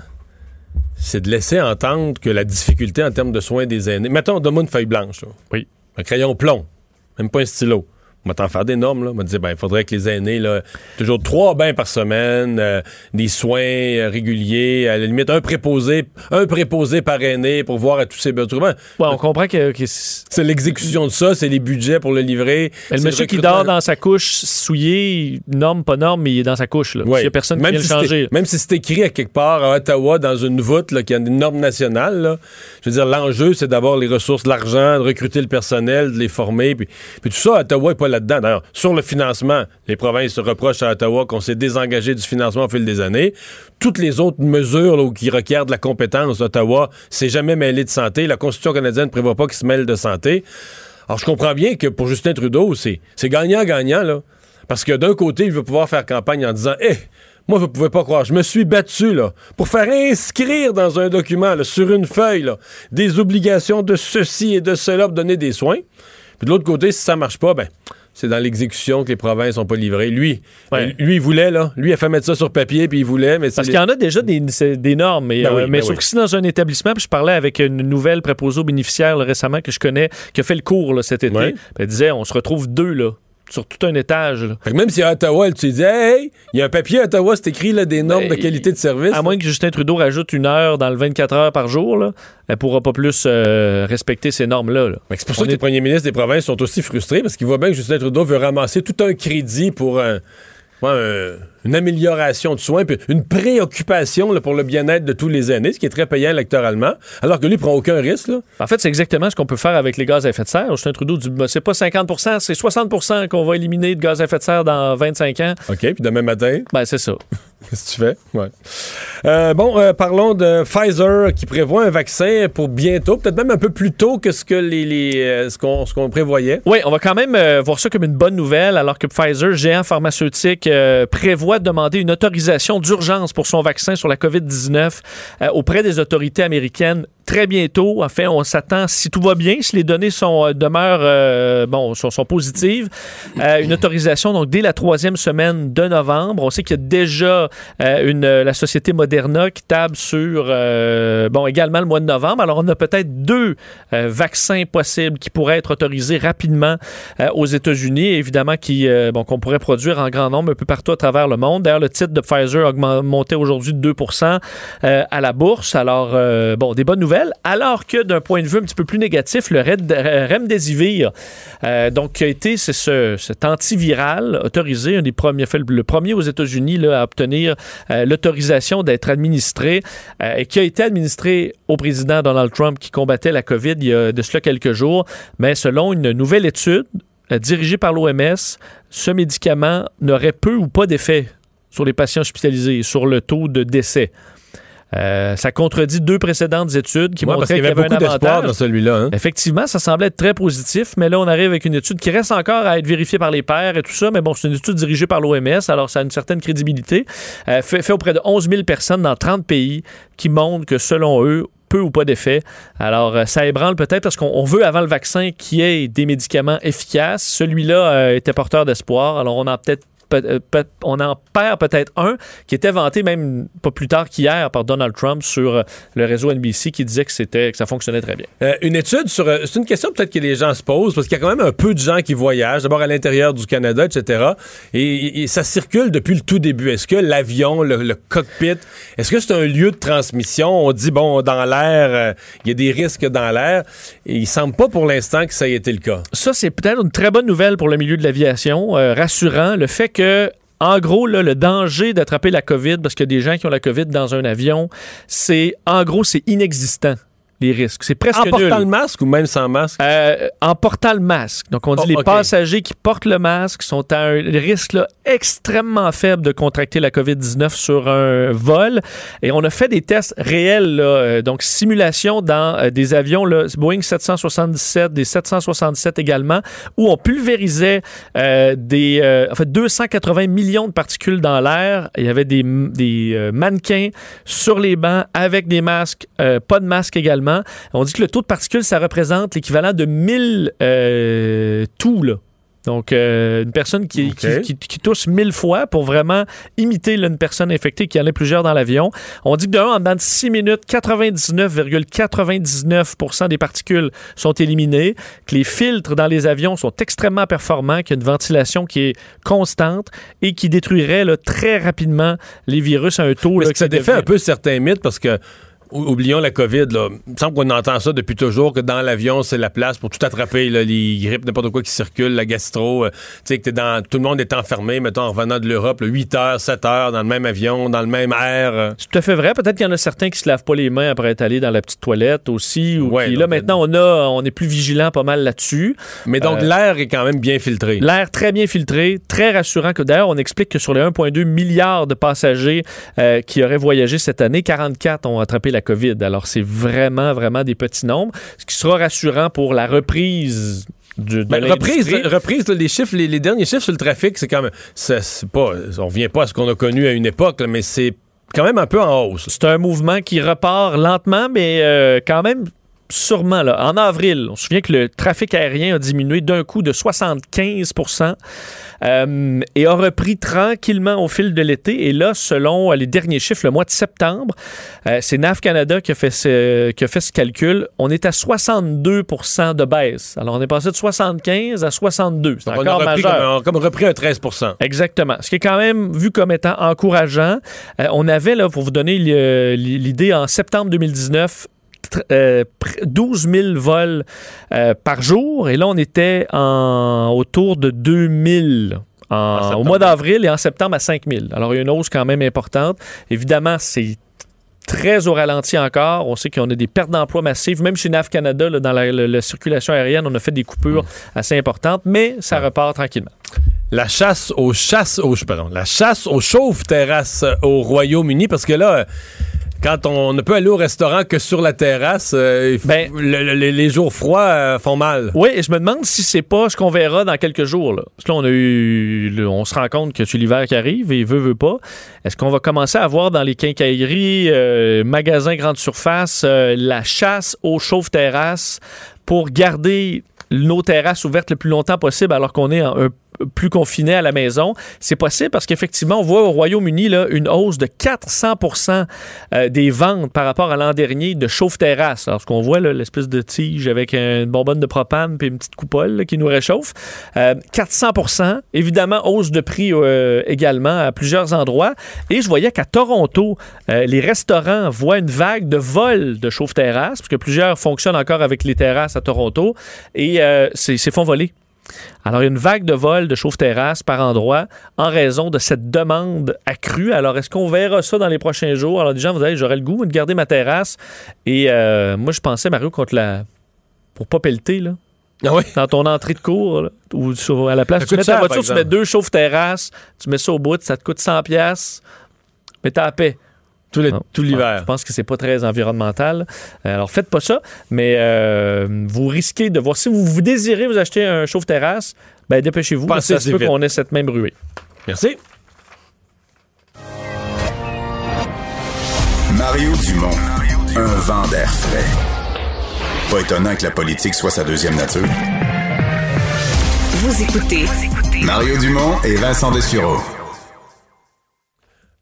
[0.97, 4.09] c'est de laisser entendre que la difficulté en termes de soins des aînés.
[4.09, 5.23] Mettons, donne-moi une feuille blanche.
[5.23, 5.29] là.
[5.53, 5.67] Oui.
[5.97, 6.67] Un crayon plomb.
[7.19, 7.87] Même pas un stylo.
[8.27, 9.13] On va t'en faire des normes, là.
[9.13, 10.61] Te dire, ben, il faudrait que les aînés, là,
[10.99, 12.83] toujours trois bains par semaine, euh,
[13.15, 17.99] des soins euh, réguliers, à la limite, un préposé, un préposé par aîné pour voir
[17.99, 18.75] à tous ses besoins.
[18.99, 22.73] on comprend que, c'est l'exécution de ça, c'est les budgets pour le livrer.
[22.91, 26.45] Mais le monsieur qui dort dans sa couche souillée, norme, pas norme, mais il est
[26.45, 26.95] dans sa couche.
[26.97, 27.05] Là.
[27.05, 27.21] Ouais.
[27.21, 28.25] Il n'y a personne qui même vient si le changer.
[28.31, 31.15] c'est- Même si c'est écrit à quelque part à Ottawa, dans une voûte, là, qui
[31.15, 32.39] a une norme nationale, là,
[32.85, 36.29] je veux dire, l'enjeu, c'est d'avoir les ressources, l'argent, de recruter le personnel, de les
[36.29, 36.75] former.
[36.75, 36.87] Puis,
[37.23, 38.41] puis tout ça, Ottawa n'est pas là-dedans.
[38.41, 42.65] D'ailleurs, sur le financement, les provinces se reprochent à Ottawa qu'on s'est désengagé du financement
[42.65, 43.33] au fil des années.
[43.79, 48.27] Toutes les autres mesures qui requièrent de la compétence, Ottawa s'est jamais mêlé de santé.
[48.27, 50.45] La Constitution canadienne ne prévoit pas qu'il se mêle de santé.
[51.09, 54.21] Alors, je comprends bien que pour Justin Trudeau, c'est c'est gagnant-gagnant, là.
[54.69, 56.95] Parce que d'un côté, il veut pouvoir faire campagne en disant Eh,
[57.49, 61.09] moi, vous pouvez pas croire, je me suis battu, là, pour faire inscrire dans un
[61.09, 62.59] document, sur une feuille, là,
[62.93, 65.79] des obligations de ceci et de cela pour donner des soins.
[66.39, 67.67] Puis de l'autre côté, si ça marche pas, ben,
[68.21, 70.11] c'est dans l'exécution que les provinces n'ont pas livré.
[70.11, 70.95] Lui, Ouais.
[70.99, 71.73] lui, il voulait, là.
[71.77, 73.81] Lui, il a fait mettre ça sur papier, puis il voulait, mais Parce les- qu'il
[73.81, 74.41] y en a déjà des,
[74.97, 75.97] normes, mais, Ben oui, euh, mais ben sauf oui.
[75.97, 79.25] que si dans un établissement, puis je parlais avec une nouvelle préposée aux bénéficiaires là,
[79.25, 81.55] récemment que je connais, qui a fait le cours là, cet été, Ouais.
[81.79, 83.11] elle disait on se retrouve deux là,
[83.53, 84.45] sur tout un étage.
[84.45, 84.57] là.
[84.63, 87.01] Fait que même si à Ottawa, elle te dit Hey, il y a un papier
[87.01, 89.13] à Ottawa, c'est écrit là, des normes Ben, de qualité de service.
[89.15, 92.13] À moins que Justin Trudeau rajoute une heure dans le 24 heures par jour, là,
[92.49, 94.89] elle pourra pas plus euh, respecter ces normes-là.
[94.91, 94.97] là.
[95.17, 97.59] C'est pour ça que les premiers ministres des provinces sont aussi frustrés parce qu'ils voient
[97.59, 100.21] bien que Justin Trudeau veut ramasser tout un crédit pour un-
[100.83, 105.29] ouais, un- une amélioration de soins, puis une préoccupation là, pour le bien-être de tous
[105.29, 108.29] les aînés, ce qui est très payant électoralement, alors que lui prend aucun risque.
[108.29, 108.41] Là.
[108.59, 110.71] En fait, c'est exactement ce qu'on peut faire avec les gaz à effet de serre.
[110.71, 114.25] Justin Trudeau dit ben, c'est pas 50% c'est 60% qu'on va éliminer de gaz à
[114.25, 115.55] effet de serre dans 25 ans.
[115.69, 116.61] OK, puis demain matin?
[116.73, 117.15] Ben, c'est ça.
[117.69, 118.39] Qu'est-ce que tu fais?
[118.39, 118.49] Ouais.
[119.27, 123.59] Euh, bon, euh, parlons de Pfizer qui prévoit un vaccin pour bientôt, peut-être même un
[123.59, 126.63] peu plus tôt que ce les, euh, qu'on prévoyait.
[126.67, 129.83] Oui, on va quand même voir ça comme une bonne nouvelle, alors que Pfizer, géant
[129.83, 130.69] pharmaceutique,
[131.11, 135.01] prévoit de demander une autorisation d'urgence pour son vaccin sur la COVID-19
[135.43, 138.03] euh, auprès des autorités américaines très bientôt.
[138.03, 141.95] Enfin, on s'attend, si tout va bien, si les données sont, euh, demeurent euh, bon,
[141.95, 142.89] sont, positives,
[143.39, 146.43] euh, une autorisation donc dès la troisième semaine de novembre.
[146.43, 147.49] On sait qu'il y a déjà
[147.81, 150.45] une, la société Moderna qui table sur
[151.31, 152.43] bon également le mois de novembre.
[152.43, 153.57] Alors on a peut-être deux
[153.91, 156.77] vaccins possibles qui pourraient être autorisés rapidement
[157.35, 160.97] aux États-Unis, évidemment qui bon qu'on pourrait produire en grand nombre un peu partout à
[160.97, 161.63] travers le monde.
[161.63, 164.39] D'ailleurs, le titre de Pfizer a monté aujourd'hui de 2%
[164.85, 165.75] euh, à la bourse.
[165.75, 166.11] Alors
[166.57, 167.20] bon, des bonnes nouvelles.
[167.45, 169.93] Alors que d'un point de vue un petit peu plus négatif, le Red-
[170.31, 171.13] Remdesivir,
[171.65, 175.85] euh, donc qui a été c'est ce, cet antiviral autorisé, un des premiers, fait, le
[175.85, 177.57] premier aux États-Unis à obtenir
[177.91, 179.83] euh, l'autorisation d'être administré
[180.23, 183.85] euh, et qui a été administré au président Donald Trump qui combattait la COVID il
[183.85, 185.05] y a de cela quelques jours.
[185.39, 186.87] Mais selon une nouvelle étude
[187.33, 188.59] euh, dirigée par l'OMS,
[188.91, 191.29] ce médicament n'aurait peu ou pas d'effet
[191.71, 194.11] sur les patients hospitalisés sur le taux de décès.
[194.97, 198.43] Euh, ça contredit deux précédentes études qui Ouais, montraient qu'il y y avait beaucoup d'espoir
[198.43, 198.95] dans celui-là.
[198.97, 199.11] hein.
[199.13, 202.33] Effectivement, ça semblait être très positif, mais là, on arrive avec une étude qui reste
[202.33, 204.75] encore à être vérifiée par les pairs et tout ça, mais bon, c'est une étude
[204.75, 207.07] dirigée par l'OMS, alors ça a une certaine crédibilité,
[207.49, 209.83] euh, fait, fait auprès de 11 000 personnes dans 30 pays
[210.17, 212.43] qui montrent que, selon eux, peu ou pas d'effet.
[212.81, 215.87] Alors, euh, ça ébranle peut-être parce qu'on on veut, avant le vaccin, qu'il y ait
[215.87, 217.23] des médicaments efficaces.
[217.23, 220.00] Celui-là euh, était porteur d'espoir, alors on en a peut-être peut- peut-
[220.85, 224.95] on en perd peut-être un qui était vanté même pas plus tard qu'hier par Donald
[224.95, 225.63] Trump sur euh,
[225.95, 228.27] le réseau NBC qui disait que c'était que ça fonctionnait très bien.
[228.43, 229.29] Euh, une étude sur.
[229.29, 231.35] euh, c'est une question peut-être que les gens se posent, parce qu'il y a quand
[231.35, 234.33] même un peu de gens qui voyagent, d'abord à l'intérieur du Canada, etc.
[234.75, 236.71] Et, ça circule depuis le tout début.
[236.71, 238.57] Est-ce que l'avion, le, le cockpit,
[238.99, 240.67] est-ce que c'est un lieu de transmission?
[240.67, 242.13] On dit, bon, dans l'air, euh,
[242.45, 243.63] il y a des risques dans l'air.
[244.07, 246.03] Et il semble pas pour l'instant que ça ait été le cas.
[246.13, 249.57] Ça, c'est peut-être une très bonne nouvelle pour le milieu de l'aviation, euh, rassurant.
[249.57, 250.00] Le fait que
[250.63, 253.51] En gros, le danger d'attraper la COVID, parce qu'il y a des gens qui ont
[253.51, 254.69] la COVID dans un avion,
[255.07, 256.97] c'est, en gros, c'est inexistant
[257.41, 257.85] les risques.
[257.85, 258.31] C'est presque En nul.
[258.31, 259.81] portant le masque ou même sans masque?
[259.81, 261.47] Euh, en portant le masque.
[261.51, 264.87] Donc, on dit Oh, les passagers qui portent le masque sont à un risque là,
[265.07, 268.81] extrêmement faible de contracter la COVID-19 sur un vol.
[269.23, 273.25] Et on a fait des tests réels, là, euh, donc simulation dans euh, des avions,
[273.25, 276.43] là, Boeing 777, des 767 également,
[276.77, 277.83] où on pulvérisait
[278.17, 281.91] euh, des, en fait, 280 millions de particules dans l'air.
[281.97, 283.89] Il y avait des, des mannequins
[284.25, 287.30] sur les bancs avec des masques, pas de masque également.
[287.73, 292.15] On dit que le taux de particules, ça représente l'équivalent de 1000 euh, tout, là.
[292.67, 296.25] Donc, euh, une personne qui, qui, qui- qui tousse 1000 fois pour vraiment
[296.59, 298.91] imiter là, une personne infectée qui en a plusieurs dans l'avion.
[299.25, 304.95] On dit que d'un, en dedans de 6 minutes, 99,99% des particules sont éliminées,
[305.27, 308.81] que les filtres dans les avions sont extrêmement performants, qu'il y a une ventilation qui
[308.81, 308.93] est
[309.25, 309.89] constante
[310.23, 312.17] et qui détruirait là, très rapidement
[312.47, 313.41] les virus à un taux.
[313.41, 315.19] Là, que ça défait devient- un peu certains mythes parce que.
[315.73, 316.67] Ou- Oublions la COVID.
[316.71, 316.89] Là.
[317.07, 319.91] Il me semble qu'on entend ça depuis toujours, que dans l'avion, c'est la place pour
[319.91, 322.85] tout attraper, là, les grippes, n'importe quoi qui circule, la gastro.
[322.85, 325.81] euh, tu sais, que dans, tout le monde est enfermé, mettons, en revenant de l'Europe,
[325.81, 328.53] là, 8 heures, 7 heures, dans le même avion, dans le même air.
[328.55, 328.71] euh.
[328.79, 329.33] C'est tout à fait vrai.
[329.35, 331.41] Peut-être qu'il y en a certains qui se lavent pas les mains après être allés
[331.41, 332.79] dans la petite toilette aussi.
[332.79, 335.77] Ou Ouais, qui- donc, là, maintenant, on, a, on est plus vigilant pas mal là-dessus.
[336.07, 337.79] Mais donc, Euh, l'air est quand même bien filtré.
[337.81, 339.73] L'air très bien filtré, très rassurant.
[339.73, 342.63] Que D'ailleurs, on explique que sur les 1,2 milliards de passagers
[343.27, 345.97] qui auraient voyagé cette année, 44 ont attrapé la COVID.
[346.01, 350.67] Alors, c'est vraiment, vraiment des petits nombres, ce qui sera rassurant pour la reprise
[350.99, 354.19] du, de Ben, reprise, reprise là, les chiffres, les, les derniers chiffres sur le trafic,
[354.19, 354.51] c'est quand même.
[354.75, 357.47] c'est- c'est pas, on revient pas à ce qu'on a connu à une époque, là,
[357.47, 357.95] mais c'est
[358.35, 359.27] quand même un peu en hausse.
[359.29, 362.45] C'est un mouvement qui repart lentement, mais euh, quand même
[362.91, 363.43] sûrement.
[363.43, 363.65] Là.
[363.67, 368.15] En avril, on se souvient que le trafic aérien a diminué d'un coup de 75%
[368.83, 371.89] euh, et a repris tranquillement au fil de l'été.
[371.89, 374.35] Et là, selon les derniers chiffres, le mois de septembre,
[374.87, 377.69] euh, c'est NAV Canada qui a, fait ce, qui a fait ce calcul.
[377.79, 380.17] On est à 62% de baisse.
[380.19, 382.37] Alors, on est passé de 75 à 62.
[382.41, 383.43] C'est Donc, on a encore repris majeur.
[383.43, 385.17] comme, repris un 13% Exactement.
[385.21, 387.39] Ce qui est quand même vu comme étant encourageant.
[387.81, 391.47] Euh, on avait, là, pour vous donner l'idée, en septembre 2019, tr-
[392.13, 394.05] euh, pr- 12 000 vols
[394.53, 395.49] euh, par jour.
[395.49, 398.79] Et là, on était en, autour de 2000
[399.11, 401.27] en- au mois d'avril et en septembre à 5 000.
[401.33, 402.79] Alors, il y a une hausse quand même importante.
[403.11, 403.97] Évidemment, c'est
[404.67, 406.07] très au ralenti encore.
[406.07, 407.61] On sait qu'on a des pertes d'emplois massives.
[407.61, 410.45] Même chez NAV Canada, là, dans la, la- la circulation aérienne, on a fait des
[410.45, 410.85] coupures
[411.17, 413.11] assez importantes, mais ça repart tranquillement.
[413.73, 418.45] La chasse aux chasses aux pardon, la chasse aux chauves terrasses euh, au Royaume-Uni parce
[418.45, 418.85] que là euh,
[419.63, 423.69] quand on ne peut aller au restaurant que sur la terrasse, euh, le- le- les-
[423.71, 425.11] jours froids euh, font mal.
[425.15, 427.75] Oui, et je me demande si c'est pas ce qu'on verra dans quelques jours.
[427.75, 427.83] Là.
[427.97, 429.25] Parce que là, on a eu.
[429.27, 431.59] on se rend compte que c'est l'hiver qui arrive et veut, veut pas.
[432.05, 437.37] Est-ce qu'on va commencer à voir dans les quincailleries, euh, magasins grande surface, la chasse
[437.43, 438.61] aux chauves terrasses
[439.07, 442.89] pour garder nos terrasses ouvertes le plus longtemps possible alors qu'on est en- un
[443.35, 444.55] plus confiné à la maison.
[444.81, 448.87] C'est possible parce qu'effectivement, on voit au Royaume-Uni une hausse de 400%
[449.35, 452.09] euh, des ventes par rapport à l'an dernier de chauffe-terrasse.
[452.09, 455.57] Alors, ce qu'on voit, l'espèce de tige avec une bonbonne de propane puis une petite
[455.57, 456.73] coupole qui nous réchauffe.
[457.17, 461.75] Euh, 400% Évidemment, hausse de prix euh, également à plusieurs endroits.
[462.11, 463.37] Et je voyais qu'à Toronto,
[463.71, 468.23] euh, les restaurants voient une vague de vols de chauffe-terrasse, parce que plusieurs fonctionnent encore
[468.23, 469.55] avec les terrasses à Toronto,
[469.95, 470.21] et
[470.55, 471.33] c'est font voler.
[472.05, 474.47] Alors, il y a une vague de vols de chauffe-terrasse par endroit
[474.77, 476.93] en raison de cette demande accrue.
[476.93, 478.81] Alors, est-ce qu'on verra ça dans les prochains jours?
[478.81, 480.77] Alors, des gens vous dire, j'aurais le goût de garder ma terrasse.
[481.27, 483.25] Et euh, moi, je pensais, Mario, contre la.
[483.95, 484.73] pour pas pelleter, là.
[485.55, 488.13] Dans ton entrée de cours, là, ou sur- à la place, Ça tu mets ta
[488.13, 491.23] cher, voiture, tu mets deux chauffe-terrasses, tu mets ça au bout, ça te coûte 100$,
[491.25, 491.83] piastres,
[492.65, 493.19] mais t'as la paix.
[493.71, 494.59] Tout l'hiver.
[494.61, 496.27] Je pense que c'est pas très environnemental.
[496.67, 497.41] Euh, Alors, faites pas ça,
[497.71, 499.77] mais euh, vous risquez de voir.
[499.77, 501.95] Si vous, vous désirez vous acheter un chauffe-terrasse,
[502.29, 504.35] ben dépêchez-vous, parce que ça se peut qu'on ait cette même ruée.
[504.87, 505.17] Merci.
[509.37, 510.11] Mario Dumont,
[510.77, 511.85] un vent d'air frais.
[513.11, 515.07] Pas étonnant que la politique soit sa deuxième nature.
[516.93, 517.65] Vous écoutez
[518.23, 519.97] Mario Dumont et Vincent Dessureau.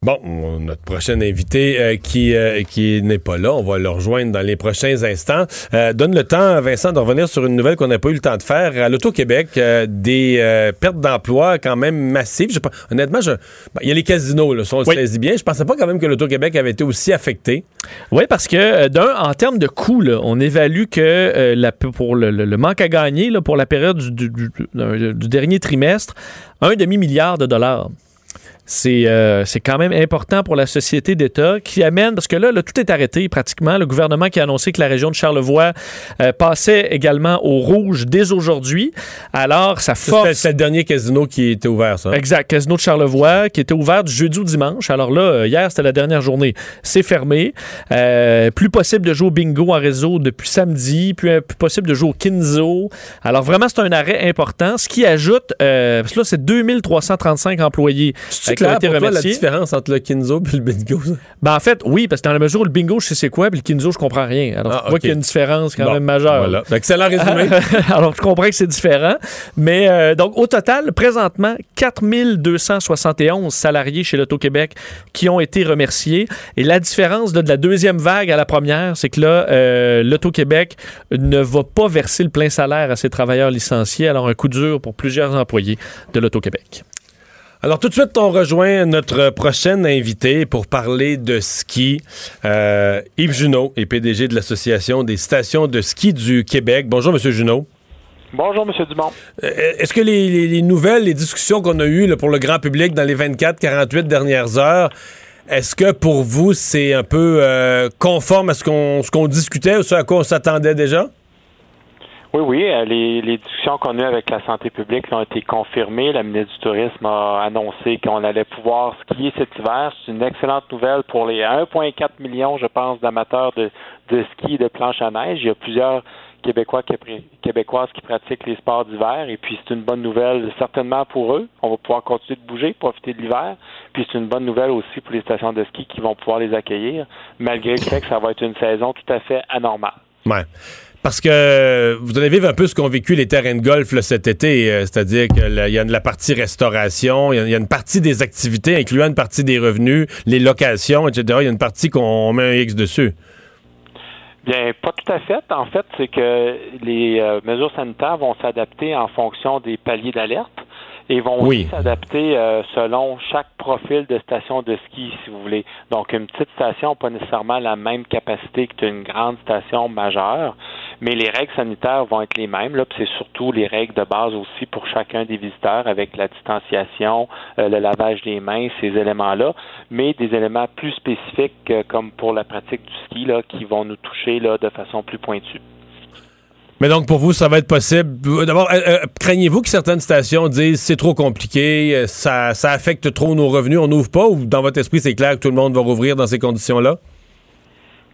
[0.00, 3.88] Bon, on- notre prochain invité euh, qui, euh, qui n'est pas là, on va le
[3.88, 5.44] rejoindre dans les prochains instants.
[5.74, 8.20] Euh, donne le temps, Vincent, de revenir sur une nouvelle qu'on n'a pas eu le
[8.20, 8.80] temps de faire.
[8.80, 12.52] À l'Auto-Québec, des pertes d'emploi quand même massives.
[12.52, 12.60] Je
[12.92, 13.38] honnêtement, ben,
[13.82, 15.36] il y a les casinos, là, si on le saisit bien.
[15.36, 17.64] Je pensais pas quand même que l'Auto-Québec avait été aussi affecté.
[18.12, 22.30] Oui, parce que d'un, en termes de coûts, là, on évalue que la- pour le,
[22.30, 25.58] le- le manque à gagner là, pour la période du, du- du- du- du dernier
[25.58, 26.14] trimestre,
[26.60, 27.90] un demi-milliard de dollars.
[28.68, 32.52] C'est euh, c'est quand même important pour la société d'État qui amène, parce que là,
[32.52, 33.78] là, tout est arrêté pratiquement.
[33.78, 35.72] Le gouvernement qui a annoncé que la région de Charlevoix
[36.20, 38.92] euh, passait également au rouge dès aujourd'hui.
[39.32, 40.32] Alors, ça force...
[40.32, 42.12] C'est le dernier casino qui était ouvert, ça.
[42.12, 42.48] Exact.
[42.48, 44.90] Casino de Charlevoix qui était ouvert du jeudi au dimanche.
[44.90, 46.54] Alors là, euh, hier, c'était la dernière journée.
[46.82, 47.54] C'est fermé.
[47.90, 51.14] Euh, plus possible de jouer au bingo en réseau depuis samedi.
[51.14, 52.90] Plus, plus possible de jouer au Kinzo.
[53.22, 54.76] Alors vraiment, c'est un arrêt important.
[54.76, 58.14] Ce qui ajoute, euh, parce que là, c'est 2335 employés
[58.58, 61.00] clair pour toi, la différence entre le Kinzo et le bingo?
[61.42, 63.30] Ben, en fait, oui, parce que dans la mesure où le bingo, je sais c'est
[63.30, 64.58] quoi, puis le Kinzo, je comprends rien.
[64.58, 65.00] Alors, Ah, tu vois ok.
[65.00, 66.38] qu'il y a une différence quand Bon, même majeure.
[66.38, 66.62] voilà.
[66.72, 67.48] Excellent résumé.
[67.92, 69.16] Alors, je comprends que c'est différent.
[69.56, 74.74] Mais euh, donc, au total, présentement, 4271 salariés chez l'Auto-Québec
[75.12, 76.26] qui ont été remerciés.
[76.56, 80.76] Et la différence de la deuxième vague à la première, c'est que là, euh, l'Auto-Québec
[81.10, 84.08] ne va pas verser le plein salaire à ses travailleurs licenciés.
[84.08, 85.78] Alors, un coup dur pour plusieurs employés
[86.12, 86.84] de l'Auto-Québec.
[87.62, 92.00] Alors tout de suite, on rejoint notre prochaine invité pour parler de ski.
[92.44, 96.86] Euh, Yves Junot est PDG de l'Association des stations de ski du Québec.
[96.88, 97.66] Bonjour, Monsieur Junot.
[98.32, 98.86] Bonjour, M.
[98.88, 99.10] Dumont.
[99.42, 102.38] Euh, Est-ce que les, les- les nouvelles, les discussions qu'on a eues là, pour le
[102.38, 104.90] grand public dans les 24-48 dernières heures,
[105.48, 109.78] est-ce que pour vous, c'est un peu euh, conforme à ce qu'on ce qu'on discutait
[109.78, 111.08] ou ce à quoi on s'attendait déjà?
[112.34, 115.40] Oui, oui, euh, les, les discussions qu'on a eues avec la santé publique ont été
[115.40, 116.12] confirmées.
[116.12, 119.94] La ministre du Tourisme a annoncé qu'on allait pouvoir skier cet hiver.
[120.04, 123.70] C'est une excellente nouvelle pour les 1,4 millions, je pense, d'amateurs de,
[124.10, 125.38] de ski et de planche à neige.
[125.40, 126.02] Il y a plusieurs
[126.42, 126.82] Québécois,
[127.42, 131.48] Québécoises qui pratiquent les sports d'hiver et puis c'est une bonne nouvelle certainement pour eux.
[131.62, 133.56] On va pouvoir continuer de bouger, profiter de l'hiver.
[133.92, 136.54] Puis c'est une bonne nouvelle aussi pour les stations de ski qui vont pouvoir les
[136.54, 137.06] accueillir,
[137.38, 139.94] malgré le fait que ça va être une saison tout à fait anormale.
[140.26, 140.44] Ouais.
[141.02, 144.26] Parce que vous allez vivre un peu ce qu'ont vécu les terrains de golf cet
[144.26, 147.58] été, euh, c'est-à-dire qu'il y a la partie restauration, il y a- il y, a
[147.58, 151.38] une partie des activités, incluant une partie des revenus, les locations, etc.
[151.40, 153.14] Il y a une partie qu'on met un X dessus.
[154.44, 155.44] Bien, pas tout à fait.
[155.50, 160.50] En fait, c'est que les euh, mesures sanitaires vont s'adapter en fonction des paliers d'alerte
[161.08, 161.60] et vont Oui.
[161.60, 165.64] aussi s'adapter euh, selon chaque profil de station de ski, si vous voulez.
[165.90, 170.56] Donc, une petite station n'a pas nécessairement la même capacité qu'une grande station majeure,
[171.00, 172.76] mais les règles sanitaires vont être les mêmes.
[172.76, 177.28] Là, c'est surtout les règles de base aussi pour chacun des visiteurs avec la distanciation,
[177.58, 179.54] euh, le lavage des mains, ces éléments-là,
[179.90, 183.84] mais des éléments plus spécifiques euh, comme pour la pratique du ski là, qui vont
[183.84, 185.60] nous toucher là, de façon plus pointue.
[186.80, 188.18] Mais donc, pour vous, ça va être possible.
[188.46, 193.12] D'abord, euh, euh, craignez-vous que certaines stations disent c'est trop compliqué, euh, ça, ça affecte
[193.12, 195.56] trop nos revenus, on n'ouvre pas, ou dans votre esprit, c'est clair que tout le
[195.56, 196.98] monde va rouvrir dans ces conditions-là?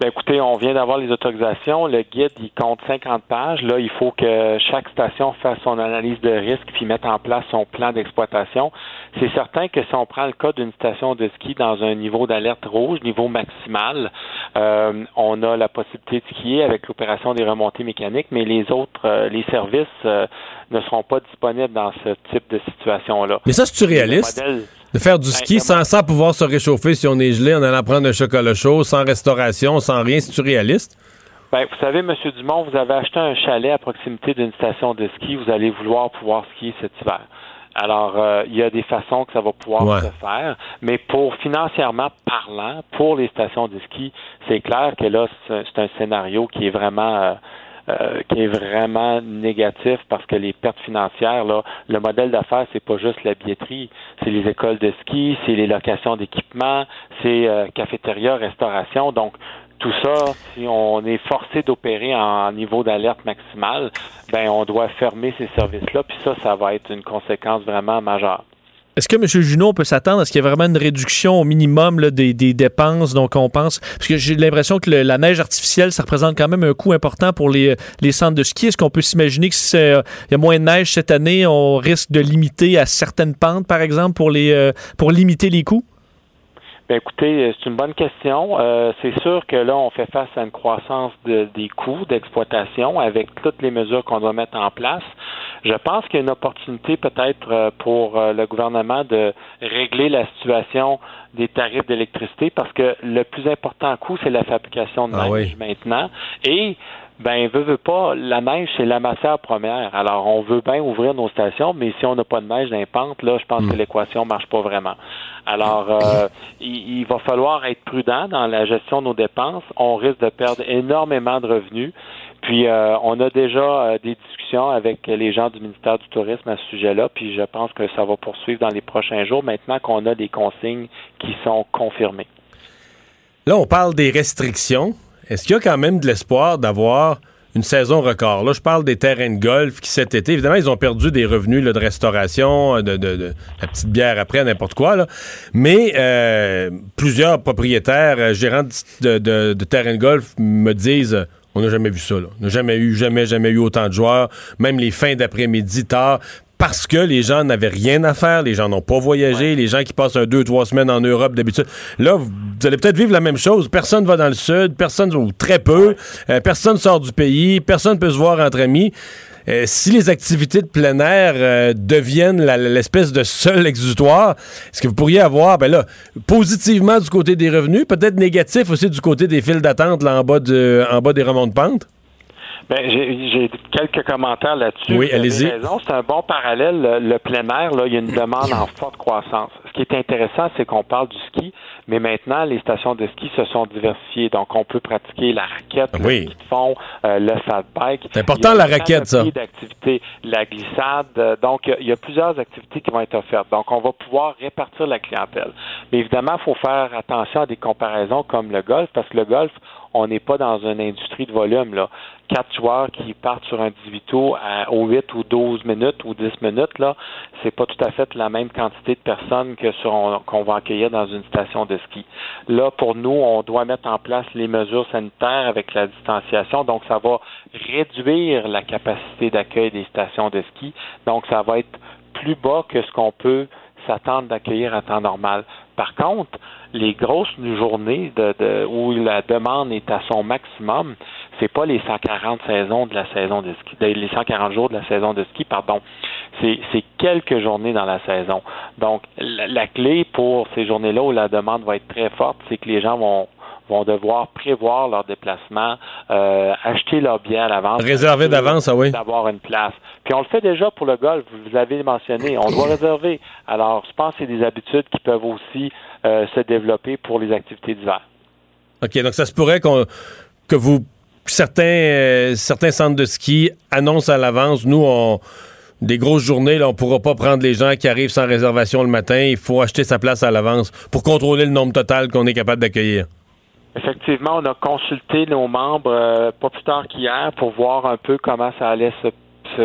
[0.04, 1.86] Ben écoutez, on vient d'avoir les autorisations.
[1.86, 3.62] Le guide, il compte 50 pages.
[3.62, 7.42] Là, il faut que chaque station fasse son analyse de risque puis mette en place
[7.50, 8.70] son plan d'exploitation.
[9.18, 12.26] C'est certain que si on prend le cas d'une station de ski dans un niveau
[12.26, 14.12] d'alerte rouge, niveau maximal,
[14.58, 19.06] euh, on a la possibilité de skier avec l'opération des remontées mécaniques, mais les autres,
[19.06, 20.26] euh, les services euh,
[20.70, 23.40] ne seront pas disponibles dans ce type de situation-là.
[23.46, 24.44] Mais ça, c'est-tu réaliste?
[24.94, 27.62] De faire du Ben, ski sans, sans pouvoir se réchauffer si on est gelé, en
[27.64, 30.96] allant prendre un chocolat chaud, sans restauration, sans rien, c'est-tu réaliste?
[31.50, 32.14] Ben, vous savez, M.
[32.36, 36.10] Dumont, vous avez acheté un chalet à proximité d'une station de ski, vous allez vouloir
[36.10, 37.20] pouvoir skier cet hiver.
[37.76, 40.00] Alors, euh, il y a des façons que ça va pouvoir Ouais.
[40.00, 44.12] se faire, mais pour financièrement parlant, pour les stations de ski,
[44.46, 47.34] c'est clair que là, c'est c'est un scénario qui est vraiment euh,
[47.88, 52.82] euh, qui est vraiment négatif parce que les pertes financières, là, le modèle d'affaires, c'est
[52.82, 53.90] pas juste la billetterie,
[54.22, 56.86] c'est les écoles de ski, c'est les locations d'équipements,
[57.22, 59.12] c'est euh, cafétéria, restauration.
[59.12, 59.34] Donc,
[59.78, 63.90] tout ça, si on est forcé d'opérer en niveau d'alerte maximale,
[64.32, 68.44] ben on doit fermer ces services-là, puis ça, ça va être une conséquence vraiment majeure.
[68.96, 69.26] Est-ce que M.
[69.26, 72.32] Junot peut s'attendre à ce qu'il y ait vraiment une réduction au minimum là, des,
[72.32, 73.80] des dépenses donc on pense?
[73.80, 76.92] Parce que j'ai l'impression que le- la neige artificielle, ça représente quand même un coût
[76.92, 78.68] important pour les, les centres de ski.
[78.68, 80.00] Est-ce qu'on peut s'imaginer que si euh,
[80.30, 83.80] y a moins de neige cette année, on risque de limiter à certaines pentes, par
[83.80, 85.84] exemple, pour, les, euh, pour limiter les coûts?
[86.86, 88.58] Ben écoutez, euh, c'est une bonne question.
[88.60, 93.00] Euh, c'est sûr que là, on fait face à une croissance de- des coûts d'exploitation
[93.00, 95.02] avec toutes les mesures qu'on doit mettre en place.
[95.64, 99.32] Je pense qu'il y a une opportunité peut-être euh, pour euh, le gouvernement de
[99.62, 101.00] régler la situation
[101.32, 105.32] des tarifs d'électricité parce que le plus important coût, c'est la fabrication de Ah neige
[105.32, 105.56] oui.
[105.58, 106.10] maintenant.
[106.44, 106.76] Et
[107.20, 109.94] ben veut, veut pas, la neige, c'est la matière première.
[109.94, 113.22] Alors, on veut bien ouvrir nos stations, mais si on n'a pas de neige pentes,
[113.22, 114.94] là, je pense que l'équation marche pas vraiment.
[115.46, 116.28] Alors, euh,
[116.60, 119.62] il, il va falloir être prudent dans la gestion de nos dépenses.
[119.76, 121.92] On risque de perdre énormément de revenus.
[122.42, 126.48] Puis, euh, on a déjà euh, des discussions avec les gens du ministère du Tourisme
[126.48, 129.78] à ce sujet-là, puis je pense que ça va poursuivre dans les prochains jours, maintenant
[129.78, 130.88] qu'on a des consignes
[131.20, 132.26] qui sont confirmées.
[133.46, 134.94] Là, on parle des restrictions.
[135.28, 137.20] Est-ce qu'il y a quand même de l'espoir d'avoir
[137.54, 138.44] une saison record?
[138.44, 141.24] Là, je parle des terrains de golf qui, cet été, évidemment, ils ont perdu des
[141.24, 145.06] revenus de restauration, de, de- la petite bière après, n'importe quoi.
[145.52, 148.68] Mais euh, plusieurs propriétaires, euh, gérants
[149.00, 151.14] de, de- terrains de golf me disent...
[151.14, 151.24] euh,
[151.54, 152.16] On n'a jamais vu ça.
[152.16, 152.26] Là.
[152.40, 154.28] On n'a jamais eu, jamais, jamais eu autant de joueurs.
[154.58, 156.18] Même les fins d'après-midi tard.
[156.66, 159.82] Parce que les gens n'avaient rien à faire, les gens n'ont pas voyagé, les gens
[159.82, 161.66] qui passent un, deux, trois semaines en Europe d'habitude.
[161.98, 163.68] Là, vous vous allez peut-être vivre la même chose.
[163.68, 165.94] Personne va dans le sud, personne, ou très peu,
[166.30, 168.94] euh, personne sort du pays, personne peut se voir entre amis.
[169.46, 174.34] Euh, si les activités de plein air euh, deviennent l'espèce de seul exutoire,
[174.72, 175.84] est-ce que vous pourriez avoir, ben là,
[176.26, 180.24] positivement du côté des revenus, peut-être négatif aussi du côté des files d'attente là, en,
[180.24, 181.86] bas de, en bas des remontes de pente?
[182.68, 184.96] Ben, j'ai quelques commentaires là-dessus.
[184.96, 185.52] Oui, allez-y.
[185.86, 186.80] C'est un bon parallèle.
[186.80, 189.50] Le, le plein air, là, il y a une demande en forte croissance.
[189.66, 191.52] Ce qui est intéressant, c'est qu'on parle du ski,
[191.88, 194.28] mais maintenant, les stations de ski se sont diversifiées.
[194.30, 196.20] Donc, on peut pratiquer la raquette, Oui.
[196.24, 196.74] le ski de fond,
[197.04, 198.08] euh, le fat bike.
[198.12, 199.24] C'est important, la raquette, ça.
[199.24, 201.06] d'activités, la glissade.
[201.18, 203.48] euh, Donc, il y y, a plusieurs activités qui vont être offertes.
[203.50, 205.52] Donc, on va pouvoir répartir la clientèle.
[205.92, 209.24] Mais évidemment, il faut faire attention à des comparaisons comme le golf, parce que le
[209.24, 209.52] golf,
[209.92, 211.74] on n'est pas dans une industrie de volume.
[211.74, 211.88] Là.
[212.28, 216.14] Quatre joueurs qui partent sur un 18 trous à, aux 8 ou 12 minutes ou
[216.14, 216.96] 10 minutes, là,
[217.42, 220.56] c'est pas tout à fait la même quantité de personnes que sur on- qu'on va
[220.56, 222.04] accueillir dans une station de ski.
[222.48, 226.82] Là, pour nous, on doit mettre en place les mesures sanitaires avec la distanciation, donc
[226.88, 227.18] ça va
[227.68, 230.72] réduire la capacité d'accueil des stations de ski.
[231.06, 231.78] Donc, ça va être
[232.14, 233.46] plus bas que ce qu'on peut
[233.86, 235.44] s'attendre d'accueillir à temps normal.
[235.76, 236.38] Par contre,
[236.72, 238.12] les grosses journées
[238.68, 240.94] où la demande est à son maximum,
[241.40, 244.84] c'est pas les 140 saisons de la saison de ski, les 140 jours de la
[244.86, 245.80] saison de ski, pardon.
[246.40, 248.42] C'est quelques journées dans la saison.
[248.78, 252.68] Donc, la clé pour ces journées-là où la demande va être très forte, c'est que
[252.68, 253.28] les gens vont
[253.68, 255.76] vont devoir prévoir leur déplacement,
[256.10, 257.82] euh, acheter leur billet à l'avance.
[257.82, 258.90] Réserver d'avance, ah oui.
[258.90, 259.72] D'avoir une place.
[260.04, 263.20] Puis on le fait déjà pour le golf, vous l'avez mentionné, on doit réserver.
[263.46, 265.72] Alors, je pense que c'est des habitudes qui peuvent aussi
[266.04, 268.00] euh, se développer pour les activités d'hiver.
[268.82, 269.84] OK, donc ça se pourrait qu'on
[270.46, 270.84] que vous
[271.24, 275.20] certains euh, certains centres de ski annoncent à l'avance, nous on
[275.80, 278.88] des grosses journées, là, on pourra pas prendre les gens qui arrivent sans réservation le
[278.88, 279.20] matin.
[279.20, 282.62] Il faut acheter sa place à l'avance pour contrôler le nombre total qu'on est capable
[282.62, 283.06] d'accueillir.
[283.76, 288.18] Effectivement, on a consulté nos membres euh, pas plus tard qu'hier pour voir un peu
[288.18, 289.08] comment ça allait se,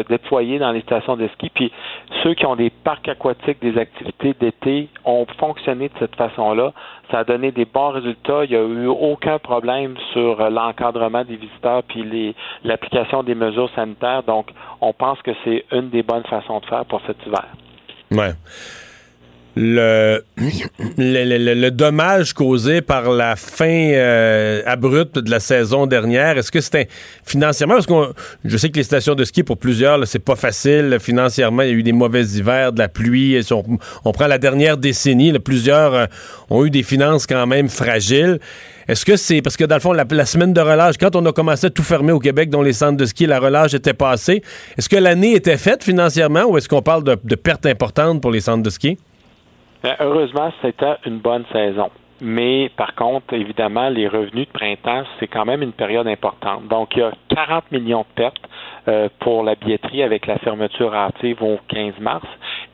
[0.07, 1.49] déployer dans les stations de ski.
[1.49, 1.71] Puis
[2.21, 6.73] ceux qui ont des parcs aquatiques, des activités d'été ont fonctionné de cette façon-là.
[7.09, 8.43] Ça a donné des bons résultats.
[8.43, 13.69] Il n'y a eu aucun problème sur euh, l'encadrement des visiteurs puis l'application des mesures
[13.75, 14.23] sanitaires.
[14.23, 17.47] Donc, on pense que c'est une des bonnes façons de faire pour cet hiver.
[18.11, 18.33] Ouais.
[19.61, 20.23] Le,
[21.69, 26.87] dommage causé par la fin euh, abrupte de la saison dernière, est-ce que c'était
[27.25, 27.73] financièrement?
[27.73, 27.93] Parce que
[28.45, 30.95] je sais que les stations de ski, pour plusieurs, c'est pas facile.
[31.01, 33.35] Financièrement, il y a eu des mauvais hivers, de la pluie.
[33.35, 36.05] Et on, prend la dernière décennie, plusieurs euh,
[36.49, 38.39] ont eu des finances quand même fragiles.
[38.87, 41.33] Est-ce que c'est parce que dans le fond, la, semaine de relâche, quand on a
[41.33, 44.41] commencé à tout fermer au Québec, dont les centres de ski, la relâche était passée,
[44.77, 48.39] est-ce que l'année était faite financièrement ou est-ce qu'on parle de pertes importantes pour les
[48.39, 48.97] centres de ski?
[49.83, 51.89] Ben, heureusement, c'était une bonne saison.
[52.21, 56.67] Mais par contre, évidemment, les revenus de printemps, c'est quand même une période importante.
[56.67, 58.49] Donc, il y a 40 millions de pertes
[58.89, 62.25] euh, pour la billetterie avec la fermeture hâtive au 15 mars.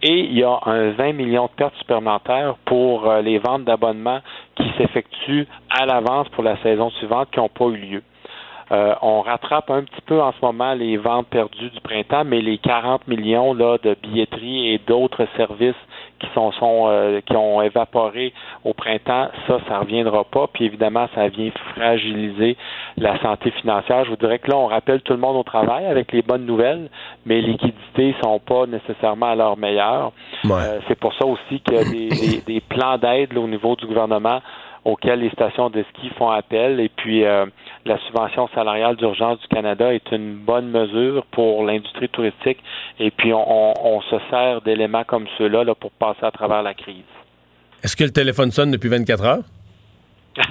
[0.02, 4.22] Et il y a un 20 millions de pertes supplémentaires pour euh, les ventes d'abonnements
[4.56, 8.04] qui s'effectuent à l'avance pour la saison suivante qui n'ont pas eu lieu.
[8.72, 12.42] Euh, on rattrape un petit peu en ce moment les ventes perdues du printemps, mais
[12.42, 15.76] les 40 millions là, de billetterie et d'autres services
[16.26, 18.34] qui sont, sont euh, qui ont évaporé
[18.64, 20.48] au printemps, ça, ça reviendra pas.
[20.54, 22.58] Puis évidemment, ça vient fragiliser
[22.98, 24.04] la santé financière.
[24.06, 26.46] Je vous dirais que là, on rappelle tout le monde au travail avec les bonnes
[26.46, 26.90] nouvelles,
[27.26, 30.12] mais les liquidités sont pas nécessairement à leur meilleur.
[30.64, 33.76] Euh, c'est pour ça aussi qu'il y a des, des- des plans d'aide au niveau
[33.76, 34.42] du gouvernement
[34.86, 36.80] auxquels les stations de ski font appel.
[36.80, 37.46] Et puis, euh,
[37.86, 42.60] la subvention salariale d'urgence du Canada est une bonne mesure pour l'industrie touristique.
[43.00, 46.64] Et puis, on, on- on se sert d'éléments comme ceux-là là, pour passer à travers
[46.64, 47.04] la crise.
[47.84, 49.44] Est-ce que le téléphone sonne depuis 24 heures?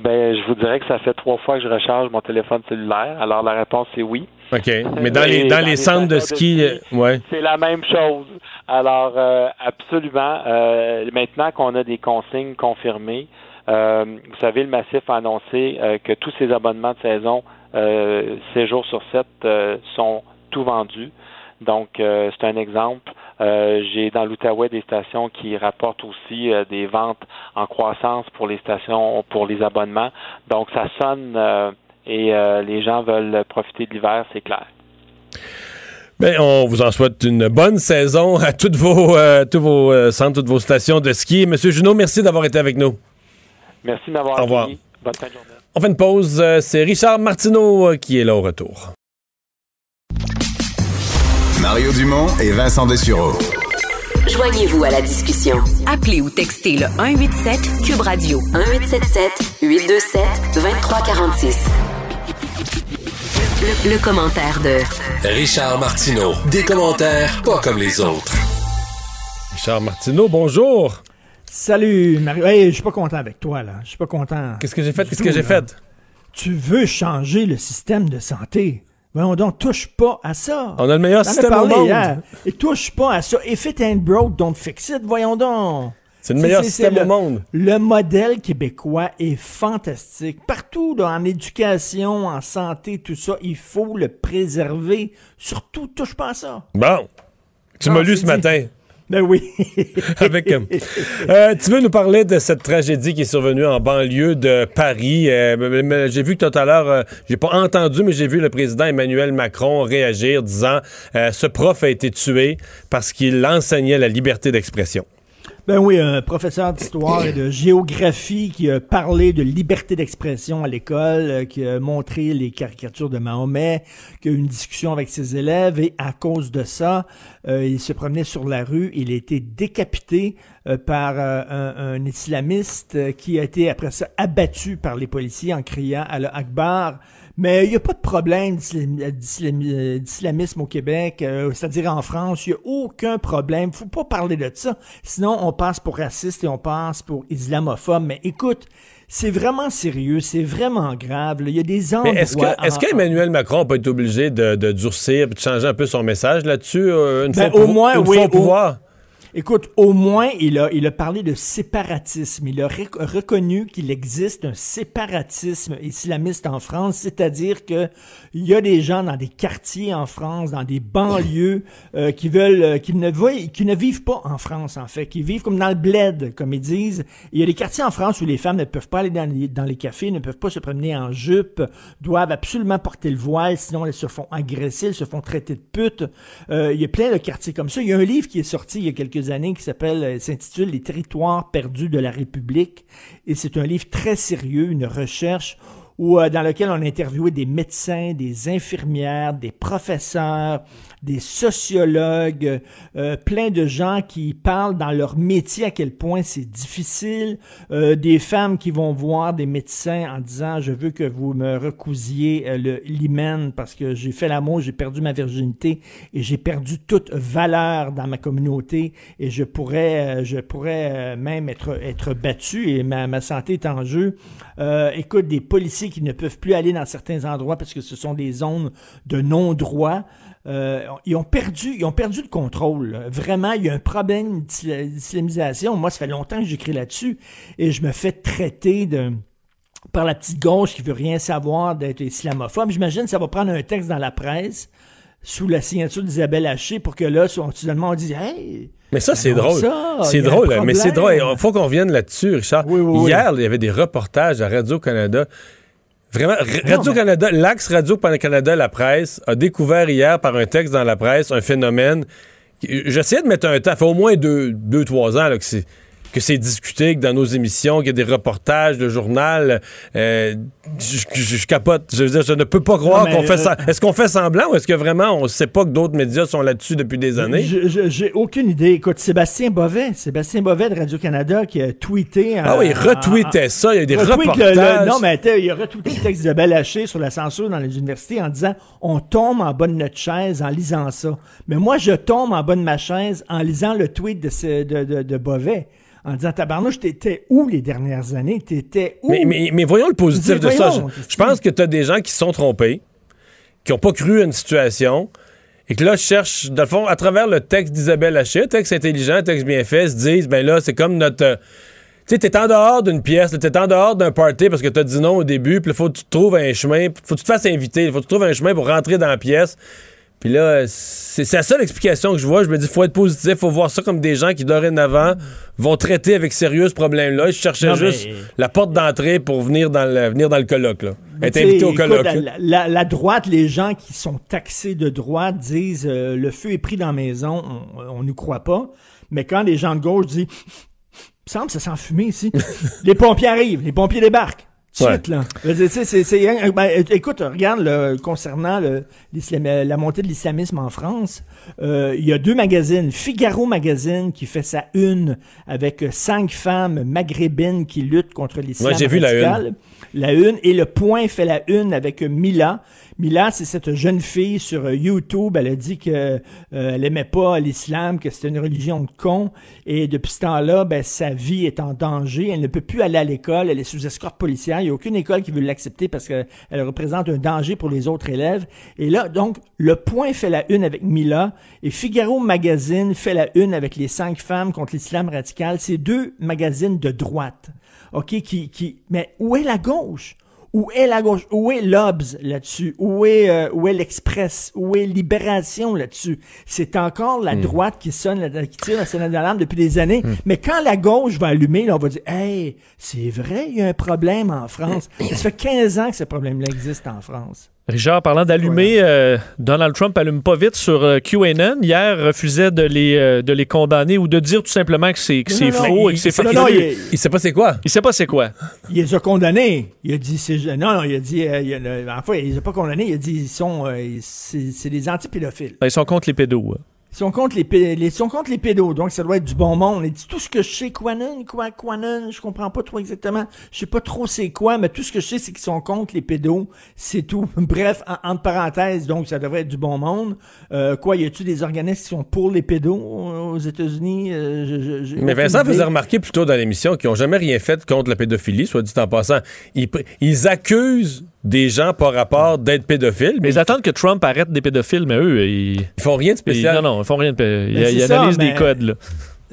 [0.00, 3.20] Ben, je vous dirais que ça fait trois fois que je recharge mon téléphone cellulaire.
[3.20, 4.28] Alors, la réponse est oui.
[4.52, 4.70] OK.
[5.00, 7.20] Mais dans les, dans les centres de ski, euh, ouais.
[7.30, 8.26] C'est la même chose.
[8.66, 10.40] Alors, euh, absolument.
[10.46, 13.28] Euh, maintenant qu'on a des consignes confirmées,
[13.68, 17.42] euh, vous savez, le Massif a annoncé euh, que tous ses abonnements de saison,
[17.74, 21.12] euh, 7 jours sur 7, euh, sont tout vendus.
[21.60, 23.12] Donc, euh, c'est un exemple.
[23.40, 27.22] Euh, J'ai dans l'Outaouais des stations qui rapportent aussi euh, des ventes
[27.54, 30.10] en croissance pour les stations, pour les abonnements.
[30.48, 31.70] Donc, ça sonne euh,
[32.10, 34.66] et euh, les gens veulent profiter de l'hiver, c'est clair.
[36.18, 40.10] Ben, on vous en souhaite une bonne saison à toutes vos, euh, tous vos euh,
[40.10, 41.46] centres, toutes vos stations de ski.
[41.46, 42.98] Monsieur Junot, merci d'avoir été avec nous.
[43.84, 44.62] Merci de m'avoir Au revoir.
[44.64, 44.78] accueilli.
[45.02, 45.46] Bonne fin de journée.
[45.74, 46.40] On fait une pause.
[46.42, 48.92] Euh, C'est Richard Martineau qui est là au retour.
[51.62, 53.32] Mario Dumont et Vincent Dessureau.
[54.28, 55.56] Joignez-vous à la discussion.
[55.86, 60.22] Appelez ou textez le 187 Cube Radio 1877 827
[60.54, 61.99] 2346.
[63.60, 64.78] Le, le commentaire de
[65.28, 66.32] Richard Martineau.
[66.50, 68.32] Des commentaires pas comme les autres.
[69.52, 71.02] Richard Martineau, bonjour.
[71.50, 72.44] Salut, Mario.
[72.46, 73.74] Hey, je suis pas content avec toi, là.
[73.82, 74.54] Je suis pas content.
[74.60, 75.08] Qu'est-ce que j'ai fait?
[75.08, 75.76] Qu'est-ce que j'ai fait?
[76.32, 78.84] Tu veux changer le système de santé.
[79.12, 80.74] Voyons donc, touche pas à ça.
[80.78, 81.86] On a le meilleur T'en système au monde.
[81.86, 82.18] hier.
[82.46, 83.38] Et touche pas à ça.
[83.44, 85.02] If it ain't broke, don't fix it.
[85.04, 85.92] Voyons donc.
[86.22, 87.42] C'est le meilleur système le, au monde.
[87.52, 90.38] Le modèle québécois est fantastique.
[90.46, 95.12] Partout, là, en éducation, en santé, tout ça, il faut le préserver.
[95.38, 96.62] Surtout, touche pas à ça.
[96.74, 97.08] Bon.
[97.78, 98.26] Tu Ah, m'as lu c'est ce dit.
[98.26, 98.64] matin.
[99.10, 99.42] Ben oui.
[100.18, 100.60] Avec, euh,
[101.28, 105.28] euh, tu veux nous parler de cette tragédie qui est survenue en banlieue de Paris.
[105.28, 108.50] Euh, j'ai vu que tout à l'heure, euh, j'ai pas entendu, mais j'ai vu le
[108.50, 110.78] président Emmanuel Macron réagir disant
[111.12, 112.56] ce prof a été tué
[112.88, 115.04] parce qu'il enseignait la liberté d'expression.
[115.70, 120.66] Ben oui, un professeur d'histoire et de géographie qui a parlé de liberté d'expression à
[120.66, 123.84] l'école, euh, qui a montré les caricatures de Mahomet,
[124.20, 127.06] qui a eu une discussion avec ses élèves et à cause de ça,
[127.46, 130.34] euh, il se promenait sur la rue, il a été décapité
[130.66, 136.02] euh, par un, islamiste qui a été après ça abattu par les policiers en criant
[136.02, 136.98] à Akbar.
[137.42, 142.46] Mais il n'y a pas de problème euh, d'islamisme au Québec, euh, c'est-à-dire en France,
[142.46, 143.72] il n'y a aucun problème.
[143.72, 144.76] faut pas parler de ça.
[145.02, 148.02] Sinon, on passe pour raciste et on passe pour islamophobe.
[148.04, 148.66] Mais écoute,
[149.08, 151.40] c'est vraiment sérieux, c'est vraiment grave.
[151.40, 151.48] là.
[151.48, 152.12] Il y a des endroits...
[152.12, 155.66] Est-ce que est-ce en- qu'Emmanuel Macron peut être obligé de, de durcir et de changer
[155.66, 158.78] un peu son message là-dessus euh, une Ben, fois au moins, oui, fois au pouvoir?
[159.32, 162.48] Écoute, au moins, il a, il a parlé de séparatisme.
[162.48, 167.88] Il a rec- reconnu qu'il existe un séparatisme islamiste en France, c'est-à-dire que
[168.34, 171.62] il y a des gens dans des quartiers en France, dans des banlieues,
[171.94, 173.10] euh, qui veulent, euh, qui ne
[173.46, 176.52] qui ne vivent pas en France, en fait, qui vivent comme dans le bled, comme
[176.52, 177.04] ils disent.
[177.32, 179.30] Il y a des quartiers en France où les femmes ne peuvent pas aller dans
[179.30, 181.62] les, dans les cafés, ne peuvent pas se promener en jupe,
[182.00, 185.60] doivent absolument porter le voile, sinon elles se font agresser, elles se font traiter de
[185.60, 186.04] putes.
[186.50, 187.80] Euh, il y a plein de quartiers comme ça.
[187.80, 190.02] Il y a un livre qui est sorti il y a quelques années qui s'appelle,
[190.02, 192.86] euh, s'intitule Les territoires perdus de la République.
[193.26, 195.58] Et c'est un livre très sérieux, une recherche
[196.00, 200.64] où, euh, dans lequel on a interviewé des médecins, des infirmières, des professeurs,
[201.02, 202.60] des sociologues,
[202.96, 207.38] euh, plein de gens qui parlent dans leur métier à quel point c'est difficile,
[207.70, 211.58] euh, des femmes qui vont voir des médecins en disant je veux que vous me
[211.58, 215.80] recousiez euh, le l'hymen parce que j'ai fait l'amour, j'ai perdu ma virginité
[216.14, 221.16] et j'ai perdu toute valeur dans ma communauté et je pourrais euh, je pourrais euh,
[221.16, 224.16] même être être battu et ma, santé est en jeu.
[224.58, 227.96] Euh, écoute des policiers qui ne peuvent plus aller dans certains endroits parce que ce
[227.96, 228.70] sont des zones
[229.06, 230.04] de non-droit.
[230.46, 232.92] Euh, ils ont perdu, ils ont perdu le contrôle.
[232.92, 233.00] là.
[233.10, 235.76] Vraiment, il y a un problème d'isla- d'islamisation.
[235.76, 237.18] Moi, ça fait longtemps que j'écris là-dessus
[237.58, 239.12] et je me fais traiter de
[239.92, 242.70] par la petite gauche qui veut rien savoir d'être islamophobe.
[242.70, 244.70] J'imagine que ça va prendre un texte dans la presse
[245.22, 248.70] sous la signature d'Isabelle Haché pour que là, soudainement, on dise Hey!
[248.92, 249.60] Mais ça, c'est drôle.
[250.02, 251.14] C'est drôle, mais c'est drôle.
[251.14, 252.66] Il faut qu'on revienne là-dessus, Richard.
[252.66, 253.08] oui.
[253.08, 255.26] Hier, il y avait des reportages à Radio-Canada.
[256.12, 256.34] Vraiment,
[256.64, 261.40] Radio-Canada, l'axe Radio-Canada, la presse, a découvert hier par un texte dans la presse un
[261.40, 262.04] phénomène.
[262.62, 265.44] J'essayais de mettre un temps, ça fait au moins deux, deux trois ans là, que
[265.44, 265.64] c'est
[266.12, 269.60] que c'est discuté, que dans nos émissions, qu'il y a des reportages de journal.
[269.96, 270.34] euh,
[270.78, 271.90] je, je- je capote.
[271.92, 273.56] Je veux dire, je ne peux pas croire qu'on fait euh, ça.
[273.66, 276.26] Est-ce qu'on fait semblant ou est-ce que vraiment on ne sait pas que d'autres médias
[276.26, 277.44] sont là-dessus depuis des années?
[277.44, 278.70] J'ai aucune idée.
[278.72, 282.38] Écoute, Sébastien Bovet, Sébastien Bovet de Radio-Canada qui a tweeté.
[282.38, 283.74] Ah oui, il retweetait ça.
[283.74, 284.88] Il y a des retweet le- le- reportages.
[284.88, 288.20] non, mais il a retweeté le texte de Haché sur la censure dans les universités
[288.20, 291.16] en disant on tombe en bas de notre chaise en lisant ça.
[291.48, 294.62] Mais moi, je tombe en bas de ma chaise en lisant le tweet de, ce-
[294.64, 295.68] de, de, de Bovet.
[296.04, 298.40] En disant Tabarnouche, t'étais où les dernières années?
[298.40, 299.10] T'étais où?
[299.10, 300.70] Mais, mais, mais voyons le positif Je dis, de ça.
[300.70, 302.80] Je, je pense que tu as des gens qui se sont trompés,
[303.64, 305.10] qui n'ont pas cru à une situation,
[305.68, 309.22] et que là, cherchent, dans le fond, à travers le texte d'Isabelle Haché, texte intelligent,
[309.22, 311.24] texte bien fait, se disent, ben là, c'est comme notre.
[311.24, 311.36] euh,
[312.06, 314.82] Tu sais, t'es en dehors d'une pièce, t'es en dehors d'un party parce que t'as
[314.82, 317.24] dit non au début, puis il faut que tu trouves un chemin, faut que tu
[317.26, 319.56] te fasses inviter, il faut que tu trouves un chemin pour rentrer dans la pièce.
[320.20, 322.44] Puis là, c'est la seule explication que je vois.
[322.44, 325.14] Je me dis, faut être positif, faut voir ça comme des gens qui, dorénavant,
[325.56, 327.30] vont traiter avec sérieux ce problème-là.
[327.30, 330.44] Je cherchais Non, mais- juste la porte d'entrée pour venir dans le, venir dans le
[330.44, 330.90] colloque, là.
[331.22, 332.04] Être invité au écoute, colloque.
[332.04, 332.32] la, là.
[332.38, 336.58] la- la droite, les gens qui sont taxés de droite disent euh, le feu est
[336.58, 337.42] pris dans la maison,
[337.88, 338.70] on ne nous croit pas.
[339.10, 340.26] Mais quand les gens de gauche disent
[341.26, 342.30] semble que ça sent fumé ici,
[342.84, 344.46] les pompiers arrivent, les pompiers débarquent.
[344.76, 344.94] Tout de Ouais.
[344.94, 345.24] suite, là.
[345.42, 350.70] C'est- ben, euh, écoute, regarde, là, concernant le- l'islam- euh, la montée de l'islamisme en
[350.70, 351.24] France,
[351.60, 352.92] euh, il y a deux magazines.
[352.92, 355.18] Figaro Magazine qui fait sa une
[355.48, 359.54] avec cinq femmes maghrébines qui luttent contre l'islam Ouais, j'ai vu la une.
[359.92, 360.38] La une.
[360.44, 362.62] Et le point fait la une avec Mila.
[363.00, 365.34] Mila, c'est cette jeune fille sur euh, YouTube.
[365.38, 366.18] Elle a dit que euh,
[366.50, 369.30] elle aimait pas l'islam, que c'était une religion de con.
[369.64, 372.28] Et depuis ce temps-là, ben, sa vie est en danger.
[372.28, 373.48] Elle ne peut plus aller à l'école.
[373.48, 374.60] Elle est sous escorte policière.
[374.60, 377.88] Il n'y a aucune école qui veut l'accepter parce qu'elle représente un danger pour les
[377.88, 378.46] autres élèves.
[378.76, 381.32] Et là, donc, le point fait la une avec Mila.
[381.62, 385.58] Et Figaro Magazine fait la une avec les cinq femmes contre l'islam radical.
[385.58, 387.48] C'est deux magazines de droite.
[387.94, 390.18] OK, qui, qui, mais où est la gauche?
[390.52, 391.26] Où est la gauche?
[391.30, 392.74] Où est l'Obs là-dessus?
[392.78, 394.50] Où est, euh, où est l'Express?
[394.56, 396.18] Où est Libération là-dessus?
[396.44, 400.02] C'est encore la droite qui sonne, la- qui tire la sonnette d'alarme depuis des années.
[400.24, 403.62] Mais quand la gauche va allumer, là, on va dire, hey, c'est vrai, il y
[403.62, 404.88] a un problème en France.
[405.10, 407.50] Ça fait 15 ans que ce problème-là existe en France.
[407.70, 411.56] Richard, parlant d'allumer, euh, Donald Trump allume pas vite sur euh, QAnon.
[411.62, 415.22] Hier, refusait de les, euh, de les condamner ou de dire tout simplement que c'est
[415.24, 416.32] que c'est non, non, faux il- et que c'est news.
[416.50, 417.56] il- Il sait pas c'est quoi.
[417.64, 418.30] Il sait pas c'est quoi.
[418.70, 419.68] Il les a condamnés.
[419.84, 421.54] Il a dit, c'est, non, non, il a dit, euh, il
[421.88, 422.86] a, enfin, il les a pas condamnés.
[422.88, 425.56] Il a dit, ils sont, euh, c'est, c'est des antipédophiles.
[425.60, 426.54] Ben, Ils sont contre les pédos.
[426.56, 426.60] hein.
[426.92, 429.84] Ils sont contre les, pédos, donc ça doit être du bon monde.
[429.84, 433.26] Dit tout ce que je sais, Quanon, quoi, Quanon, je comprends pas trop exactement.
[433.52, 435.60] Je sais pas trop c'est quoi, mais tout ce que je sais, c'est qu'ils sont
[435.60, 436.48] contre les pédos.
[436.74, 437.28] C'est tout.
[437.36, 440.16] Bref, en, entre parenthèses, donc ça devrait être du bon monde.
[440.52, 444.10] Euh, quoi, y a-tu des organismes qui sont pour les pédos aux États-Unis?
[444.12, 445.52] Euh, Mais Vincent idée.
[445.52, 448.62] faisait remarquer plus tôt dans l'émission qu'ils n'ont jamais rien fait contre la pédophilie, soit
[448.62, 449.18] dit en passant.
[449.54, 449.68] Ils,
[450.00, 454.30] ils accusent des gens par rapport d'être pédophiles, mais Mais ils attendent que Trump arrête
[454.30, 455.60] des pédophiles, mais eux, ils.
[455.60, 456.56] ils font rien de spécial.
[456.58, 457.46] ils- non, non, ils font rien de.
[457.50, 458.74] Ils, ils ça, analysent des codes, là.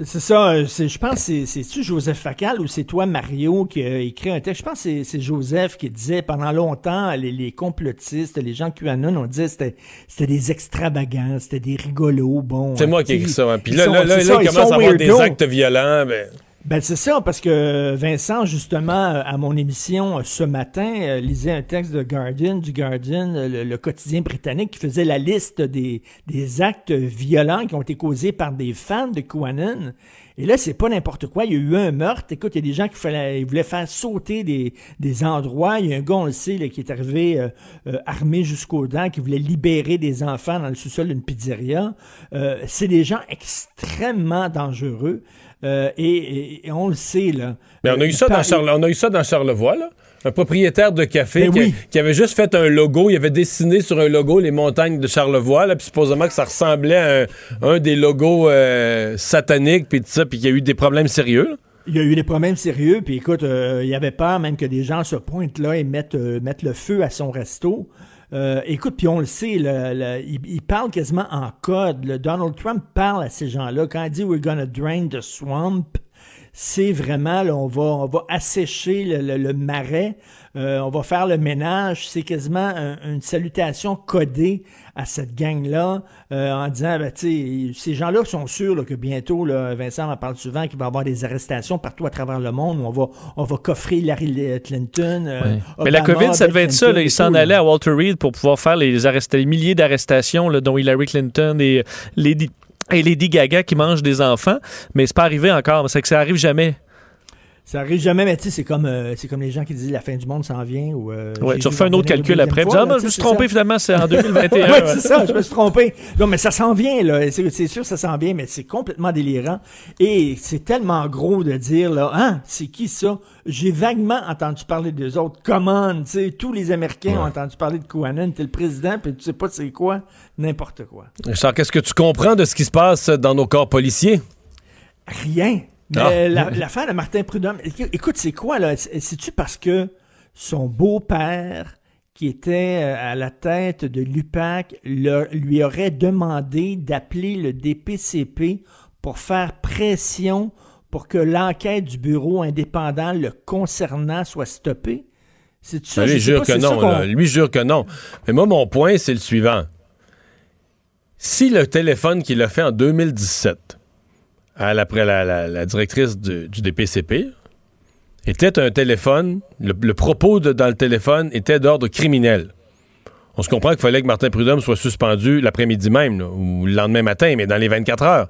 [0.04, 3.66] C'est ça, euh, c'est, je pense que c'est, c'est-tu Joseph Facal ou c'est toi, Mario,
[3.66, 4.60] qui a écrit un texte?
[4.62, 8.70] Je pense que c'est, c'est Joseph qui disait pendant longtemps, les, les complotistes, les gens
[8.70, 9.76] QAnon, on disait que c'était,
[10.08, 12.76] c'était des extravagants, c'était des rigolos, bon.
[12.76, 13.52] C'est moi qui ai écrit ça.
[13.52, 13.58] hein.
[13.58, 16.06] Puis là, sont- là, là, là, ça, ils ils commencent à avoir des actes violents.
[16.06, 16.28] Ben,
[16.68, 21.22] Ben c'est ça, parce que Vincent, justement, euh, à mon émission euh, ce matin, euh,
[21.22, 26.02] lisait un texte de Guardian, du Guardian, le, quotidien britannique, qui faisait la liste des,
[26.28, 29.94] des actes violents qui ont été causés par des fans de QAnon.
[30.38, 31.46] Et là, c'est pas n'importe quoi.
[31.46, 32.34] Il y a eu un meurtre.
[32.34, 35.80] Écoute, il y a des gens qui voulaient faire sauter des, des endroits.
[35.80, 37.44] Il y a un gars, on le sait, là, qui est arrivé
[38.06, 41.96] armé jusqu'aux dents, qui voulait libérer des enfants dans le sous-sol d'une pizzeria.
[42.68, 45.24] C'est des gens extrêmement dangereux.
[45.64, 47.56] Euh, et, et- et on le sait, là.
[47.84, 49.90] mais on a Euh, eu ça dans Charle- on a eu ça dans Charlevoix, là.
[50.26, 51.74] Un propriétaire de café Ben qui, oui.
[51.90, 55.08] qui avait juste fait un logo, il avait dessiné sur un logo les montagnes de
[55.08, 57.26] Charlevoix, là, puis supposément que ça ressemblait à un,
[57.70, 61.08] un des logos euh, sataniques, puis tout ça, puis qu'il y a eu des problèmes
[61.08, 61.48] sérieux.
[61.52, 61.56] là.
[61.88, 64.58] Il y a eu des problèmes sérieux, puis écoute, euh, il y avait peur même
[64.58, 67.88] que des gens se pointent là et mettent, euh, mettent le feu à son resto.
[68.34, 72.04] Euh, écoute, puis on le sait, le- le- il, il parle quasiment en code.
[72.04, 73.88] Le Donald Trump parle à ces gens-là.
[73.88, 75.86] Quand il dit We're gonna drain the swamp,
[76.60, 80.18] c'est vraiment, là, on, va, on va assécher le, le- le marais,
[80.56, 82.10] euh, on va faire le ménage.
[82.10, 84.64] C'est quasiment un- une salutation codée
[84.96, 86.02] à cette gang-là
[86.32, 90.18] euh, en disant, ben, tu ces gens-là sont sûrs là, que bientôt, là, Vincent en
[90.18, 92.80] parle souvent, qu'il va y avoir des arrestations partout à travers le monde.
[92.80, 93.06] où On va,
[93.36, 95.26] on va coffrer Larry Clinton.
[95.28, 95.60] euh, Ouais.
[95.86, 96.88] Mais la Obama, COVID, ça devait être ça.
[96.88, 97.02] Clinton là.
[97.02, 97.42] et Il s'en là.
[97.42, 101.58] allait à Walter Reed pour pouvoir faire les, les milliers d'arrestations, là, dont Hillary Clinton
[101.60, 101.84] et
[102.16, 102.50] Lady,
[102.92, 104.58] et Lady Gaga qui mangent des enfants.
[104.94, 105.90] Mais c'est pas arrivé encore.
[105.90, 106.76] C'est que ça arrive jamais.
[107.70, 109.92] Ça arrive jamais, mais tu sais, c'est comme, euh, c'est comme les gens qui disent
[109.92, 110.94] la fin du monde s'en vient.
[110.94, 112.64] Ou, euh, Ouais, tu refais un autre calcul après.
[112.64, 113.50] fois, ah, là, je me suis trompé, ça.
[113.50, 114.72] finalement, c'est en 2021.
[114.72, 115.94] ouais, c'est ça, je me suis trompé.
[116.18, 117.30] Non, mais ça s'en vient, là.
[117.30, 119.60] C'est sûr, ça s'en vient, mais c'est complètement délirant.
[120.00, 123.20] Et c'est tellement gros de dire, là, hein, c'est qui ça?
[123.46, 125.38] J'ai vaguement entendu parler des autres.
[125.44, 128.32] Comment, tu sais, tous les Américains ont entendu parler de QAnon.
[128.32, 130.04] T'es le président, puis tu sais pas c'est quoi.
[130.38, 131.08] N'importe quoi.
[131.26, 134.22] Richard, qu'est-ce que tu comprends de ce qui se passe dans nos corps policiers?
[135.06, 135.60] Rien.
[135.90, 136.30] Mais Ah.
[136.30, 138.76] la- l'affaire de Martin Prudhomme, éc- écoute, c'est quoi, là?
[138.78, 139.90] C'est-tu parce que
[140.34, 141.76] son beau-père,
[142.14, 148.64] qui était euh, à la tête de l'UPAC, lui aurait demandé d'appeler le DPCP
[149.02, 150.52] pour faire pression
[150.90, 155.06] pour que l'enquête du bureau indépendant le concernant soit stoppée?
[155.62, 156.06] C'est ça?
[156.08, 156.82] Je lui, sais jure pas, que non.
[156.82, 157.06] là.
[157.06, 157.86] Lui jure que non.
[158.26, 159.64] Mais moi, mon point, c'est le suivant.
[161.18, 163.77] Si le téléphone qu'il a fait en 2017,
[164.58, 167.28] à la, après la, la- la directrice du, du DPCP,
[168.26, 172.54] était un téléphone, le, le propos de- dans le téléphone était d'ordre criminel.
[173.38, 176.74] On se comprend qu'il fallait que Martin Prudhomme soit suspendu l'après-midi même, là, ou le
[176.74, 178.28] lendemain matin, mais dans les 24 heures.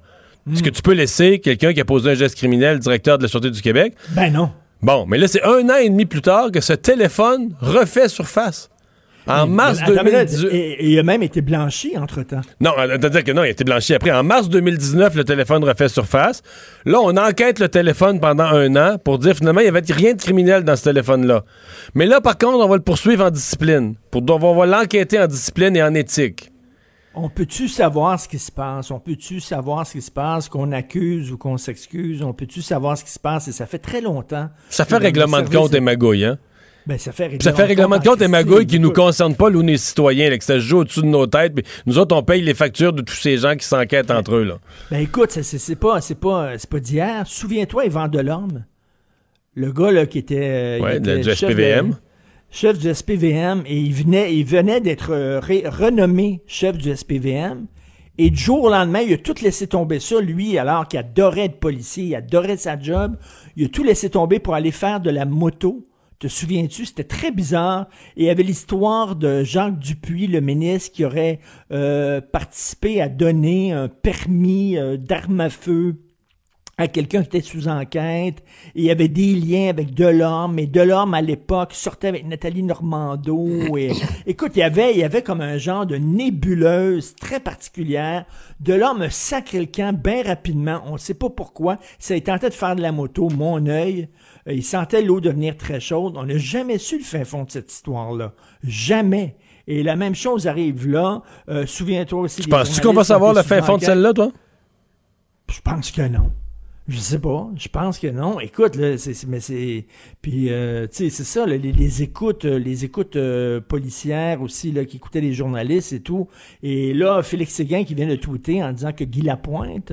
[0.51, 3.29] Est-ce que tu peux laisser quelqu'un qui a posé un geste criminel, directeur de la
[3.29, 3.93] Sûreté du Québec?
[4.11, 4.51] Ben non.
[4.81, 8.69] Bon, mais là, c'est un an et demi plus tard que ce téléphone refait surface.
[9.27, 10.47] En mars Attends, mais là, 2018.
[10.51, 12.41] Et, et il a même été blanchi entre-temps.
[12.59, 14.11] Non, c'est-à-dire que non, il a été blanchi après.
[14.11, 16.41] En mars 2019, le téléphone refait surface.
[16.85, 20.13] Là, on enquête le téléphone pendant un an pour dire finalement, il n'y avait rien
[20.13, 21.43] de criminel dans ce téléphone-là.
[21.93, 23.95] Mais là, par contre, on va le poursuivre en discipline.
[24.11, 26.51] Pour, on va l'enquêter en discipline et en éthique.
[27.19, 28.91] On peut-tu savoir ce qui se passe?
[28.91, 32.21] On peut-tu savoir ce qui se passe, qu'on accuse ou qu'on s'excuse?
[32.21, 33.47] On peut-tu savoir ce qui se passe?
[33.47, 34.49] Et ça fait très longtemps.
[34.69, 36.37] Ça fait règlement de compte et magouille, hein?
[36.87, 39.61] Ben, ça fait ça fait règlement de compte et magouille qui nous concerne pas, nous,
[39.61, 41.53] les citoyens, là, que ça se joue au-dessus de nos têtes.
[41.53, 44.43] Puis nous autres, on paye les factures de tous ces gens qui s'enquêtent entre eux.
[44.43, 44.57] Là.
[44.89, 47.23] Ben écoute, c'est- pas, pas, pas d'hier.
[47.27, 48.63] Souviens-toi, Yvan Delorme,
[49.55, 51.89] le gars là, qui était, euh, Ouais, était du SPVM.
[51.89, 51.95] de-
[52.49, 57.65] chef du SPVM, et il venait, il venait d'être euh, renommé chef du SPVM.
[58.17, 61.45] Et du jour au lendemain, il a tout laissé tomber ça, lui, alors qu'il adorait
[61.45, 63.15] être policier, il adorait sa job.
[63.57, 65.85] Il a tout laissé tomber pour aller faire de la moto.
[66.19, 66.85] Te souviens-tu?
[66.85, 67.87] C'était très bizarre.
[68.15, 71.39] Et il y avait l'histoire de Jacques Dupuis, le ministre, qui aurait
[71.71, 75.95] euh, participé à donner un permis euh, d'arme à feu
[76.79, 78.43] à quelqu'un qui était sous enquête.
[78.75, 80.59] Et il y avait des liens avec Delorme.
[80.59, 83.75] Et Delorme, à l'époque, sortait avec Nathalie Normando.
[83.77, 83.91] Et,
[84.27, 88.25] écoute, il y, avait, il y avait comme un genre de nébuleuse très particulière.
[88.59, 90.81] Delorme a sacré le camp bien rapidement.
[90.85, 91.77] On ne sait pas pourquoi.
[91.97, 94.09] Ça, il tentait de faire de la moto, mon œil.
[94.47, 96.13] Euh, Il sentait l'eau devenir très chaude.
[96.15, 98.33] On n'a jamais su le fin fond de cette histoire-là.
[98.63, 99.35] Jamais.
[99.65, 101.23] Et la même chose arrive là.
[101.49, 102.43] Euh, Souviens-toi aussi.
[102.43, 104.31] Tu penses-tu qu'on va savoir le fin fond de celle-là, toi?
[105.51, 106.31] Je pense que non.
[106.87, 107.49] Je sais pas.
[107.57, 108.39] Je pense que non.
[108.39, 109.85] Écoute, là, c'est, mais c'est,
[110.21, 114.85] puis euh, tu sais, c'est ça, les, écoutes, euh, les écoutes euh, policières aussi là,
[114.85, 116.29] qui écoutaient les journalistes et tout.
[116.63, 119.91] Et là, Félix Séguin qui vient de tweeter en disant que Guy Lapointe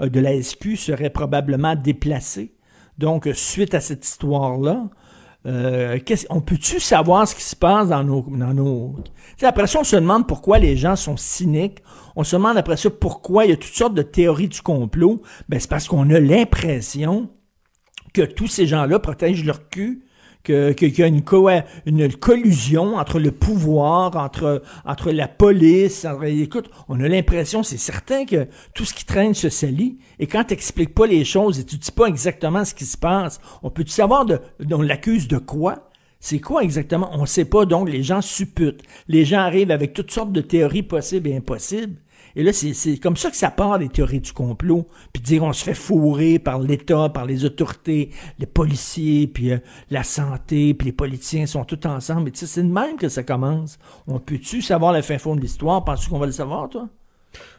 [0.00, 2.52] de la SQ serait probablement déplacé.
[2.98, 4.88] Donc, suite à cette histoire-là,
[5.46, 5.98] euh,
[6.30, 8.22] on peut-tu savoir ce qui se passe dans nos...
[8.22, 8.96] Dans nos...
[9.42, 11.78] Après ça, on se demande pourquoi les gens sont cyniques.
[12.16, 15.22] On se demande après ça pourquoi il y a toutes sortes de théories du complot.
[15.48, 17.30] Ben, c'est parce qu'on a l'impression
[18.12, 20.04] que tous ces gens-là protègent leur cul,
[20.42, 21.48] qu'il y a une, co-
[21.86, 26.06] une collusion entre le pouvoir, entre, entre la police.
[26.24, 29.98] écoute, on a l'impression, c'est certain que tout ce qui traîne se salit.
[30.18, 32.96] Et quand tu n'expliques pas les choses et tu dis pas exactement ce qui se
[32.96, 34.40] passe, on peut-tu savoir de,
[34.70, 35.90] on l'accuse de quoi?
[36.20, 37.10] C'est quoi exactement?
[37.12, 38.82] On ne sait pas, donc les gens supputent.
[39.06, 41.96] Les gens arrivent avec toutes sortes de théories possibles et impossibles.
[42.38, 44.86] Et là, c'est- comme ça que ça part des théories du complot.
[45.12, 49.58] Puis dire on se fait fourrer par l'État, par les autorités, les policiers, puis euh,
[49.90, 52.28] la santé, puis les politiciens sont tous ensemble.
[52.28, 53.76] Et tu sais, c'est de même que ça commence.
[54.06, 55.84] On peut-tu savoir le fin fond de l'histoire?
[55.84, 56.88] Penses-tu qu'on va le savoir, toi?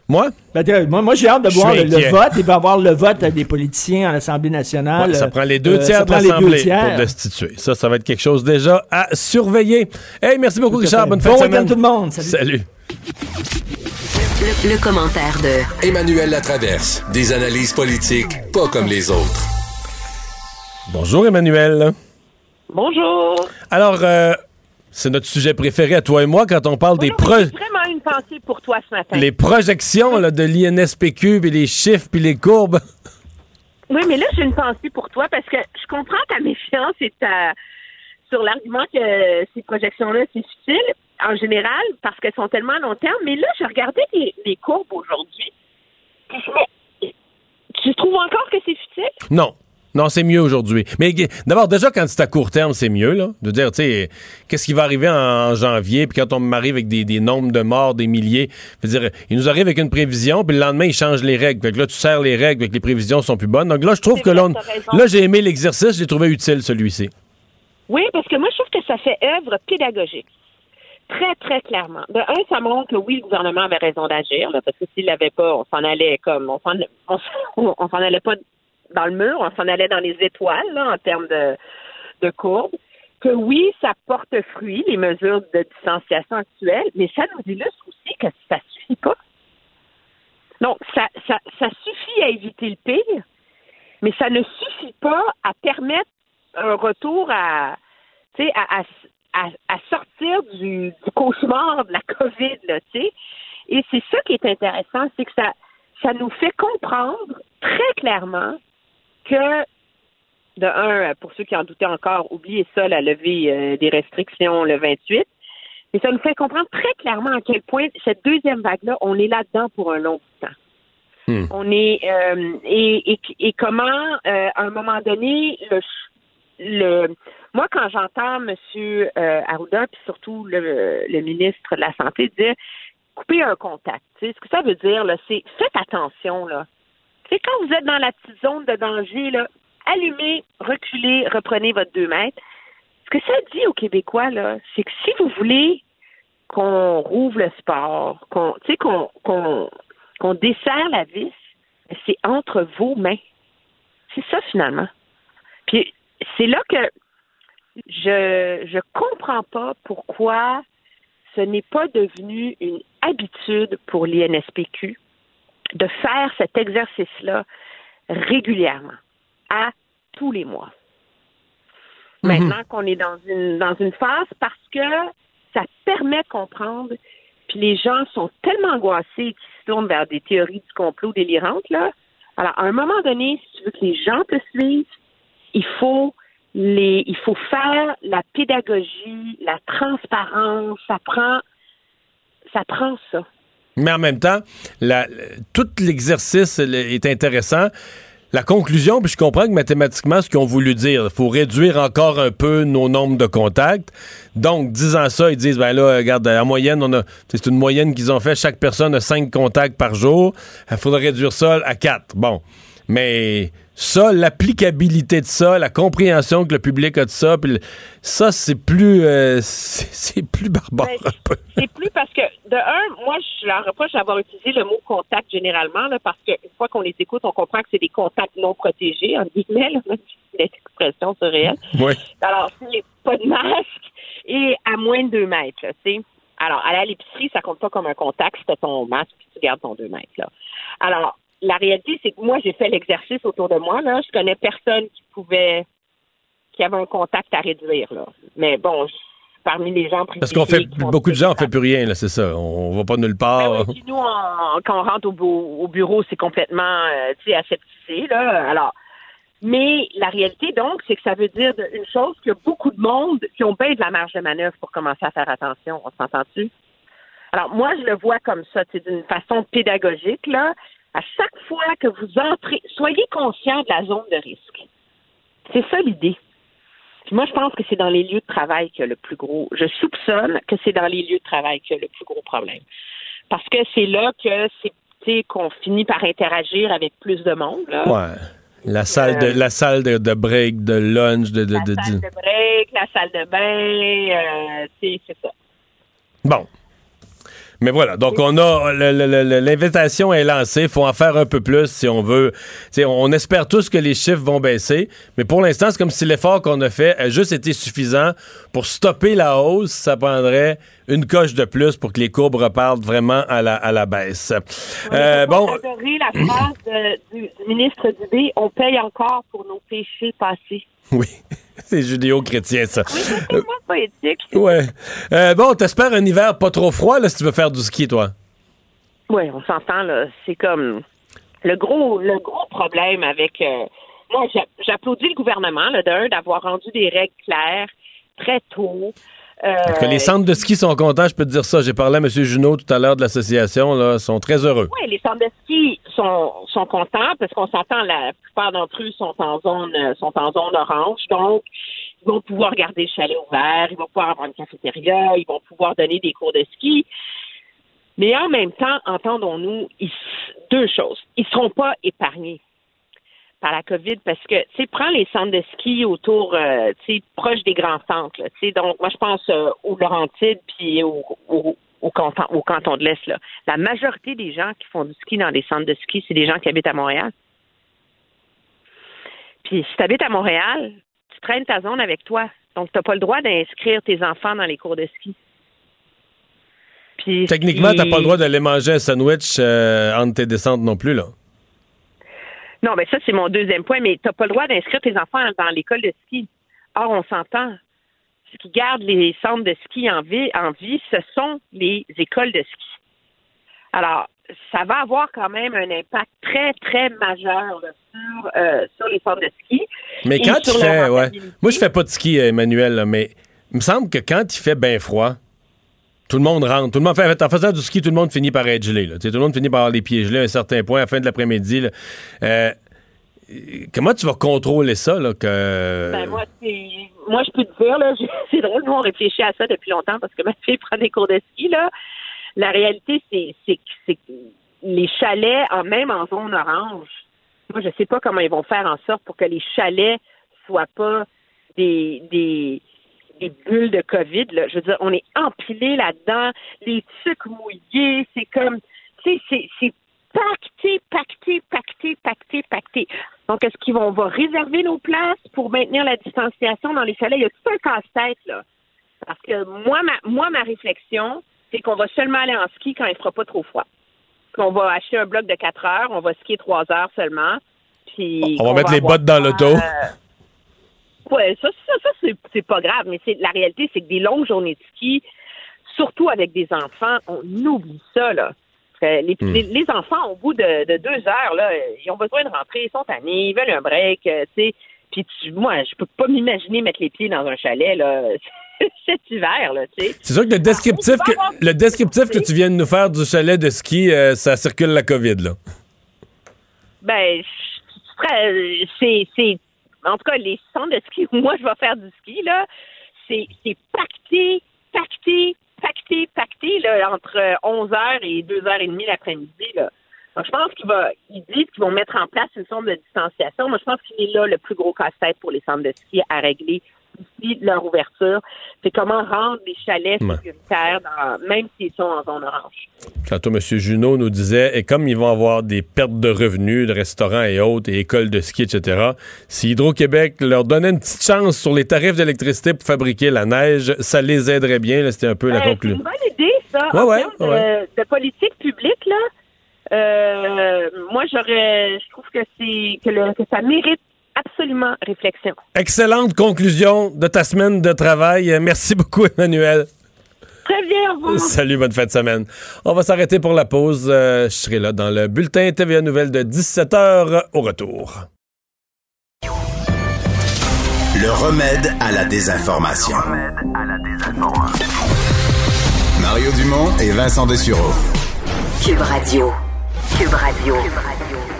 [0.07, 0.29] Moi?
[0.55, 2.29] Ben, moi, moi, j'ai hâte de voir le, vote.
[2.37, 5.09] Il va y avoir le vote des politiciens à l'Assemblée nationale.
[5.11, 6.87] Ouais, ça Euh, prend les deux euh, tiers ça de les l'Assemblée tiers.
[6.87, 7.51] pour destituer.
[7.57, 9.89] Ça, ça va être quelque chose déjà à surveiller.
[10.21, 11.05] Hey, merci beaucoup, Richard.
[11.05, 11.65] Bonne Bon fin de week-end semaine.
[11.67, 12.11] tout le monde.
[12.13, 12.29] Salut.
[12.29, 13.98] Salut.
[14.19, 17.03] Le, le commentaire de Emmanuel Latraverse.
[17.13, 19.41] Des analyses politiques pas comme les autres.
[20.91, 21.93] Bonjour, Emmanuel.
[22.73, 23.35] Bonjour.
[23.71, 24.33] Alors, euh,
[24.91, 27.85] c'est notre sujet préféré à toi et moi quand on parle des pro- J'ai vraiment
[27.89, 29.15] une pensée pour toi ce matin.
[29.17, 32.79] les projections là, de l'INSPQ, puis les chiffres, puis les courbes.
[33.91, 37.11] Oui, mais là, j'ai une pensée pour toi parce que je comprends ta méfiance et
[37.19, 37.53] ta
[38.29, 38.99] sur l'argument que
[39.55, 40.93] ces projections-là, c'est futile
[41.27, 43.15] en général parce qu'elles sont tellement à long terme.
[43.25, 45.51] Mais là, je regardais les, les courbes aujourd'hui.
[47.83, 49.09] Tu trouves encore que c'est futile?
[49.31, 49.53] Non.
[49.95, 50.85] Non, c'est mieux aujourd'hui.
[50.99, 51.13] Mais
[51.47, 53.29] d'abord, déjà, quand c'est à court terme, c'est mieux, là.
[53.41, 54.09] De dire, tu sais,
[54.47, 57.51] qu'est-ce qui va arriver en, en janvier, puis quand on m'arrive avec des, des nombres
[57.51, 58.49] de morts, des milliers,
[58.83, 61.37] je veux dire, il nous arrive avec une prévision, puis le lendemain, ils changent les
[61.37, 61.61] règles.
[61.65, 63.69] Fait que là, tu serres les règles, fait que les prévisions sont plus bonnes.
[63.69, 67.09] Donc là, je trouve que là, on- là, j'ai aimé l'exercice, j'ai trouvé utile, celui-ci.
[67.89, 70.27] Oui, parce que moi, je trouve que ça fait œuvre pédagogique.
[71.09, 72.03] Très, très clairement.
[72.09, 75.31] De un, ça montre que oui, le gouvernement avait raison d'agir, parce que s'il l'avait
[75.31, 76.73] pas, on s'en allait comme on s'en
[77.89, 78.35] s'en- allait pas
[78.93, 81.57] dans le mur, on s'en allait dans les étoiles en termes de,
[82.21, 82.71] de courbe.
[83.21, 88.15] Que oui, ça porte fruit, les mesures de distanciation actuelles, mais ça nous illustre aussi
[88.19, 89.17] que ça suffit pas.
[90.61, 93.23] Donc, ça, ça, ça suffit à éviter le pire,
[94.01, 96.09] mais ça ne suffit pas à permettre
[96.55, 97.77] un retour à,
[98.37, 98.83] sais, à,
[99.33, 103.11] à, à, sortir du, du cauchemar de la COVID, là, tu sais.
[103.69, 105.53] Et c'est ça qui est intéressant, c'est que ça,
[106.01, 108.55] ça nous fait comprendre très clairement
[109.25, 109.61] que,
[110.57, 114.63] de un, pour ceux qui en doutaient encore, oubliez ça, la levée euh, des restrictions
[114.63, 115.25] le 28,
[115.93, 119.27] mais ça nous fait comprendre très clairement à quel point cette deuxième vague-là, on est
[119.27, 120.47] là-dedans pour un long temps.
[121.27, 121.45] Hmm.
[121.51, 123.83] On est euh, et, et, et, comment,
[124.25, 125.79] euh, à un moment donné, le,
[126.59, 127.15] le
[127.53, 128.55] moi, quand j'entends M.
[128.75, 129.41] Euh,
[129.91, 132.53] puis surtout le, le, ministre de la Santé dire
[133.15, 136.65] couper un contact, ce que ça veut dire, c'est faites attention, là.
[137.29, 139.47] C'est quand vous êtes dans la petite zone de danger, là,
[139.85, 142.41] allumez, reculez, reprenez votre deux mètres.
[143.05, 145.83] Ce que ça dit aux Québécois, là, c'est que si vous voulez
[146.47, 149.69] qu'on rouvre le sport, qu'on, qu'on, qu'on,
[150.19, 151.31] qu'on desserre la vis,
[152.05, 153.17] c'est entre vos mains.
[154.15, 154.87] C'est ça, finalement.
[155.67, 155.93] Puis,
[156.37, 156.89] c'est là que
[157.87, 160.63] je je comprends pas pourquoi
[161.35, 164.97] ce n'est pas devenu une habitude pour l'INSPQ
[165.73, 167.45] de faire cet exercice-là
[168.09, 168.97] régulièrement,
[169.49, 169.71] à
[170.13, 170.71] tous les mois.
[172.23, 172.31] Mhm.
[172.31, 174.79] Maintenant qu'on est dans une dans une phase parce que
[175.53, 176.93] ça permet de comprendre,
[177.47, 181.69] puis les gens sont tellement angoissés qu'ils se tournent vers des théories du complot délirantes,
[181.69, 181.91] là.
[182.37, 184.85] Alors, à un moment donné, si tu veux que les gens te suivent,
[185.53, 186.13] il faut
[186.53, 191.39] les, il faut faire la pédagogie, la transparence, ça prend,
[192.53, 193.25] ça prend ça.
[193.77, 194.39] Mais en même temps,
[195.53, 197.67] tout l'exercice est intéressant.
[198.31, 201.77] La conclusion, puis je comprends que mathématiquement, ce qu'ils ont voulu dire, il faut réduire
[201.77, 203.91] encore un peu nos nombres de contacts.
[204.35, 207.95] Donc, disant ça, ils disent, ben là, regarde, en moyenne, on a, c'est une moyenne
[207.95, 210.35] qu'ils ont fait, chaque personne a cinq contacts par jour.
[210.69, 212.15] Il faudrait réduire ça à quatre.
[212.15, 212.41] Bon.
[212.87, 217.59] Mais ça, l'applicabilité de ça, la compréhension que le public a de ça, puis
[218.01, 221.37] ça, c'est plus, euh, c'est plus barbare Ben, un peu.
[221.57, 225.31] C'est plus parce que, de un, moi, je leur reproche d'avoir utilisé le mot contact
[225.31, 228.53] généralement, là, parce qu'une fois qu'on les écoute, on comprend que c'est des contacts non
[228.53, 229.79] protégés, en guillemets, là,
[230.37, 231.55] cette expression réel.
[231.79, 231.93] Oui.
[232.19, 233.91] Alors, c'est pas de masque
[234.25, 236.01] et à moins de deux mètres, tu sais.
[236.37, 239.39] Alors, aller à l'épicerie, ça compte pas comme un contact si ton masque puis tu
[239.39, 240.29] gardes ton deux mètres, là.
[240.79, 244.01] Alors, la réalité, c'est que moi, j'ai fait l'exercice autour de moi, là.
[244.05, 245.65] Je connais personne qui pouvait,
[246.53, 248.05] qui avait un contact à réduire, là.
[248.35, 248.93] Mais bon, je-
[249.43, 252.09] parmi les gens Parce qu'on fait, beaucoup de gens, on fait plus rien, là, c'est
[252.09, 252.35] ça.
[252.37, 253.65] On va pas nulle part.
[253.67, 255.23] puis nous, on- quand on rentre au, bu-
[255.63, 258.49] au bureau, c'est complètement, euh, tu sais, aseptisé, là.
[258.49, 258.73] Alors,
[259.41, 263.19] mais la réalité, donc, c'est que ça veut dire une chose a beaucoup de monde
[263.37, 265.81] qui ont bien de la marge de manœuvre pour commencer à faire attention.
[265.85, 266.49] On s'entend-tu?
[267.31, 270.53] Alors, moi, je le vois comme ça, c'est d'une façon pédagogique, là.
[270.93, 274.67] À chaque fois que vous entrez, soyez conscient de la zone de risque.
[275.53, 276.15] C'est ça l'idée.
[277.05, 278.95] Puis moi, je pense que c'est dans les lieux de travail qu'il y a le
[278.95, 279.47] plus gros.
[279.51, 282.21] Je soupçonne que c'est dans les lieux de travail qu'il y a le plus gros
[282.23, 282.61] problème.
[283.29, 284.47] Parce que c'est là que
[285.05, 287.67] c'est qu'on finit par interagir avec plus de monde.
[287.67, 287.87] Là.
[287.87, 288.15] Ouais.
[288.65, 291.45] La salle de, la salle de, de break, de lunch, de.
[291.45, 295.29] de, de- La salle de break, la salle de bain, euh, c'est ça.
[296.25, 296.45] Bon.
[297.61, 301.67] Mais voilà, donc on a l'invitation est lancée, il faut en faire un peu plus
[301.69, 302.31] si on veut.
[302.85, 304.87] On espère tous que les chiffres vont baisser,
[305.17, 308.11] mais pour l'instant, c'est comme si l'effort qu'on a fait a juste été suffisant
[308.53, 309.71] pour stopper la hausse.
[309.71, 310.57] Ça prendrait
[310.87, 314.31] une coche de plus pour que les courbes repartent vraiment à la, à la baisse.
[314.93, 319.61] Euh, bon, adoré la phrase de- du, du ministre Dubé, on paye encore pour nos
[319.69, 320.63] péchés passés.
[320.97, 321.07] oui,
[321.57, 322.83] c'est judéo-chrétien ça.
[322.87, 324.21] C'est pas poétique.
[324.33, 324.61] Ouais.
[325.11, 327.87] Euh, bon, t'espères un hiver pas trop froid là si tu veux faire du ski,
[327.87, 328.09] toi?
[329.09, 330.05] Oui, on s'entend, là.
[330.25, 330.81] C'est comme
[331.43, 333.41] le gros, le gros problème avec.
[333.41, 333.65] euh,
[334.11, 337.67] moi, j'a- j'applaudis le gouvernement, là, d'un, d'avoir rendu des règles claires
[338.17, 338.93] très tôt.
[339.43, 341.61] Euh, Que les centres de ski sont contents, je peux te dire ça.
[341.61, 342.07] J'ai parlé à M.
[342.09, 344.67] Junot tout à l'heure de l'association, là, ils sont très heureux.
[344.81, 348.91] Oui, les centres de ski sont, sont contents parce qu'on s'entend, la plupart d'entre eux
[348.97, 351.43] sont en zone euh, sont en zone orange, donc
[352.01, 355.41] ils vont pouvoir garder le chalet ouvert, ils vont pouvoir avoir une cafétéria, ils vont
[355.47, 356.85] pouvoir donner des cours de ski.
[357.97, 359.67] Mais en même temps, entendons-nous,
[360.51, 360.97] deux choses.
[361.17, 362.39] Ils ne seront pas épargnés
[363.41, 366.95] par la COVID parce que, tu sais, prends les centres de ski autour, euh, tu
[366.97, 368.51] sais, proches des grands centres, tu sais.
[368.51, 372.83] Donc, moi, je pense euh, aux Laurentides puis au, au, au canton, au canton de
[372.83, 373.17] l'Est, là.
[373.47, 376.25] La majorité des gens qui font du ski dans les centres de ski, c'est des
[376.27, 377.11] gens qui habitent à Montréal.
[379.45, 380.73] Puis si tu habites à Montréal,
[381.13, 382.29] tu traînes ta zone avec toi.
[382.55, 385.15] Donc, tu n'as pas le droit d'inscrire tes enfants dans les cours de ski.
[386.97, 390.59] Puis, Techniquement, si- t'as pas le droit d'aller manger un sandwich euh, entre tes descentes
[390.61, 391.05] non plus, là.
[392.63, 394.97] Non, mais ça, c'est mon deuxième point, mais tu n'as pas le droit d'inscrire tes
[394.97, 396.27] enfants dans l'école de ski.
[396.75, 397.53] Or, on s'entend.
[398.31, 402.31] Ce qui garde les centres de ski en vie, en vie, ce sont les écoles
[402.31, 402.67] de ski.
[403.73, 404.07] Alors,
[404.51, 408.99] ça va avoir quand même un impact très, très majeur là, sur, euh, sur les
[408.99, 409.65] centres de ski.
[410.05, 411.11] Mais quand leur fait, ouais.
[411.41, 413.09] Moi, je fais pas de ski, euh, Emmanuel, là, mais
[413.51, 415.15] il me semble que quand il fait bien froid,
[416.09, 416.71] tout le monde rentre.
[416.71, 418.87] Tout le monde fait, en faisant du ski, tout le monde finit par être gelé.
[418.99, 420.87] Tout le monde finit par avoir les pieds gelés à un certain point à la
[420.87, 421.67] fin de l'après-midi.
[422.23, 422.51] Euh,
[423.73, 424.99] comment tu vas contrôler ça?
[424.99, 425.13] Là.
[425.21, 426.23] Ben, moi,
[427.07, 430.13] moi, je peux te dire, c'est drôle, nous, on réfléchit à ça depuis longtemps parce
[430.15, 431.69] que ma fille prend des cours de ski, là.
[432.35, 433.55] La réalité, c'est
[433.95, 434.01] que
[434.63, 436.89] les chalets, même en zone orange,
[437.51, 439.99] moi, je sais pas comment ils vont faire en sorte pour que les chalets
[440.45, 441.05] soient pas
[441.57, 442.61] des, des,
[443.19, 444.47] des bulles de COVID, là.
[444.47, 446.31] Je veux dire, on est empilés là-dedans,
[446.65, 448.59] les trucs mouillés, c'est comme,
[449.03, 449.73] tu sais, c'est-
[450.11, 452.87] pacté, pacté, pacté, pacté, pacté.
[453.27, 456.95] Donc, est-ce qu'ils vont on va réserver nos places pour maintenir la distanciation dans les
[456.95, 457.19] chalets?
[457.19, 458.41] Il y a tout un casse-tête, là?
[459.05, 461.21] Parce que moi, ma, moi, ma réflexion,
[461.51, 463.65] c'est qu'on va seulement aller en ski quand il fera pas trop froid.
[464.35, 467.37] Qu'on va acheter un bloc de 4 heures, on va skier 3 heures seulement.
[467.93, 469.45] Puis On va qu'on mettre les bottes dans l'auto.
[469.45, 469.59] euh,
[471.11, 471.89] Ouais, ça, ça, ça
[472.33, 475.01] c'est, pas grave, mais c'est la réalité, c'est que des longues journées de ski,
[475.75, 478.31] surtout avec des enfants, on oublie ça, là.
[478.83, 479.33] Euh, Les, Hmm.
[479.33, 481.51] les, les enfants, au bout de, de deux heures, là,
[481.83, 484.53] ils ont besoin de rentrer, ils sont tannés, ils veulent un break, euh, tu sais.
[484.91, 488.03] Puis tu- moi, je peux pas m'imaginer mettre les pieds dans un chalet, là,
[488.85, 489.95] cet hiver, là, tu sais.
[490.01, 491.11] C'est sûr que le descriptif, que,
[491.45, 494.69] le descriptif que tu viens de nous faire du chalet de ski, euh, ça circule
[494.69, 495.31] la COVID, là.
[496.81, 497.21] Ben,
[498.79, 499.37] c'est,
[499.85, 502.45] en tout cas, les centres de ski où moi je vais faire du ski, là,
[503.07, 503.27] c'est,
[503.71, 504.41] pacté,
[504.71, 509.69] pacté, pacté, pacté, là, entre 11h et 2h30 l'après-midi, là.
[510.15, 512.75] Donc, je pense qu'il va, ils disent qu'ils vont mettre en place une forme de
[512.75, 513.47] distanciation.
[513.47, 516.01] Moi, je pense qu'il est là le plus gros casse-tête pour les centres de ski
[516.09, 516.61] à régler
[516.99, 518.19] d'ici leur ouverture.
[518.63, 520.15] C'est comment rendre les chalets Ouais.
[520.17, 522.69] sécuritaires, dans, même s'ils sont en zone orange.
[523.09, 523.39] Tantôt, M.
[523.39, 527.39] Junot nous disait, et comme ils vont avoir des pertes de revenus de restaurants et
[527.39, 528.91] autres, et écoles de ski, etc.,
[529.27, 533.73] si Hydro-Québec leur donnait une petite chance sur les tarifs d'électricité pour fabriquer la neige,
[533.79, 534.89] ça les aiderait bien.
[534.91, 535.77] C'était un peu la Euh, c'est conclusion.
[535.77, 536.69] une bonne idée, ça.
[536.73, 538.95] Ouais, en ouais, termes de, politique publique, là.
[539.71, 543.79] Euh, moi, j'aurais, je trouve que c'est que, le- que ça mérite
[544.25, 545.35] absolument réflexion.
[545.55, 548.37] Excellente conclusion de ta semaine de travail.
[548.39, 549.65] Merci beaucoup, Emmanuel.
[550.45, 551.19] Très bien, au revoir.
[551.19, 552.25] Salut, bonne fin de semaine.
[552.65, 553.87] On va s'arrêter pour la pause.
[553.89, 558.07] Euh, je serai là dans le bulletin TVA Nouvelle de 17h au retour.
[561.01, 562.97] Le remède à la désinformation.
[566.01, 567.71] Mario Dumont et Vincent Dessureau.
[568.65, 569.31] Cube Radio.
[569.97, 570.55] Cube Radio.
[570.55, 571.38] Cube Radio.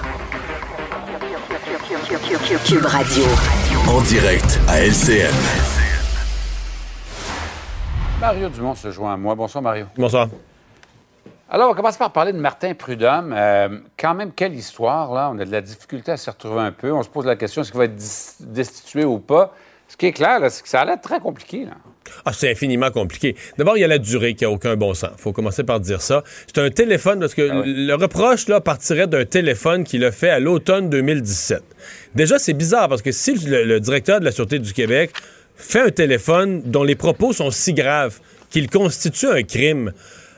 [3.87, 5.31] En direct à LCN.
[8.19, 9.35] Mario Dumont se joint à moi.
[9.35, 9.85] Bonsoir, Mario.
[9.95, 10.27] Bonsoir.
[11.51, 13.31] Alors, on va commencer par parler de Martin Prudhomme.
[13.37, 15.29] Euh, quand même, quelle histoire, là?
[15.31, 16.91] On a de la difficulté à s'y retrouver un peu.
[16.91, 18.01] On se pose la question, est-ce qu'il va être
[18.39, 19.53] destitué ou pas?
[19.89, 21.71] Ce qui est clair, c'est que ça a l'air très compliqué, là.
[22.25, 23.35] Ah, c'est infiniment compliqué.
[23.57, 25.11] D'abord, il y a la durée qui a aucun bon sens.
[25.17, 26.23] faut commencer par dire ça.
[26.47, 30.39] C'est un téléphone, parce que le reproche là, partirait d'un téléphone qu'il a fait à
[30.39, 31.61] l'automne 2017.
[32.15, 35.11] Déjà, c'est bizarre, parce que si le, le directeur de la Sûreté du Québec
[35.55, 39.91] fait un téléphone dont les propos sont si graves qu'il constitue un crime,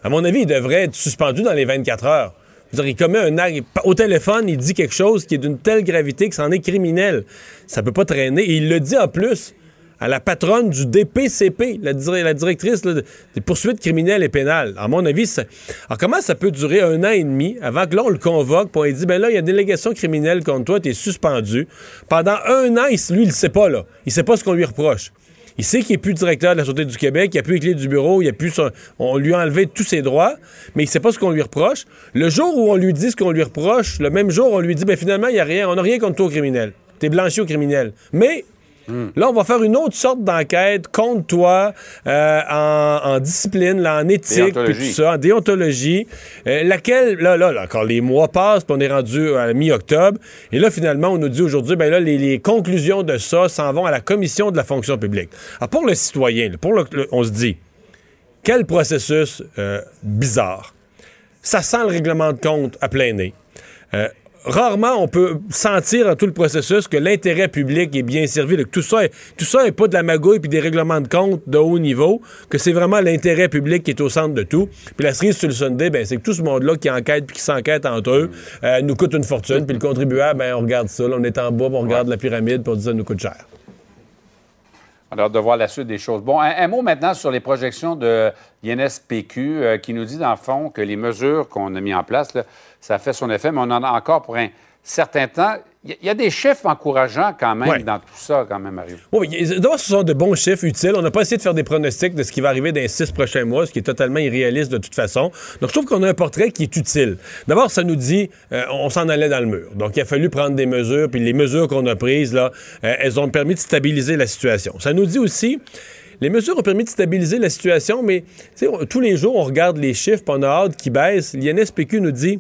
[0.04, 2.34] à mon avis, il devrait être suspendu dans les 24 heures.
[2.74, 3.64] Dire, il commet un acte.
[3.84, 7.26] Au téléphone, il dit quelque chose qui est d'une telle gravité que c'en est criminel.
[7.68, 8.42] Ça peut pas traîner.
[8.44, 9.54] Et il le dit en plus
[10.00, 13.04] à la patronne du DPCP, la, dir- la directrice des
[13.46, 14.74] poursuites criminelles et pénales.
[14.78, 15.32] À mon avis.
[15.88, 18.72] Alors, comment ça peut durer un an et demi avant que là, on le convoque,
[18.76, 21.68] on lui dit, ben là, il y a délégation criminelle contre toi, tu es suspendu.
[22.10, 23.86] Pendant un an, il, lui, il sait pas, là.
[24.08, 25.12] Il sait pas ce qu'on lui reproche.
[25.58, 27.60] Il sait qu'il n'est plus directeur de la Sûreté du Québec, il n'a plus les
[27.60, 28.60] clés du bureau, il a plus
[29.00, 30.36] on lui a enlevé tous ses droits,
[30.76, 31.86] mais il sait pas ce qu'on lui reproche.
[32.14, 34.76] Le jour où on lui dit ce qu'on lui reproche, le même jour, on lui
[34.76, 36.74] dit, ben finalement, il n'y a rien, on n'a rien contre toi au criminel.
[37.00, 37.94] T'es blanchi au criminel.
[38.14, 38.46] Mais
[39.16, 41.74] Là, on va faire une autre sorte d'enquête contre toi
[42.08, 46.08] euh, en, en discipline, là, en éthique, puis tout ça, en déontologie,
[46.48, 50.18] euh, laquelle, là, là, là, encore les mois passent, puis on est rendu à mi-octobre,
[50.52, 53.74] et là, finalement, on nous dit aujourd'hui, ben là, les, les conclusions de ça s'en
[53.74, 55.30] vont à la commission de la fonction publique.
[55.60, 57.58] Alors, pour le citoyen, pour le- le- on se dit,
[58.44, 60.74] quel processus euh, bizarre.
[61.44, 63.34] Ça sent le règlement de compte à plein nez.
[63.94, 64.08] Euh,
[64.46, 68.64] rarement on peut sentir dans tout le processus que l'intérêt public est bien servi, que
[68.64, 71.42] tout ça, est, tout ça est pas de la magouille puis des règlements de compte
[71.48, 74.70] de haut niveau, que c'est vraiment l'intérêt public qui est au centre de tout.
[74.98, 77.36] Puis la cerise sur le Sunday, ben, c'est que tout ce monde-là qui enquête puis
[77.36, 78.32] qui s'enquête entre eux
[78.64, 81.38] euh, nous coûte une fortune, puis le contribuable, ben, on regarde ça, là, on est
[81.38, 83.46] en bas, puis on regarde la pyramide, puis on dit ça nous coûte cher.
[85.14, 86.22] On a hâte de voir la suite des choses.
[86.22, 88.32] Bon, un, un mot maintenant sur les projections de
[88.64, 92.04] l'INSPQ euh, qui nous dit, dans le fond, que les mesures qu'on a mises en
[92.04, 92.46] place, là,
[92.82, 94.50] ça fait son effet, mais on en a encore pour un
[94.84, 95.56] certain temps.
[95.84, 97.80] Il y, a des chiffres encourageants quand même Ouais.
[97.82, 98.98] dans tout ça, quand même, Mario.
[99.12, 99.28] Oui,
[99.58, 100.94] d'abord, ce sont de bons chiffres utiles.
[100.96, 102.88] On n'a pas essayé de faire des pronostics de ce qui va arriver dans les
[102.88, 105.32] six prochains mois, ce qui est totalement irréaliste de toute façon.
[105.60, 107.18] Donc, je trouve qu'on a un portrait qui est utile.
[107.48, 109.70] D'abord, ça nous dit, euh, on s'en allait dans le mur.
[109.74, 112.52] Donc, il a fallu prendre des mesures, puis les mesures qu'on a prises, là,
[112.84, 114.80] euh, elles ont permis de stabiliser la situation.
[114.80, 115.60] Ça nous dit aussi,
[116.22, 118.24] les mesures ont permis de stabiliser la situation, mais
[118.88, 121.34] tous les jours, on regarde les chiffres, puis on a hâte qu'ils baissent.
[121.34, 122.40] L'INSPQ nous dit,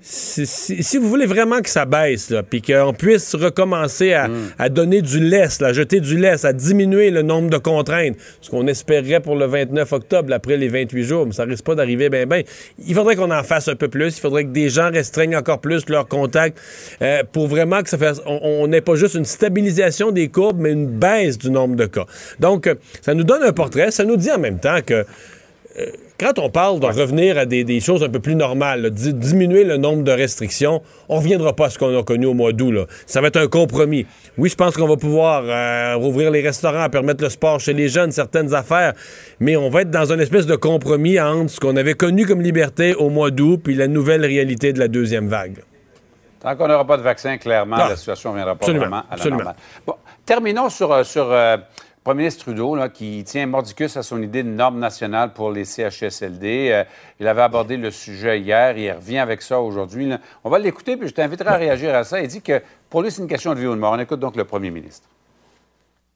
[0.00, 4.68] si, si- si vous voulez vraiment que ça baisse, puis qu'on puisse recommencer à, à
[4.68, 8.66] donner du laisse, à jeter du laisse, à diminuer le nombre de contraintes, ce qu'on
[8.68, 12.26] espérait pour le 29 octobre, après les 28 jours, mais ça risque pas d'arriver bien,
[12.26, 12.42] bien.
[12.86, 14.16] Il faudrait qu'on en fasse un peu plus.
[14.16, 16.58] Il faudrait que des gens restreignent encore plus leurs contacts
[17.02, 20.72] euh, pour vraiment que ça fasse, on- n'ait pas juste une stabilisation des courbes, mais
[20.72, 22.06] une baisse du nombre de cas.
[22.38, 23.90] Donc, euh, ça nous donne un portrait.
[23.90, 25.04] Ça nous dit en même temps que
[26.18, 29.62] quand on parle de revenir à des, des choses un peu plus normales, là, diminuer
[29.64, 32.52] le nombre de restrictions, on ne reviendra pas à ce qu'on a connu au mois
[32.52, 32.88] d'août.
[33.06, 34.04] Ça va être un compromis.
[34.36, 37.88] Oui, je pense qu'on va pouvoir euh, rouvrir les restaurants, permettre le sport chez les
[37.88, 38.94] jeunes, certaines affaires,
[39.38, 42.42] mais on va être dans une espèce de compromis entre ce qu'on avait connu comme
[42.42, 45.62] liberté au mois d'août puis la nouvelle réalité de la deuxième vague.
[46.40, 48.96] Tant qu'on n'aura pas de vaccin, clairement, Ah, la situation ne viendra pas absolument, vraiment
[49.02, 49.36] à la absolument.
[49.38, 49.56] normale.
[49.86, 51.56] Bon, terminons sur, euh, sur euh,
[52.08, 55.66] premier ministre Trudeau, là, qui tient mordicus à son idée de norme nationale pour les
[55.66, 56.70] CHSLD.
[56.70, 56.84] Euh,
[57.20, 60.10] il avait abordé le sujet hier, il revient avec ça aujourd'hui.
[60.42, 62.22] On va l'écouter, puis je t'inviterai à réagir à ça.
[62.22, 63.92] Il dit que pour lui, c'est une question de vie ou de mort.
[63.92, 65.06] On écoute donc le premier ministre.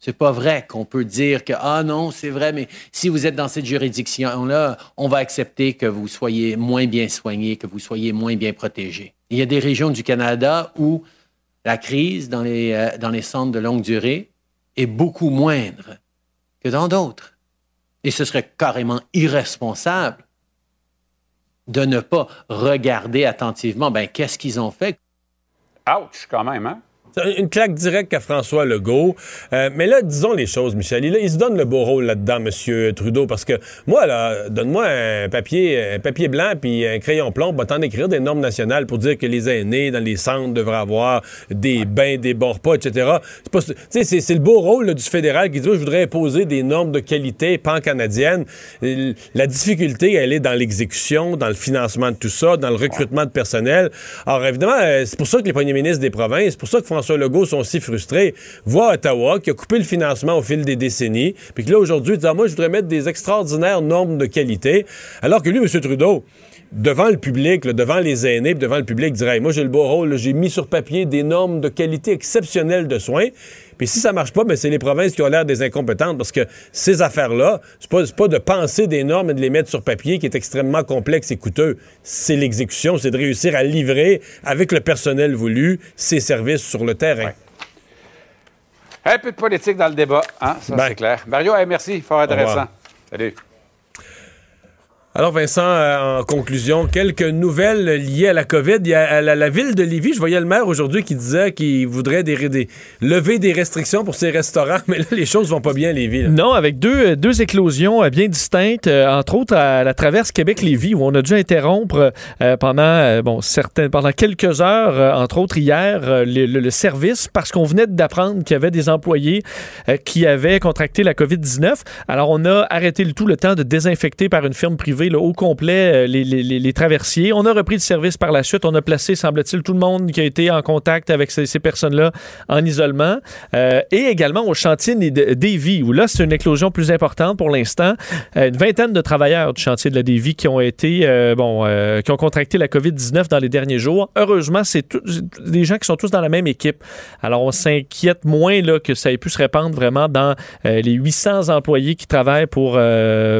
[0.01, 3.37] C'est pas vrai qu'on peut dire que ah non, c'est vrai, mais si vous êtes
[3.37, 8.15] dans cette juridiction-là, on va accepter que vous soyez moins bien soigné, que vous soyez
[8.15, 9.13] moins bien protégé.
[9.29, 11.05] Il y a des régions du Canada où
[11.67, 14.32] la crise dans les, euh, dans les centres de longue durée
[14.77, 15.97] est beaucoup moindre
[16.61, 17.37] que dans d'autres.
[18.05, 20.27] Et ce serait carrément irresponsable
[21.69, 24.99] de ne pas regarder attentivement, ben qu'est-ce qu'ils ont fait?
[25.89, 26.81] Ouch, quand même, hein?
[27.39, 29.15] Une claque directe à François Legault.
[29.53, 31.05] Euh, mais là, disons les choses, Michel.
[31.05, 32.93] Il, il se donne le beau rôle là-dedans, M.
[32.95, 33.55] Trudeau, parce que
[33.87, 38.09] moi, là, donne-moi un papier, un papier blanc puis un crayon plomb, va t'en écrire
[38.09, 41.21] des normes nationales pour dire que les aînés dans les centres devraient avoir
[41.51, 43.11] des bains, des bons repas, etc.
[43.91, 46.93] C'est c'est- le beau rôle là, du fédéral qui dit je voudrais imposer des normes
[46.93, 48.47] de qualité pan-canadiennes.
[48.83, 52.77] Euh, La difficulté, elle est dans l'exécution, dans le financement de tout ça, dans le
[52.77, 53.91] recrutement de personnel.
[54.27, 56.81] Alors, évidemment, euh, c'est pour ça que les premiers ministres des provinces, c'est pour ça
[56.81, 58.35] que François Sont si frustrés.
[58.65, 62.19] Voit Ottawa qui a coupé le financement au fil des décennies, puis que là, aujourd'hui,
[62.19, 64.87] dit Ah, moi, je voudrais mettre des extraordinaires normes de qualité.
[65.23, 65.81] Alors que lui, M.
[65.81, 66.25] Trudeau,
[66.73, 69.69] devant le public, là, devant les aînés, devant le public, dirait Hey, Moi, j'ai le
[69.69, 73.29] beau rôle, j'ai mis sur papier des normes de qualité exceptionnelles de soins.
[73.79, 76.33] Puis si ça marche pas, ben, c'est les provinces qui ont l'air des incompétentes parce
[76.33, 79.83] que ces affaires-là, c'est pas, pas de penser des normes et de les mettre sur
[79.83, 81.79] papier qui est extrêmement complexe et coûteux.
[82.03, 86.95] C'est l'exécution, c'est de réussir à livrer avec le personnel voulu ces services sur le
[86.95, 87.33] terrain.
[89.05, 90.57] Un peu de politique dans le débat, hein?
[90.61, 90.85] Ça, Ben.
[90.89, 91.25] c'est clair.
[91.27, 92.67] Mario, hey, merci, fort intéressant.
[93.11, 93.35] Salut.
[95.15, 98.79] Alors, Vincent, euh, en conclusion, quelques nouvelles liées à la COVID.
[98.81, 101.87] Il y a la, ville de Lévis, je voyais le maire aujourd'hui qui disait qu'il
[101.87, 102.25] voudrait
[103.03, 106.29] lever des restrictions pour ses restaurants, mais là, les choses vont pas bien à Lévis.
[106.31, 110.95] Non, avec deux, deux éclosions euh, bien distinctes, euh, entre autres à la traverse Québec-Lévis,
[110.95, 113.21] où on a dû interrompre euh, pendant, euh,
[114.17, 118.55] quelques heures, euh, entre autres hier, euh, le, le- service, parce qu'on venait d'apprendre qu'il
[118.55, 119.43] y avait des employés
[119.91, 121.83] euh, qui avaient contracté la COVID-19.
[122.09, 125.19] Alors, on a arrêté le tout le temps de désinfecter par une firme privée là,
[125.19, 127.33] au complet euh, les, traversiers.
[127.33, 128.65] On a repris le service par la suite.
[128.65, 132.13] On a placé, semble-t-il, tout le monde qui a été en contact avec ces, personnes-là
[132.49, 133.19] en isolement.
[133.55, 137.51] Euh, et également au chantier de Davy, où là, c'est une éclosion plus importante pour
[137.51, 137.95] l'instant.
[138.37, 141.07] Euh, une vingtaine de travailleurs du chantier de la Davy qui ont été,
[141.37, 141.65] bon,
[142.05, 144.11] qui ont contracté la COVID-19 dans les derniers jours.
[144.17, 144.97] Heureusement, c'est
[145.45, 146.83] des gens qui sont tous dans la même équipe.
[147.23, 150.35] Alors, on s'inquiète moins là, que ça ait pu se répandre vraiment dans
[150.65, 152.79] les 800 employés qui travaillent pour,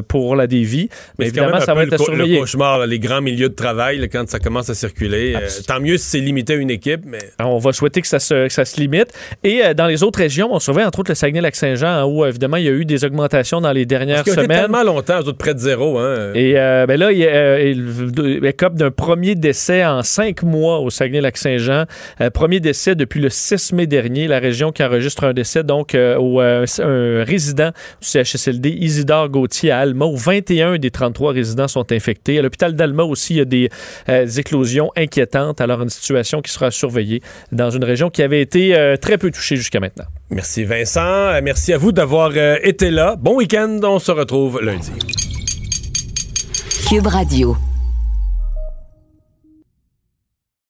[0.09, 0.89] pour la Davy.
[1.19, 4.09] Mais évidemment, ça va être le, le cauchemar, là, les grands milieux de travail, là,
[4.09, 5.35] quand ça commence à circuler.
[5.35, 8.09] Euh, tant mieux si c'est limité à une équipe, mais Alors, on va souhaiter que
[8.09, 9.13] ça se, que ça se limite.
[9.45, 12.57] Et euh, dans les autres régions, on surveille entre autres le Saguenay-Lac-Saint-Jean, hein, où évidemment
[12.57, 14.63] il y a eu des augmentations dans les dernières parce semaines.
[14.63, 15.99] tellement longtemps, eux autres, près de zéro.
[15.99, 16.33] Hein.
[16.35, 20.91] Et euh, ben là, il, euh, il écope d'un premier décès en cinq mois au
[20.91, 21.85] Saguenay-Lac-Saint-Jean.
[22.21, 25.95] Euh, premier décès depuis le 6 mai dernier, la région qui enregistre un décès donc
[25.95, 27.71] euh, au euh, un résident
[28.01, 32.39] du CHSLD, Isidore Gauthier à Alma, où 21 des 33 résidents sont infectés.
[32.39, 33.69] À l'hôpital d'Alma aussi, il y a des
[34.09, 35.61] euh, éclosions inquiétantes.
[35.61, 39.31] Alors, une situation qui sera surveillée dans une région qui avait été euh, très peu
[39.31, 40.05] touchée jusqu'à maintenant.
[40.31, 41.01] Merci Vincent.
[41.01, 43.17] Euh, Merci à vous d'avoir euh, été là.
[43.17, 43.81] Bon week-end.
[43.83, 44.93] On se retrouve lundi.
[46.89, 47.57] Cube Radio.